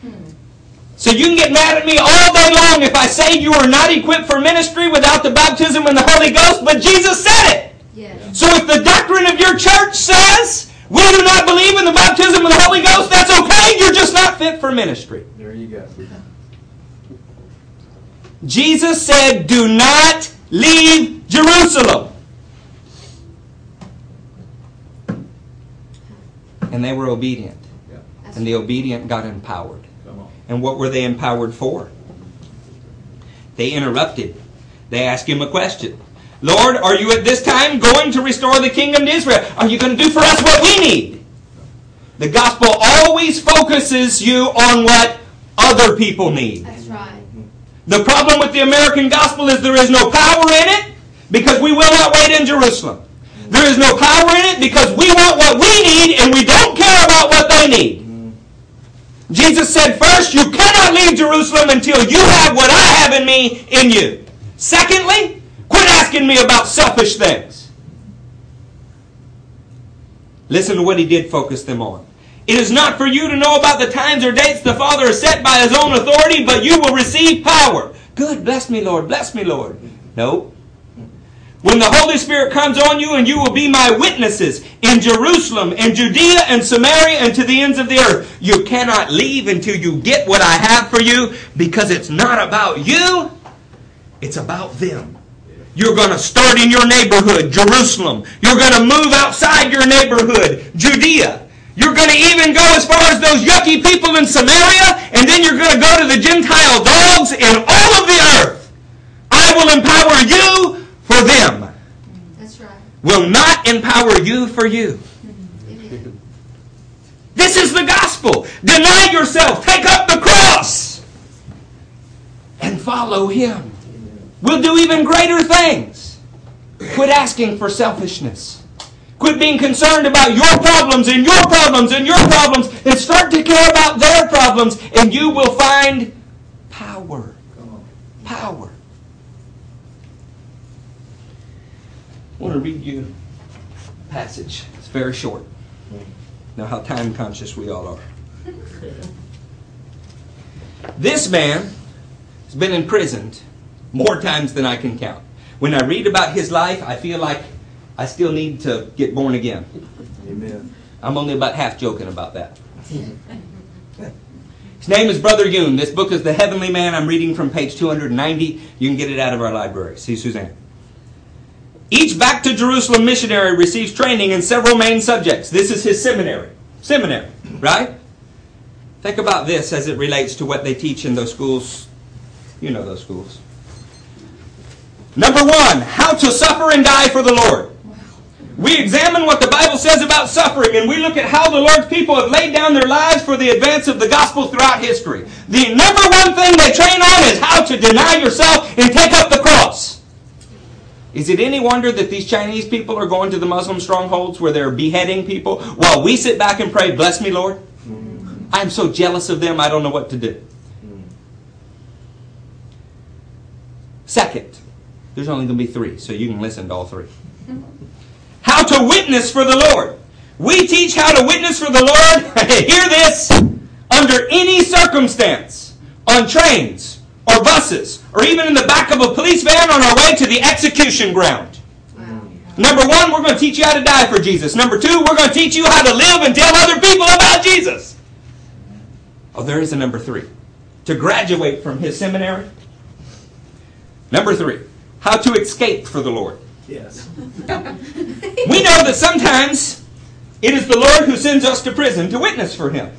So 0.96 1.10
you 1.12 1.26
can 1.26 1.36
get 1.36 1.52
mad 1.52 1.78
at 1.78 1.86
me 1.86 1.96
all 1.98 2.32
day 2.34 2.50
long 2.52 2.82
if 2.82 2.94
I 2.96 3.06
say 3.06 3.38
you 3.38 3.52
are 3.52 3.68
not 3.68 3.92
equipped 3.92 4.26
for 4.26 4.40
ministry 4.40 4.90
without 4.90 5.22
the 5.22 5.30
baptism 5.30 5.86
in 5.86 5.94
the 5.94 6.02
Holy 6.02 6.32
Ghost, 6.32 6.64
but 6.64 6.82
Jesus 6.82 7.22
said 7.22 7.52
it. 7.54 7.74
Yes. 7.94 8.36
So 8.36 8.48
if 8.48 8.66
the 8.66 8.82
doctrine 8.82 9.26
of 9.26 9.38
your 9.38 9.56
church 9.56 9.94
says 9.94 10.72
we 10.90 11.02
do 11.12 11.22
not 11.22 11.46
believe 11.46 11.78
in 11.78 11.84
the 11.84 11.92
baptism 11.92 12.44
of 12.44 12.52
the 12.52 12.60
Holy 12.62 12.82
Ghost, 12.82 13.10
that's 13.10 13.30
okay. 13.30 13.78
You're 13.78 13.92
just 13.92 14.12
not 14.12 14.38
fit 14.38 14.58
for 14.60 14.72
ministry. 14.72 15.24
There 15.36 15.52
you 15.52 15.68
go. 15.68 15.86
Jesus 18.44 19.04
said, 19.04 19.46
Do 19.46 19.68
not 19.68 20.32
leave 20.50 21.28
Jerusalem. 21.28 22.12
And 26.72 26.84
they 26.84 26.92
were 26.92 27.08
obedient. 27.08 27.58
That's 28.22 28.36
And 28.36 28.46
the 28.46 28.54
obedient 28.54 29.08
got 29.08 29.24
empowered. 29.24 29.84
Come 30.06 30.20
on. 30.20 30.30
And 30.48 30.62
what 30.62 30.78
were 30.78 30.88
they 30.88 31.04
empowered 31.04 31.54
for? 31.54 31.90
They 33.56 33.72
interrupted. 33.72 34.36
They 34.90 35.04
asked 35.04 35.28
him 35.28 35.42
a 35.42 35.50
question. 35.50 35.98
Lord, 36.40 36.76
are 36.76 36.94
you 36.94 37.10
at 37.12 37.24
this 37.24 37.42
time 37.42 37.80
going 37.80 38.12
to 38.12 38.22
restore 38.22 38.60
the 38.60 38.70
kingdom 38.70 39.06
to 39.06 39.12
Israel? 39.12 39.44
Are 39.56 39.66
you 39.66 39.78
going 39.78 39.96
to 39.96 40.02
do 40.02 40.10
for 40.10 40.20
us 40.20 40.40
what 40.42 40.62
we 40.62 40.78
need? 40.78 41.24
The 42.18 42.28
gospel 42.28 42.68
always 42.80 43.40
focuses 43.40 44.22
you 44.22 44.44
on 44.44 44.84
what 44.84 45.18
other 45.56 45.96
people 45.96 46.30
need. 46.30 46.64
That's 46.64 46.86
right. 46.86 47.22
The 47.86 48.04
problem 48.04 48.38
with 48.38 48.52
the 48.52 48.60
American 48.60 49.08
gospel 49.08 49.48
is 49.48 49.62
there 49.62 49.76
is 49.76 49.90
no 49.90 50.10
power 50.10 50.44
in 50.44 50.68
it 50.68 50.94
because 51.30 51.60
we 51.60 51.72
will 51.72 51.90
not 51.90 52.12
wait 52.14 52.38
in 52.38 52.46
Jerusalem. 52.46 53.02
There 53.48 53.66
is 53.66 53.78
no 53.78 53.96
power 53.96 54.30
in 54.30 54.44
it 54.54 54.60
because 54.60 54.90
we 54.96 55.08
want 55.10 55.38
what 55.38 55.54
we 55.54 55.82
need 55.82 56.20
and 56.20 56.34
we 56.34 56.44
don't 56.44 56.76
care 56.76 57.04
about 57.04 57.30
what 57.30 57.48
they 57.48 57.66
need. 57.66 58.34
Said, 59.68 59.98
first, 59.98 60.32
you 60.32 60.50
cannot 60.50 60.94
leave 60.94 61.18
Jerusalem 61.18 61.68
until 61.68 62.02
you 62.02 62.18
have 62.18 62.56
what 62.56 62.70
I 62.70 62.74
have 62.74 63.12
in 63.12 63.26
me 63.26 63.66
in 63.70 63.90
you. 63.90 64.24
Secondly, 64.56 65.42
quit 65.68 65.86
asking 65.86 66.26
me 66.26 66.42
about 66.42 66.66
selfish 66.66 67.16
things. 67.16 67.70
Listen 70.48 70.76
to 70.76 70.82
what 70.82 70.98
he 70.98 71.06
did 71.06 71.30
focus 71.30 71.64
them 71.64 71.82
on. 71.82 72.06
It 72.46 72.58
is 72.58 72.70
not 72.70 72.96
for 72.96 73.06
you 73.06 73.28
to 73.28 73.36
know 73.36 73.56
about 73.56 73.78
the 73.78 73.90
times 73.90 74.24
or 74.24 74.32
dates 74.32 74.62
the 74.62 74.72
Father 74.74 75.06
has 75.06 75.20
set 75.20 75.44
by 75.44 75.58
his 75.58 75.76
own 75.76 75.92
authority, 75.92 76.46
but 76.46 76.64
you 76.64 76.80
will 76.80 76.94
receive 76.94 77.44
power. 77.44 77.94
Good, 78.14 78.46
bless 78.46 78.70
me, 78.70 78.80
Lord, 78.82 79.06
bless 79.06 79.34
me, 79.34 79.44
Lord. 79.44 79.78
No. 80.16 80.50
When 81.60 81.80
the 81.80 81.90
Holy 81.90 82.18
Spirit 82.18 82.52
comes 82.52 82.78
on 82.78 83.00
you, 83.00 83.14
and 83.14 83.26
you 83.26 83.36
will 83.38 83.52
be 83.52 83.68
my 83.68 83.90
witnesses 83.90 84.64
in 84.82 85.00
Jerusalem, 85.00 85.72
in 85.72 85.92
Judea, 85.92 86.42
and 86.46 86.62
Samaria, 86.62 87.18
and 87.18 87.34
to 87.34 87.42
the 87.42 87.60
ends 87.60 87.78
of 87.78 87.88
the 87.88 87.98
earth. 87.98 88.36
You 88.40 88.62
cannot 88.62 89.10
leave 89.10 89.48
until 89.48 89.74
you 89.74 90.00
get 90.00 90.28
what 90.28 90.40
I 90.40 90.52
have 90.52 90.88
for 90.88 91.00
you, 91.00 91.34
because 91.56 91.90
it's 91.90 92.10
not 92.10 92.46
about 92.46 92.86
you, 92.86 93.30
it's 94.20 94.36
about 94.36 94.74
them. 94.74 95.18
You're 95.74 95.96
going 95.96 96.10
to 96.10 96.18
start 96.18 96.60
in 96.60 96.70
your 96.70 96.86
neighborhood, 96.86 97.50
Jerusalem. 97.50 98.24
You're 98.40 98.58
going 98.58 98.74
to 98.74 98.82
move 98.82 99.12
outside 99.14 99.72
your 99.72 99.86
neighborhood, 99.86 100.70
Judea. 100.76 101.48
You're 101.74 101.94
going 101.94 102.10
to 102.10 102.18
even 102.18 102.54
go 102.54 102.62
as 102.74 102.86
far 102.86 103.02
as 103.10 103.20
those 103.20 103.42
yucky 103.42 103.82
people 103.82 104.14
in 104.14 104.26
Samaria, 104.26 105.10
and 105.10 105.28
then 105.28 105.42
you're 105.42 105.58
going 105.58 105.74
to 105.74 105.80
go 105.80 105.90
to 106.02 106.06
the 106.06 106.22
Gentile 106.22 106.84
dogs 106.84 107.32
in 107.32 107.54
all 107.66 107.90
of 107.98 108.06
the 108.06 108.18
earth. 108.38 108.72
I 109.30 109.54
will 109.54 109.70
empower 109.74 110.18
you 110.22 110.77
for 111.08 111.24
them. 111.24 111.74
That's 112.38 112.60
right. 112.60 112.70
Will 113.02 113.28
not 113.28 113.66
empower 113.66 114.20
you 114.20 114.46
for 114.46 114.66
you. 114.66 115.00
Amen. 115.68 116.20
This 117.34 117.56
is 117.56 117.72
the 117.72 117.84
gospel. 117.84 118.46
Deny 118.62 119.10
yourself, 119.10 119.64
take 119.64 119.86
up 119.86 120.08
the 120.08 120.18
cross, 120.18 121.04
and 122.60 122.80
follow 122.80 123.28
him. 123.28 123.72
We'll 124.42 124.62
do 124.62 124.76
even 124.78 125.04
greater 125.04 125.42
things. 125.42 126.18
Quit 126.94 127.10
asking 127.10 127.58
for 127.58 127.70
selfishness. 127.70 128.62
Quit 129.18 129.40
being 129.40 129.58
concerned 129.58 130.06
about 130.06 130.34
your 130.34 130.58
problems 130.62 131.08
and 131.08 131.24
your 131.24 131.42
problems 131.42 131.90
and 131.90 132.06
your 132.06 132.18
problems 132.28 132.68
and 132.84 132.96
start 132.96 133.32
to 133.32 133.42
care 133.42 133.68
about 133.70 133.98
their 133.98 134.28
problems 134.28 134.80
and 134.94 135.12
you 135.12 135.30
will 135.30 135.52
find 135.54 136.12
power. 136.70 137.34
Power. 138.24 138.70
I 142.38 142.42
want 142.42 142.54
to 142.54 142.60
read 142.60 142.82
you 142.82 143.14
a 144.08 144.12
passage. 144.12 144.64
It's 144.74 144.88
very 144.88 145.12
short. 145.12 145.44
Know 146.56 146.66
how 146.66 146.80
time 146.80 147.14
conscious 147.14 147.56
we 147.56 147.70
all 147.70 147.88
are. 147.88 148.00
This 150.96 151.28
man 151.28 151.70
has 152.46 152.54
been 152.54 152.72
imprisoned 152.72 153.40
more 153.92 154.20
times 154.20 154.54
than 154.54 154.64
I 154.64 154.76
can 154.76 154.98
count. 154.98 155.22
When 155.58 155.74
I 155.74 155.84
read 155.84 156.06
about 156.06 156.34
his 156.34 156.50
life, 156.50 156.82
I 156.82 156.96
feel 156.96 157.18
like 157.18 157.42
I 157.96 158.06
still 158.06 158.32
need 158.32 158.60
to 158.60 158.90
get 158.96 159.14
born 159.14 159.34
again. 159.34 159.66
Amen. 160.28 160.74
I'm 161.02 161.18
only 161.18 161.34
about 161.34 161.54
half 161.54 161.78
joking 161.78 162.08
about 162.08 162.34
that. 162.34 162.58
His 164.78 164.88
name 164.88 165.08
is 165.08 165.18
Brother 165.18 165.48
Yun. 165.48 165.76
This 165.76 165.90
book 165.90 166.12
is 166.12 166.22
The 166.22 166.32
Heavenly 166.32 166.70
Man. 166.70 166.94
I'm 166.94 167.08
reading 167.08 167.34
from 167.34 167.50
page 167.50 167.76
290. 167.76 168.60
You 168.78 168.88
can 168.88 168.96
get 168.96 169.10
it 169.10 169.18
out 169.18 169.34
of 169.34 169.40
our 169.40 169.52
library. 169.52 169.98
See 169.98 170.16
Suzanne. 170.16 170.56
Each 171.90 172.18
back 172.18 172.42
to 172.42 172.54
Jerusalem 172.54 173.04
missionary 173.04 173.56
receives 173.56 173.94
training 173.94 174.30
in 174.30 174.42
several 174.42 174.76
main 174.76 175.00
subjects. 175.00 175.48
This 175.48 175.70
is 175.70 175.82
his 175.82 176.02
seminary. 176.02 176.50
Seminary, 176.82 177.28
right? 177.60 177.94
Think 179.00 179.18
about 179.18 179.46
this 179.46 179.72
as 179.72 179.88
it 179.88 179.96
relates 179.96 180.34
to 180.36 180.44
what 180.44 180.64
they 180.64 180.74
teach 180.74 181.04
in 181.04 181.14
those 181.14 181.32
schools. 181.32 181.88
You 182.60 182.70
know 182.70 182.84
those 182.84 183.00
schools. 183.00 183.38
Number 185.16 185.40
one, 185.40 185.80
how 185.80 186.14
to 186.14 186.30
suffer 186.30 186.72
and 186.72 186.84
die 186.84 187.08
for 187.08 187.22
the 187.22 187.32
Lord. 187.32 187.70
We 188.58 188.76
examine 188.76 189.24
what 189.24 189.40
the 189.40 189.46
Bible 189.46 189.78
says 189.78 190.02
about 190.02 190.28
suffering 190.28 190.74
and 190.74 190.88
we 190.88 190.96
look 190.96 191.16
at 191.16 191.26
how 191.26 191.48
the 191.48 191.60
Lord's 191.60 191.86
people 191.86 192.16
have 192.16 192.30
laid 192.30 192.52
down 192.52 192.74
their 192.74 192.88
lives 192.88 193.22
for 193.22 193.36
the 193.36 193.50
advance 193.50 193.86
of 193.86 194.00
the 194.00 194.08
gospel 194.08 194.48
throughout 194.48 194.80
history. 194.80 195.28
The 195.48 195.74
number 195.74 196.02
one 196.02 196.34
thing 196.34 196.56
they 196.56 196.72
train 196.72 197.00
on 197.00 197.32
is 197.32 197.38
how 197.38 197.64
to 197.64 197.76
deny 197.76 198.16
yourself 198.16 198.76
and 198.76 198.92
take 198.92 199.12
up 199.12 199.30
the 199.30 199.38
cross. 199.38 199.97
Is 201.18 201.28
it 201.28 201.40
any 201.40 201.58
wonder 201.58 201.90
that 201.90 202.10
these 202.10 202.26
Chinese 202.26 202.68
people 202.68 202.96
are 202.96 203.06
going 203.06 203.32
to 203.32 203.40
the 203.40 203.46
Muslim 203.46 203.80
strongholds 203.80 204.40
where 204.40 204.52
they're 204.52 204.70
beheading 204.70 205.26
people 205.26 205.60
while 205.74 206.00
we 206.00 206.16
sit 206.16 206.38
back 206.38 206.60
and 206.60 206.70
pray, 206.70 206.92
Bless 206.92 207.20
me, 207.20 207.32
Lord? 207.32 207.60
I'm 208.52 208.70
so 208.70 208.92
jealous 208.92 209.28
of 209.28 209.40
them, 209.40 209.58
I 209.58 209.68
don't 209.68 209.82
know 209.82 209.90
what 209.90 210.10
to 210.10 210.16
do. 210.16 210.40
Second, 214.06 214.58
there's 215.16 215.28
only 215.28 215.46
going 215.46 215.58
to 215.58 215.64
be 215.66 215.70
three, 215.70 215.98
so 215.98 216.12
you 216.12 216.28
can 216.28 216.40
listen 216.40 216.68
to 216.68 216.74
all 216.74 216.86
three. 216.86 217.08
How 218.42 218.62
to 218.62 218.86
witness 218.88 219.32
for 219.32 219.44
the 219.44 219.56
Lord. 219.56 219.98
We 220.38 220.68
teach 220.68 220.94
how 220.94 221.12
to 221.20 221.26
witness 221.26 221.58
for 221.58 221.72
the 221.72 221.84
Lord, 221.84 222.38
hear 222.48 222.88
this, 222.88 223.32
under 223.90 224.28
any 224.30 224.62
circumstance, 224.62 225.76
on 226.06 226.28
trains 226.28 226.97
or 227.28 227.42
buses, 227.44 228.02
or 228.14 228.24
even 228.24 228.46
in 228.46 228.54
the 228.54 228.66
back 228.66 228.90
of 228.90 229.00
a 229.00 229.14
police 229.14 229.42
van 229.42 229.70
on 229.70 229.82
our 229.82 229.94
way 229.96 230.14
to 230.16 230.26
the 230.26 230.40
execution 230.42 231.12
ground. 231.12 231.58
Wow. 231.96 232.22
Number 232.56 232.86
one, 232.86 233.12
we're 233.12 233.22
going 233.22 233.34
to 233.34 233.38
teach 233.38 233.58
you 233.58 233.64
how 233.64 233.74
to 233.74 233.84
die 233.84 234.06
for 234.06 234.18
Jesus. 234.18 234.54
Number 234.56 234.78
two, 234.78 235.00
we're 235.00 235.16
going 235.16 235.28
to 235.28 235.34
teach 235.34 235.54
you 235.54 235.64
how 235.66 235.82
to 235.82 235.94
live 235.94 236.22
and 236.22 236.34
tell 236.34 236.54
other 236.54 236.80
people 236.80 237.04
about 237.04 237.44
Jesus. 237.44 237.96
Oh, 239.34 239.42
there 239.42 239.60
is 239.60 239.72
a 239.72 239.76
number 239.76 239.98
three. 239.98 240.24
To 240.86 240.94
graduate 240.94 241.62
from 241.62 241.78
his 241.78 241.98
seminary. 241.98 242.48
Number 244.10 244.34
three, 244.34 244.60
how 245.00 245.18
to 245.18 245.34
escape 245.34 245.86
for 245.86 246.00
the 246.00 246.10
Lord. 246.10 246.38
Yes. 246.66 247.08
We 247.16 248.62
know 248.62 248.82
that 248.84 248.94
sometimes 248.94 249.84
it 250.40 250.54
is 250.54 250.66
the 250.66 250.78
Lord 250.78 251.04
who 251.04 251.16
sends 251.16 251.44
us 251.44 251.62
to 251.64 251.72
prison 251.72 252.08
to 252.10 252.18
witness 252.18 252.54
for 252.54 252.70
him. 252.70 252.90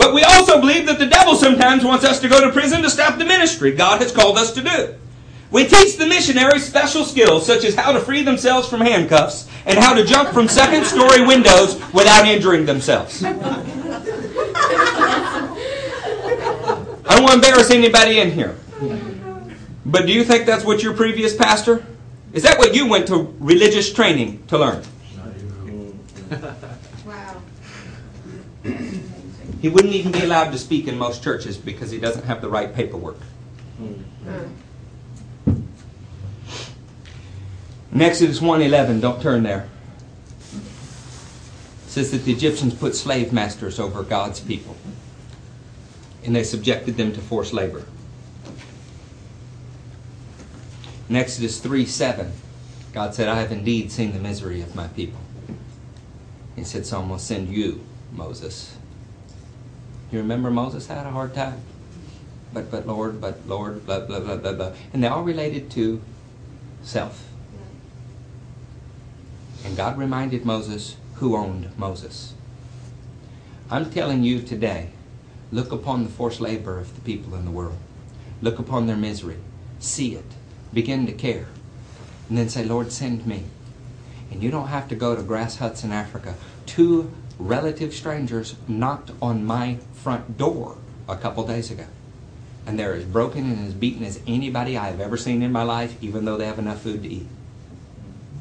But 0.00 0.14
we 0.14 0.24
also 0.24 0.58
believe 0.58 0.86
that 0.86 0.98
the 0.98 1.04
devil 1.04 1.34
sometimes 1.34 1.84
wants 1.84 2.06
us 2.06 2.20
to 2.20 2.28
go 2.28 2.40
to 2.40 2.50
prison 2.50 2.80
to 2.80 2.88
stop 2.88 3.18
the 3.18 3.26
ministry 3.26 3.72
God 3.72 4.00
has 4.00 4.10
called 4.10 4.38
us 4.38 4.50
to 4.54 4.62
do. 4.62 4.94
We 5.50 5.66
teach 5.66 5.98
the 5.98 6.06
missionaries 6.06 6.64
special 6.64 7.04
skills 7.04 7.44
such 7.44 7.64
as 7.64 7.74
how 7.74 7.92
to 7.92 8.00
free 8.00 8.22
themselves 8.22 8.66
from 8.66 8.80
handcuffs 8.80 9.46
and 9.66 9.78
how 9.78 9.92
to 9.92 10.02
jump 10.02 10.30
from 10.30 10.48
second 10.48 10.86
story 10.86 11.26
windows 11.26 11.74
without 11.92 12.26
injuring 12.26 12.64
themselves. 12.64 13.22
I 13.22 13.32
don't 17.04 17.22
want 17.22 17.32
to 17.32 17.34
embarrass 17.34 17.70
anybody 17.70 18.20
in 18.20 18.30
here. 18.30 18.56
But 19.84 20.06
do 20.06 20.14
you 20.14 20.24
think 20.24 20.46
that's 20.46 20.64
what 20.64 20.82
your 20.82 20.94
previous 20.94 21.36
pastor? 21.36 21.84
Is 22.32 22.42
that 22.44 22.58
what 22.58 22.74
you 22.74 22.86
went 22.86 23.06
to 23.08 23.34
religious 23.38 23.92
training 23.92 24.44
to 24.46 24.56
learn? 24.56 24.82
He 29.60 29.68
wouldn't 29.68 29.94
even 29.94 30.12
be 30.12 30.22
allowed 30.22 30.50
to 30.52 30.58
speak 30.58 30.88
in 30.88 30.96
most 30.96 31.22
churches 31.22 31.56
because 31.58 31.90
he 31.90 31.98
doesn't 31.98 32.24
have 32.24 32.40
the 32.40 32.48
right 32.48 32.74
paperwork. 32.74 33.18
In 37.92 38.00
Exodus 38.00 38.40
1.11, 38.40 39.00
don't 39.00 39.20
turn 39.20 39.42
there. 39.42 39.68
It 41.84 41.90
says 41.90 42.10
that 42.12 42.24
the 42.24 42.32
Egyptians 42.32 42.72
put 42.72 42.94
slave 42.94 43.32
masters 43.32 43.78
over 43.78 44.02
God's 44.02 44.40
people. 44.40 44.76
And 46.24 46.34
they 46.34 46.44
subjected 46.44 46.96
them 46.96 47.12
to 47.12 47.20
forced 47.20 47.52
labor. 47.52 47.84
In 51.08 51.16
Exodus 51.16 51.58
3 51.60 51.84
7, 51.86 52.32
God 52.92 53.14
said, 53.14 53.28
I 53.28 53.40
have 53.40 53.52
indeed 53.52 53.90
seen 53.90 54.12
the 54.12 54.20
misery 54.20 54.60
of 54.62 54.74
my 54.74 54.88
people. 54.88 55.18
He 56.56 56.64
said, 56.64 56.86
So 56.86 57.00
I'm 57.00 57.08
going 57.08 57.18
to 57.18 57.24
send 57.24 57.48
you, 57.48 57.84
Moses. 58.12 58.76
You 60.10 60.18
remember 60.18 60.50
Moses 60.50 60.86
had 60.88 61.06
a 61.06 61.10
hard 61.10 61.34
time? 61.34 61.60
But, 62.52 62.70
but 62.70 62.86
Lord, 62.86 63.20
but 63.20 63.46
Lord, 63.46 63.86
blah, 63.86 64.00
blah, 64.00 64.20
blah, 64.20 64.36
blah, 64.36 64.52
blah. 64.52 64.72
And 64.92 65.04
they 65.04 65.08
all 65.08 65.22
related 65.22 65.70
to 65.72 66.02
self. 66.82 67.28
And 69.64 69.76
God 69.76 69.98
reminded 69.98 70.44
Moses 70.44 70.96
who 71.16 71.36
owned 71.36 71.70
Moses. 71.76 72.34
I'm 73.70 73.90
telling 73.90 74.24
you 74.24 74.42
today, 74.42 74.90
look 75.52 75.70
upon 75.70 76.02
the 76.02 76.10
forced 76.10 76.40
labor 76.40 76.78
of 76.78 76.94
the 76.94 77.00
people 77.02 77.36
in 77.36 77.44
the 77.44 77.50
world. 77.50 77.78
Look 78.42 78.58
upon 78.58 78.86
their 78.86 78.96
misery. 78.96 79.36
See 79.78 80.14
it. 80.14 80.24
Begin 80.72 81.06
to 81.06 81.12
care. 81.12 81.46
And 82.28 82.38
then 82.38 82.48
say, 82.48 82.64
Lord, 82.64 82.90
send 82.90 83.26
me. 83.26 83.44
And 84.30 84.42
you 84.42 84.50
don't 84.50 84.68
have 84.68 84.88
to 84.88 84.94
go 84.96 85.14
to 85.14 85.22
grass 85.22 85.56
huts 85.56 85.84
in 85.84 85.92
Africa. 85.92 86.34
Two 86.66 87.12
relative 87.38 87.94
strangers 87.94 88.54
knocked 88.66 89.10
on 89.20 89.44
my 89.44 89.78
front 90.02 90.38
door 90.38 90.76
a 91.08 91.16
couple 91.16 91.46
days 91.46 91.70
ago. 91.70 91.86
And 92.66 92.78
they're 92.78 92.94
as 92.94 93.04
broken 93.04 93.50
and 93.50 93.66
as 93.66 93.74
beaten 93.74 94.04
as 94.04 94.20
anybody 94.26 94.76
I've 94.76 95.00
ever 95.00 95.16
seen 95.16 95.42
in 95.42 95.52
my 95.52 95.62
life, 95.62 95.96
even 96.02 96.24
though 96.24 96.36
they 96.36 96.46
have 96.46 96.58
enough 96.58 96.82
food 96.82 97.02
to 97.02 97.08
eat. 97.08 97.26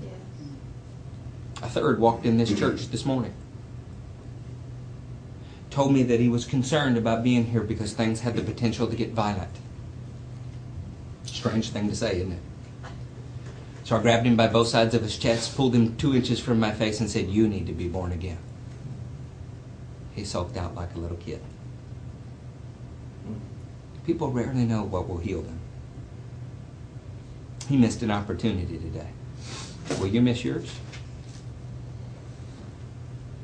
Yes. 0.01 0.12
A 1.62 1.70
third 1.70 1.99
walked 1.99 2.26
in 2.26 2.38
this 2.38 2.57
church 2.57 2.89
this 2.89 3.05
morning. 3.05 3.34
Told 5.70 5.93
me 5.93 6.03
that 6.03 6.20
he 6.20 6.30
was 6.30 6.45
concerned 6.45 6.97
about 6.97 7.24
being 7.24 7.45
here 7.45 7.62
because 7.62 7.93
things 7.93 8.22
had 8.22 8.36
the 8.36 8.41
potential 8.41 8.88
to 8.88 8.95
get 8.95 9.12
violent. 9.12 9.55
Strange 11.26 11.70
thing 11.70 11.88
to 11.89 11.95
say, 11.95 12.18
isn't 12.18 12.34
it? 12.34 12.39
So 13.84 13.97
I 13.97 14.01
grabbed 14.01 14.28
him 14.28 14.36
by 14.36 14.47
both 14.47 14.68
sides 14.68 14.93
of 14.93 15.01
his 15.01 15.18
chest, 15.18 15.55
pulled 15.55 15.74
him 15.74 15.95
two 15.95 16.16
inches 16.16 16.39
from 16.39 16.60
my 16.60 16.72
face, 16.72 16.99
and 16.99 17.10
said, 17.10 17.30
You 17.30 17.47
need 17.47 17.66
to 17.68 17.74
be 17.74 17.88
born 17.88 18.12
again. 18.12 18.38
He 20.14 20.24
sulked 20.26 20.57
out 20.57 20.76
like 20.76 20.93
a 20.95 20.99
little 20.99 21.18
kid. 21.18 21.41
People 24.06 24.32
rarely 24.32 24.66
know 24.66 24.84
what 24.84 25.08
will 25.08 25.18
heal 25.18 25.41
them. 25.41 25.60
He 27.68 27.78
missed 27.78 28.02
an 28.02 28.12
opportunity 28.12 28.78
today. 28.78 29.10
Will 30.00 30.08
you 30.08 30.22
miss 30.22 30.43
yours? 30.43 30.74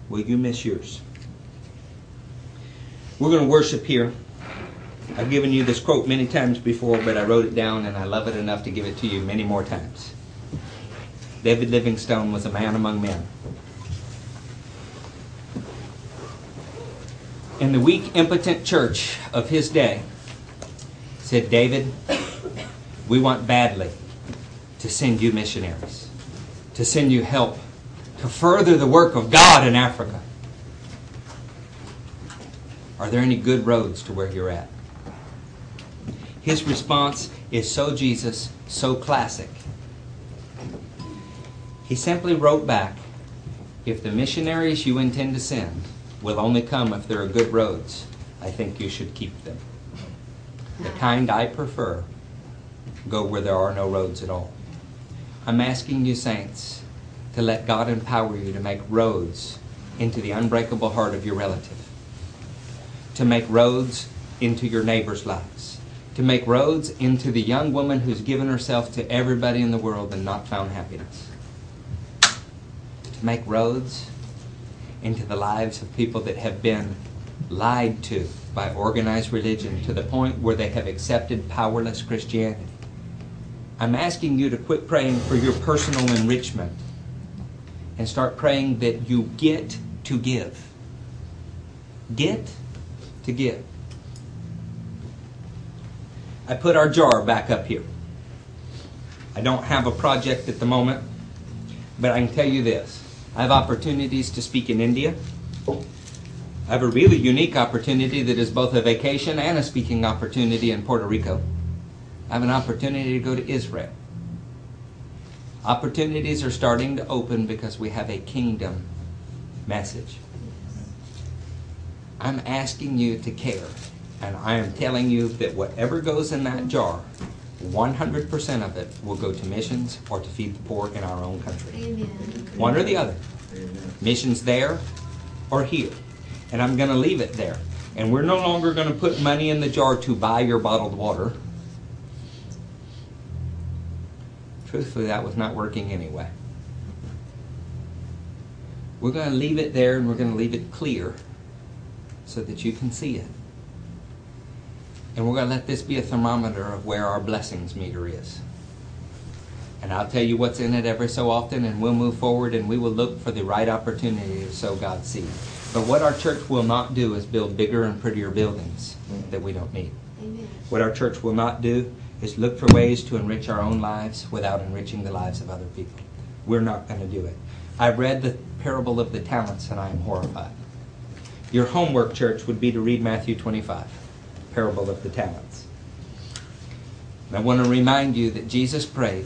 Will 0.10 0.22
you 0.22 0.38
miss 0.38 0.66
yours? 0.66 1.02
We're 3.20 3.30
going 3.30 3.44
to 3.44 3.50
worship 3.50 3.86
here. 3.86 4.12
I've 5.18 5.30
given 5.30 5.52
you 5.52 5.64
this 5.64 5.80
quote 5.80 6.08
many 6.08 6.28
times 6.28 6.58
before, 6.58 6.98
but 7.04 7.18
I 7.18 7.24
wrote 7.24 7.46
it 7.46 7.56
down 7.56 7.86
and 7.86 7.96
I 7.96 8.04
love 8.06 8.28
it 8.28 8.36
enough 8.36 8.64
to 8.64 8.72
give 8.72 8.86
it 8.86 8.98
to 8.98 9.08
you 9.08 9.22
many 9.22 9.44
more 9.44 9.64
times. 9.64 10.14
David 11.44 11.70
Livingstone 11.70 12.32
was 12.32 12.46
a 12.46 12.52
man 12.52 12.76
among 12.76 13.02
men. 13.02 13.28
In 17.60 17.72
the 17.72 17.80
weak, 17.80 18.16
impotent 18.16 18.66
church 18.66 19.18
of 19.32 19.50
his 19.50 19.70
day, 19.70 20.02
said 21.26 21.50
David, 21.50 21.92
we 23.08 23.20
want 23.20 23.48
badly 23.48 23.90
to 24.78 24.88
send 24.88 25.20
you 25.20 25.32
missionaries, 25.32 26.08
to 26.76 26.86
send 26.86 27.12
you 27.12 27.24
help, 27.24 27.58
to 28.20 28.28
further 28.28 28.78
the 28.78 28.86
work 28.86 29.16
of 29.16 29.32
God 29.32 29.68
in 29.68 29.76
Africa. 29.76 30.22
Are 33.00 33.10
there 33.10 33.22
any 33.22 33.38
good 33.38 33.66
roads 33.66 34.04
to 34.04 34.14
where 34.14 34.32
you're 34.32 34.52
at? 34.52 34.70
His 36.44 36.64
response 36.64 37.32
is 37.50 37.72
so 37.72 37.96
Jesus, 37.96 38.52
so 38.68 38.94
classic. 38.94 39.50
He 41.88 41.96
simply 41.96 42.36
wrote 42.36 42.68
back 42.68 42.98
If 43.84 44.04
the 44.04 44.12
missionaries 44.12 44.86
you 44.86 45.00
intend 45.00 45.34
to 45.34 45.42
send 45.42 45.82
will 46.22 46.40
only 46.40 46.62
come 46.62 46.94
if 46.94 47.08
there 47.08 47.24
are 47.24 47.28
good 47.28 47.52
roads, 47.52 48.06
I 48.44 48.52
think 48.52 48.80
you 48.80 48.90
should 48.90 49.16
keep 49.16 49.44
them. 49.44 49.58
The 50.80 50.90
kind 50.92 51.30
I 51.30 51.46
prefer 51.46 52.04
go 53.08 53.24
where 53.24 53.42
there 53.42 53.56
are 53.56 53.74
no 53.74 53.90
roads 53.90 54.22
at 54.22 54.30
all. 54.30 54.52
I'm 55.46 55.62
asking 55.62 56.06
you, 56.06 56.16
saints, 56.16 56.82
to 57.34 57.42
let 57.42 57.68
God 57.68 57.88
empower 57.88 58.36
you 58.36 58.52
to 58.52 58.60
make 58.60 58.82
roads 58.90 59.60
into 60.00 60.20
the 60.20 60.32
unbreakable 60.32 60.90
heart 60.90 61.14
of 61.14 61.26
your 61.26 61.36
relative, 61.36 61.88
to 63.16 63.24
make 63.24 63.46
roads 63.48 64.10
into 64.42 64.68
your 64.68 64.84
neighbor's 64.84 65.26
lives, 65.26 65.80
to 66.16 66.24
make 66.24 66.46
roads 66.46 66.90
into 66.92 67.32
the 67.32 67.42
young 67.42 67.72
woman 67.72 68.02
who's 68.02 68.22
given 68.22 68.48
herself 68.48 68.92
to 68.94 69.10
everybody 69.10 69.62
in 69.62 69.72
the 69.72 69.78
world 69.78 70.14
and 70.14 70.26
not 70.26 70.48
found 70.48 70.72
happiness, 70.72 71.30
to 72.22 73.26
make 73.26 73.42
roads 73.46 74.10
into 75.02 75.26
the 75.26 75.36
lives 75.36 75.82
of 75.82 75.96
people 75.96 76.22
that 76.22 76.38
have 76.38 76.62
been 76.62 76.96
lied 77.50 78.04
to 78.04 78.28
by 78.56 78.74
organized 78.74 79.34
religion 79.34 79.84
to 79.84 79.94
the 79.94 80.02
point 80.02 80.40
where 80.40 80.56
they 80.56 80.70
have 80.70 80.88
accepted 80.88 81.48
powerless 81.50 82.02
Christianity. 82.02 82.66
I'm 83.80 83.94
asking 83.94 84.40
you 84.40 84.50
to 84.50 84.58
quit 84.58 84.88
praying 84.88 85.20
for 85.20 85.36
your 85.36 85.54
personal 85.54 86.10
enrichment 86.16 86.72
and 87.98 88.08
start 88.08 88.38
praying 88.38 88.80
that 88.80 89.10
you 89.10 89.24
get 89.38 89.78
to 90.06 90.18
give. 90.18 90.66
Get 92.16 92.50
to 93.26 93.34
give. 93.34 93.64
I 96.48 96.54
put 96.54 96.78
our 96.78 96.88
jar 96.88 97.24
back 97.24 97.50
up 97.50 97.66
here. 97.66 97.84
I 99.36 99.42
don't 99.42 99.64
have 99.64 99.86
a 99.86 99.92
project 99.92 100.48
at 100.48 100.60
the 100.62 100.66
moment, 100.66 101.04
but 102.00 102.12
I 102.12 102.26
can 102.26 102.34
tell 102.34 102.48
you 102.48 102.64
this. 102.64 103.02
I 103.36 103.42
have 103.42 103.52
opportunities 103.52 104.30
to 104.32 104.42
speak 104.42 104.70
in 104.70 104.80
India. 104.80 105.16
I 106.68 106.72
have 106.72 106.82
a 106.82 106.88
really 106.88 107.18
unique 107.18 107.56
opportunity 107.56 108.24
that 108.24 108.40
is 108.40 108.50
both 108.50 108.74
a 108.74 108.82
vacation 108.82 109.38
and 109.38 109.56
a 109.56 109.62
speaking 109.62 110.04
opportunity 110.04 110.72
in 110.72 110.82
Puerto 110.82 111.06
Rico. 111.06 111.40
I 112.28 112.34
have 112.34 112.42
an 112.42 112.50
opportunity 112.50 113.14
to 113.14 113.20
go 113.20 113.36
to 113.36 113.48
Israel. 113.48 113.92
Opportunities 115.64 116.44
are 116.44 116.50
starting 116.50 116.98
to 116.98 117.08
open 117.08 117.46
because 117.46 117.78
we 117.78 117.90
have 117.90 118.10
a 118.10 118.18
kingdom 118.18 118.84
message. 119.68 120.18
I'm 122.20 122.42
asking 122.48 122.98
you 122.98 123.20
to 123.20 123.30
care, 123.30 123.68
and 124.20 124.36
I 124.36 124.56
am 124.56 124.74
telling 124.74 125.12
you 125.12 125.28
that 125.28 125.54
whatever 125.54 126.02
goes 126.02 126.32
in 126.32 126.46
that 126.46 126.68
jar, 126.68 127.04
100% 127.62 128.66
of 128.66 128.76
it 128.76 128.88
will 129.04 129.16
go 129.16 129.32
to 129.32 129.46
missions 129.46 130.00
or 130.10 130.20
to 130.20 130.30
feed 130.30 130.56
the 130.56 130.64
poor 130.64 130.92
in 130.96 131.04
our 131.04 131.24
own 131.24 131.44
country. 131.44 131.72
Amen. 131.76 132.08
One 132.58 132.76
or 132.76 132.82
the 132.82 132.98
other. 132.98 133.16
Missions 134.02 134.44
there 134.44 134.80
or 135.52 135.64
here. 135.64 135.92
And 136.52 136.62
I'm 136.62 136.78
going 136.78 136.90
to 136.90 136.96
leave 136.96 137.22
it 137.22 137.34
there. 137.34 137.58
And 137.96 138.12
we're 138.12 138.24
no 138.24 138.38
longer 138.38 138.74
going 138.74 138.88
to 138.88 138.94
put 138.94 139.22
money 139.22 139.50
in 139.50 139.62
the 139.62 139.70
jar 139.70 139.96
to 139.98 140.16
buy 140.16 140.42
your 140.42 140.60
bottled 140.60 140.98
water. 140.98 141.34
Truthfully, 144.68 145.08
that 145.08 145.24
was 145.24 145.38
not 145.38 145.56
working 145.56 145.92
anyway. 145.92 146.28
We're 149.00 149.12
going 149.12 149.30
to 149.30 149.36
leave 149.36 149.60
it 149.60 149.74
there 149.74 149.98
and 149.98 150.08
we're 150.08 150.16
going 150.16 150.32
to 150.32 150.38
leave 150.38 150.54
it 150.54 150.72
clear 150.72 151.16
so 152.26 152.42
that 152.42 152.66
you 152.66 152.74
can 152.74 152.92
see 152.92 153.18
it. 153.18 153.28
And 155.16 155.26
we're 155.26 155.36
going 155.36 155.48
to 155.48 155.56
let 155.56 155.68
this 155.68 155.82
be 155.82 155.98
a 155.98 156.02
thermometer 156.02 156.66
of 156.66 156.86
where 156.86 157.06
our 157.06 157.22
blessings 157.22 157.76
meter 157.76 158.08
is. 158.08 158.40
And 159.82 159.94
I'll 159.94 160.08
tell 160.08 160.24
you 160.24 160.36
what's 160.36 160.60
in 160.60 160.74
it 160.74 160.86
every 160.86 161.08
so 161.08 161.30
often, 161.30 161.64
and 161.64 161.80
we'll 161.80 161.94
move 161.94 162.18
forward 162.18 162.56
and 162.56 162.68
we 162.68 162.78
will 162.78 162.92
look 162.92 163.22
for 163.22 163.32
the 163.32 163.44
right 163.44 163.70
opportunity 163.70 164.40
to 164.40 164.52
sow 164.52 164.76
God's 164.76 165.08
seed. 165.08 165.30
But 165.76 165.88
what 165.88 166.02
our 166.02 166.14
church 166.14 166.50
will 166.50 166.64
not 166.64 166.94
do 166.94 167.16
is 167.16 167.26
build 167.26 167.58
bigger 167.58 167.84
and 167.84 168.02
prettier 168.02 168.32
buildings 168.32 168.96
mm-hmm. 169.12 169.30
that 169.32 169.42
we 169.42 169.52
don't 169.52 169.74
need. 169.74 169.92
Amen. 170.22 170.48
What 170.70 170.82
our 170.82 170.90
church 170.90 171.22
will 171.22 171.34
not 171.34 171.62
do 171.62 171.94
is 172.22 172.38
look 172.38 172.58
for 172.58 172.68
ways 172.68 173.04
to 173.04 173.18
enrich 173.18 173.50
our 173.50 173.60
own 173.60 173.82
lives 173.82 174.26
without 174.32 174.62
enriching 174.62 175.04
the 175.04 175.12
lives 175.12 175.42
of 175.42 175.50
other 175.50 175.66
people. 175.76 176.00
We're 176.46 176.62
not 176.62 176.88
going 176.88 177.02
to 177.02 177.08
do 177.08 177.26
it. 177.26 177.36
I've 177.78 178.00
read 178.00 178.22
the 178.22 178.38
parable 178.62 179.02
of 179.02 179.12
the 179.12 179.20
talents 179.20 179.70
and 179.70 179.78
I 179.78 179.90
am 179.90 180.00
horrified. 180.00 180.54
Your 181.52 181.66
homework, 181.66 182.14
church, 182.14 182.48
would 182.48 182.62
be 182.62 182.72
to 182.72 182.80
read 182.80 183.02
Matthew 183.02 183.36
25, 183.36 183.86
parable 184.54 184.90
of 184.90 185.04
the 185.04 185.10
talents. 185.10 185.66
And 187.28 187.36
I 187.36 187.42
want 187.42 187.62
to 187.62 187.70
remind 187.70 188.16
you 188.16 188.32
that 188.32 188.48
Jesus 188.48 188.86
prayed 188.86 189.26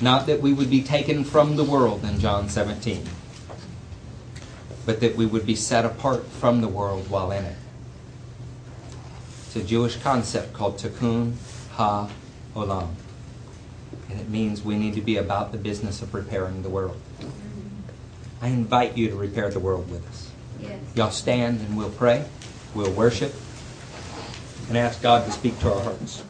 not 0.00 0.26
that 0.26 0.40
we 0.40 0.52
would 0.52 0.68
be 0.68 0.82
taken 0.82 1.22
from 1.22 1.54
the 1.54 1.62
world 1.62 2.04
in 2.04 2.18
John 2.18 2.48
17, 2.48 3.04
but 4.86 5.00
that 5.00 5.16
we 5.16 5.26
would 5.26 5.46
be 5.46 5.54
set 5.54 5.84
apart 5.84 6.26
from 6.26 6.60
the 6.60 6.68
world 6.68 7.10
while 7.10 7.30
in 7.30 7.44
it. 7.44 7.56
It's 9.46 9.56
a 9.56 9.64
Jewish 9.64 9.96
concept 9.96 10.52
called 10.52 10.78
Tikkun 10.78 11.34
Ha 11.72 12.10
Olam. 12.54 12.90
And 14.08 14.20
it 14.20 14.28
means 14.28 14.62
we 14.62 14.76
need 14.76 14.94
to 14.94 15.00
be 15.00 15.16
about 15.16 15.52
the 15.52 15.58
business 15.58 16.02
of 16.02 16.14
repairing 16.14 16.62
the 16.62 16.68
world. 16.68 17.00
I 18.42 18.48
invite 18.48 18.96
you 18.96 19.10
to 19.10 19.16
repair 19.16 19.50
the 19.50 19.60
world 19.60 19.90
with 19.90 20.08
us. 20.08 20.30
Yes. 20.60 20.80
Y'all 20.94 21.10
stand 21.10 21.60
and 21.60 21.76
we'll 21.76 21.90
pray, 21.90 22.24
we'll 22.74 22.92
worship, 22.92 23.34
and 24.68 24.78
ask 24.78 25.02
God 25.02 25.26
to 25.26 25.32
speak 25.32 25.58
to 25.60 25.72
our 25.72 25.80
hearts. 25.82 26.22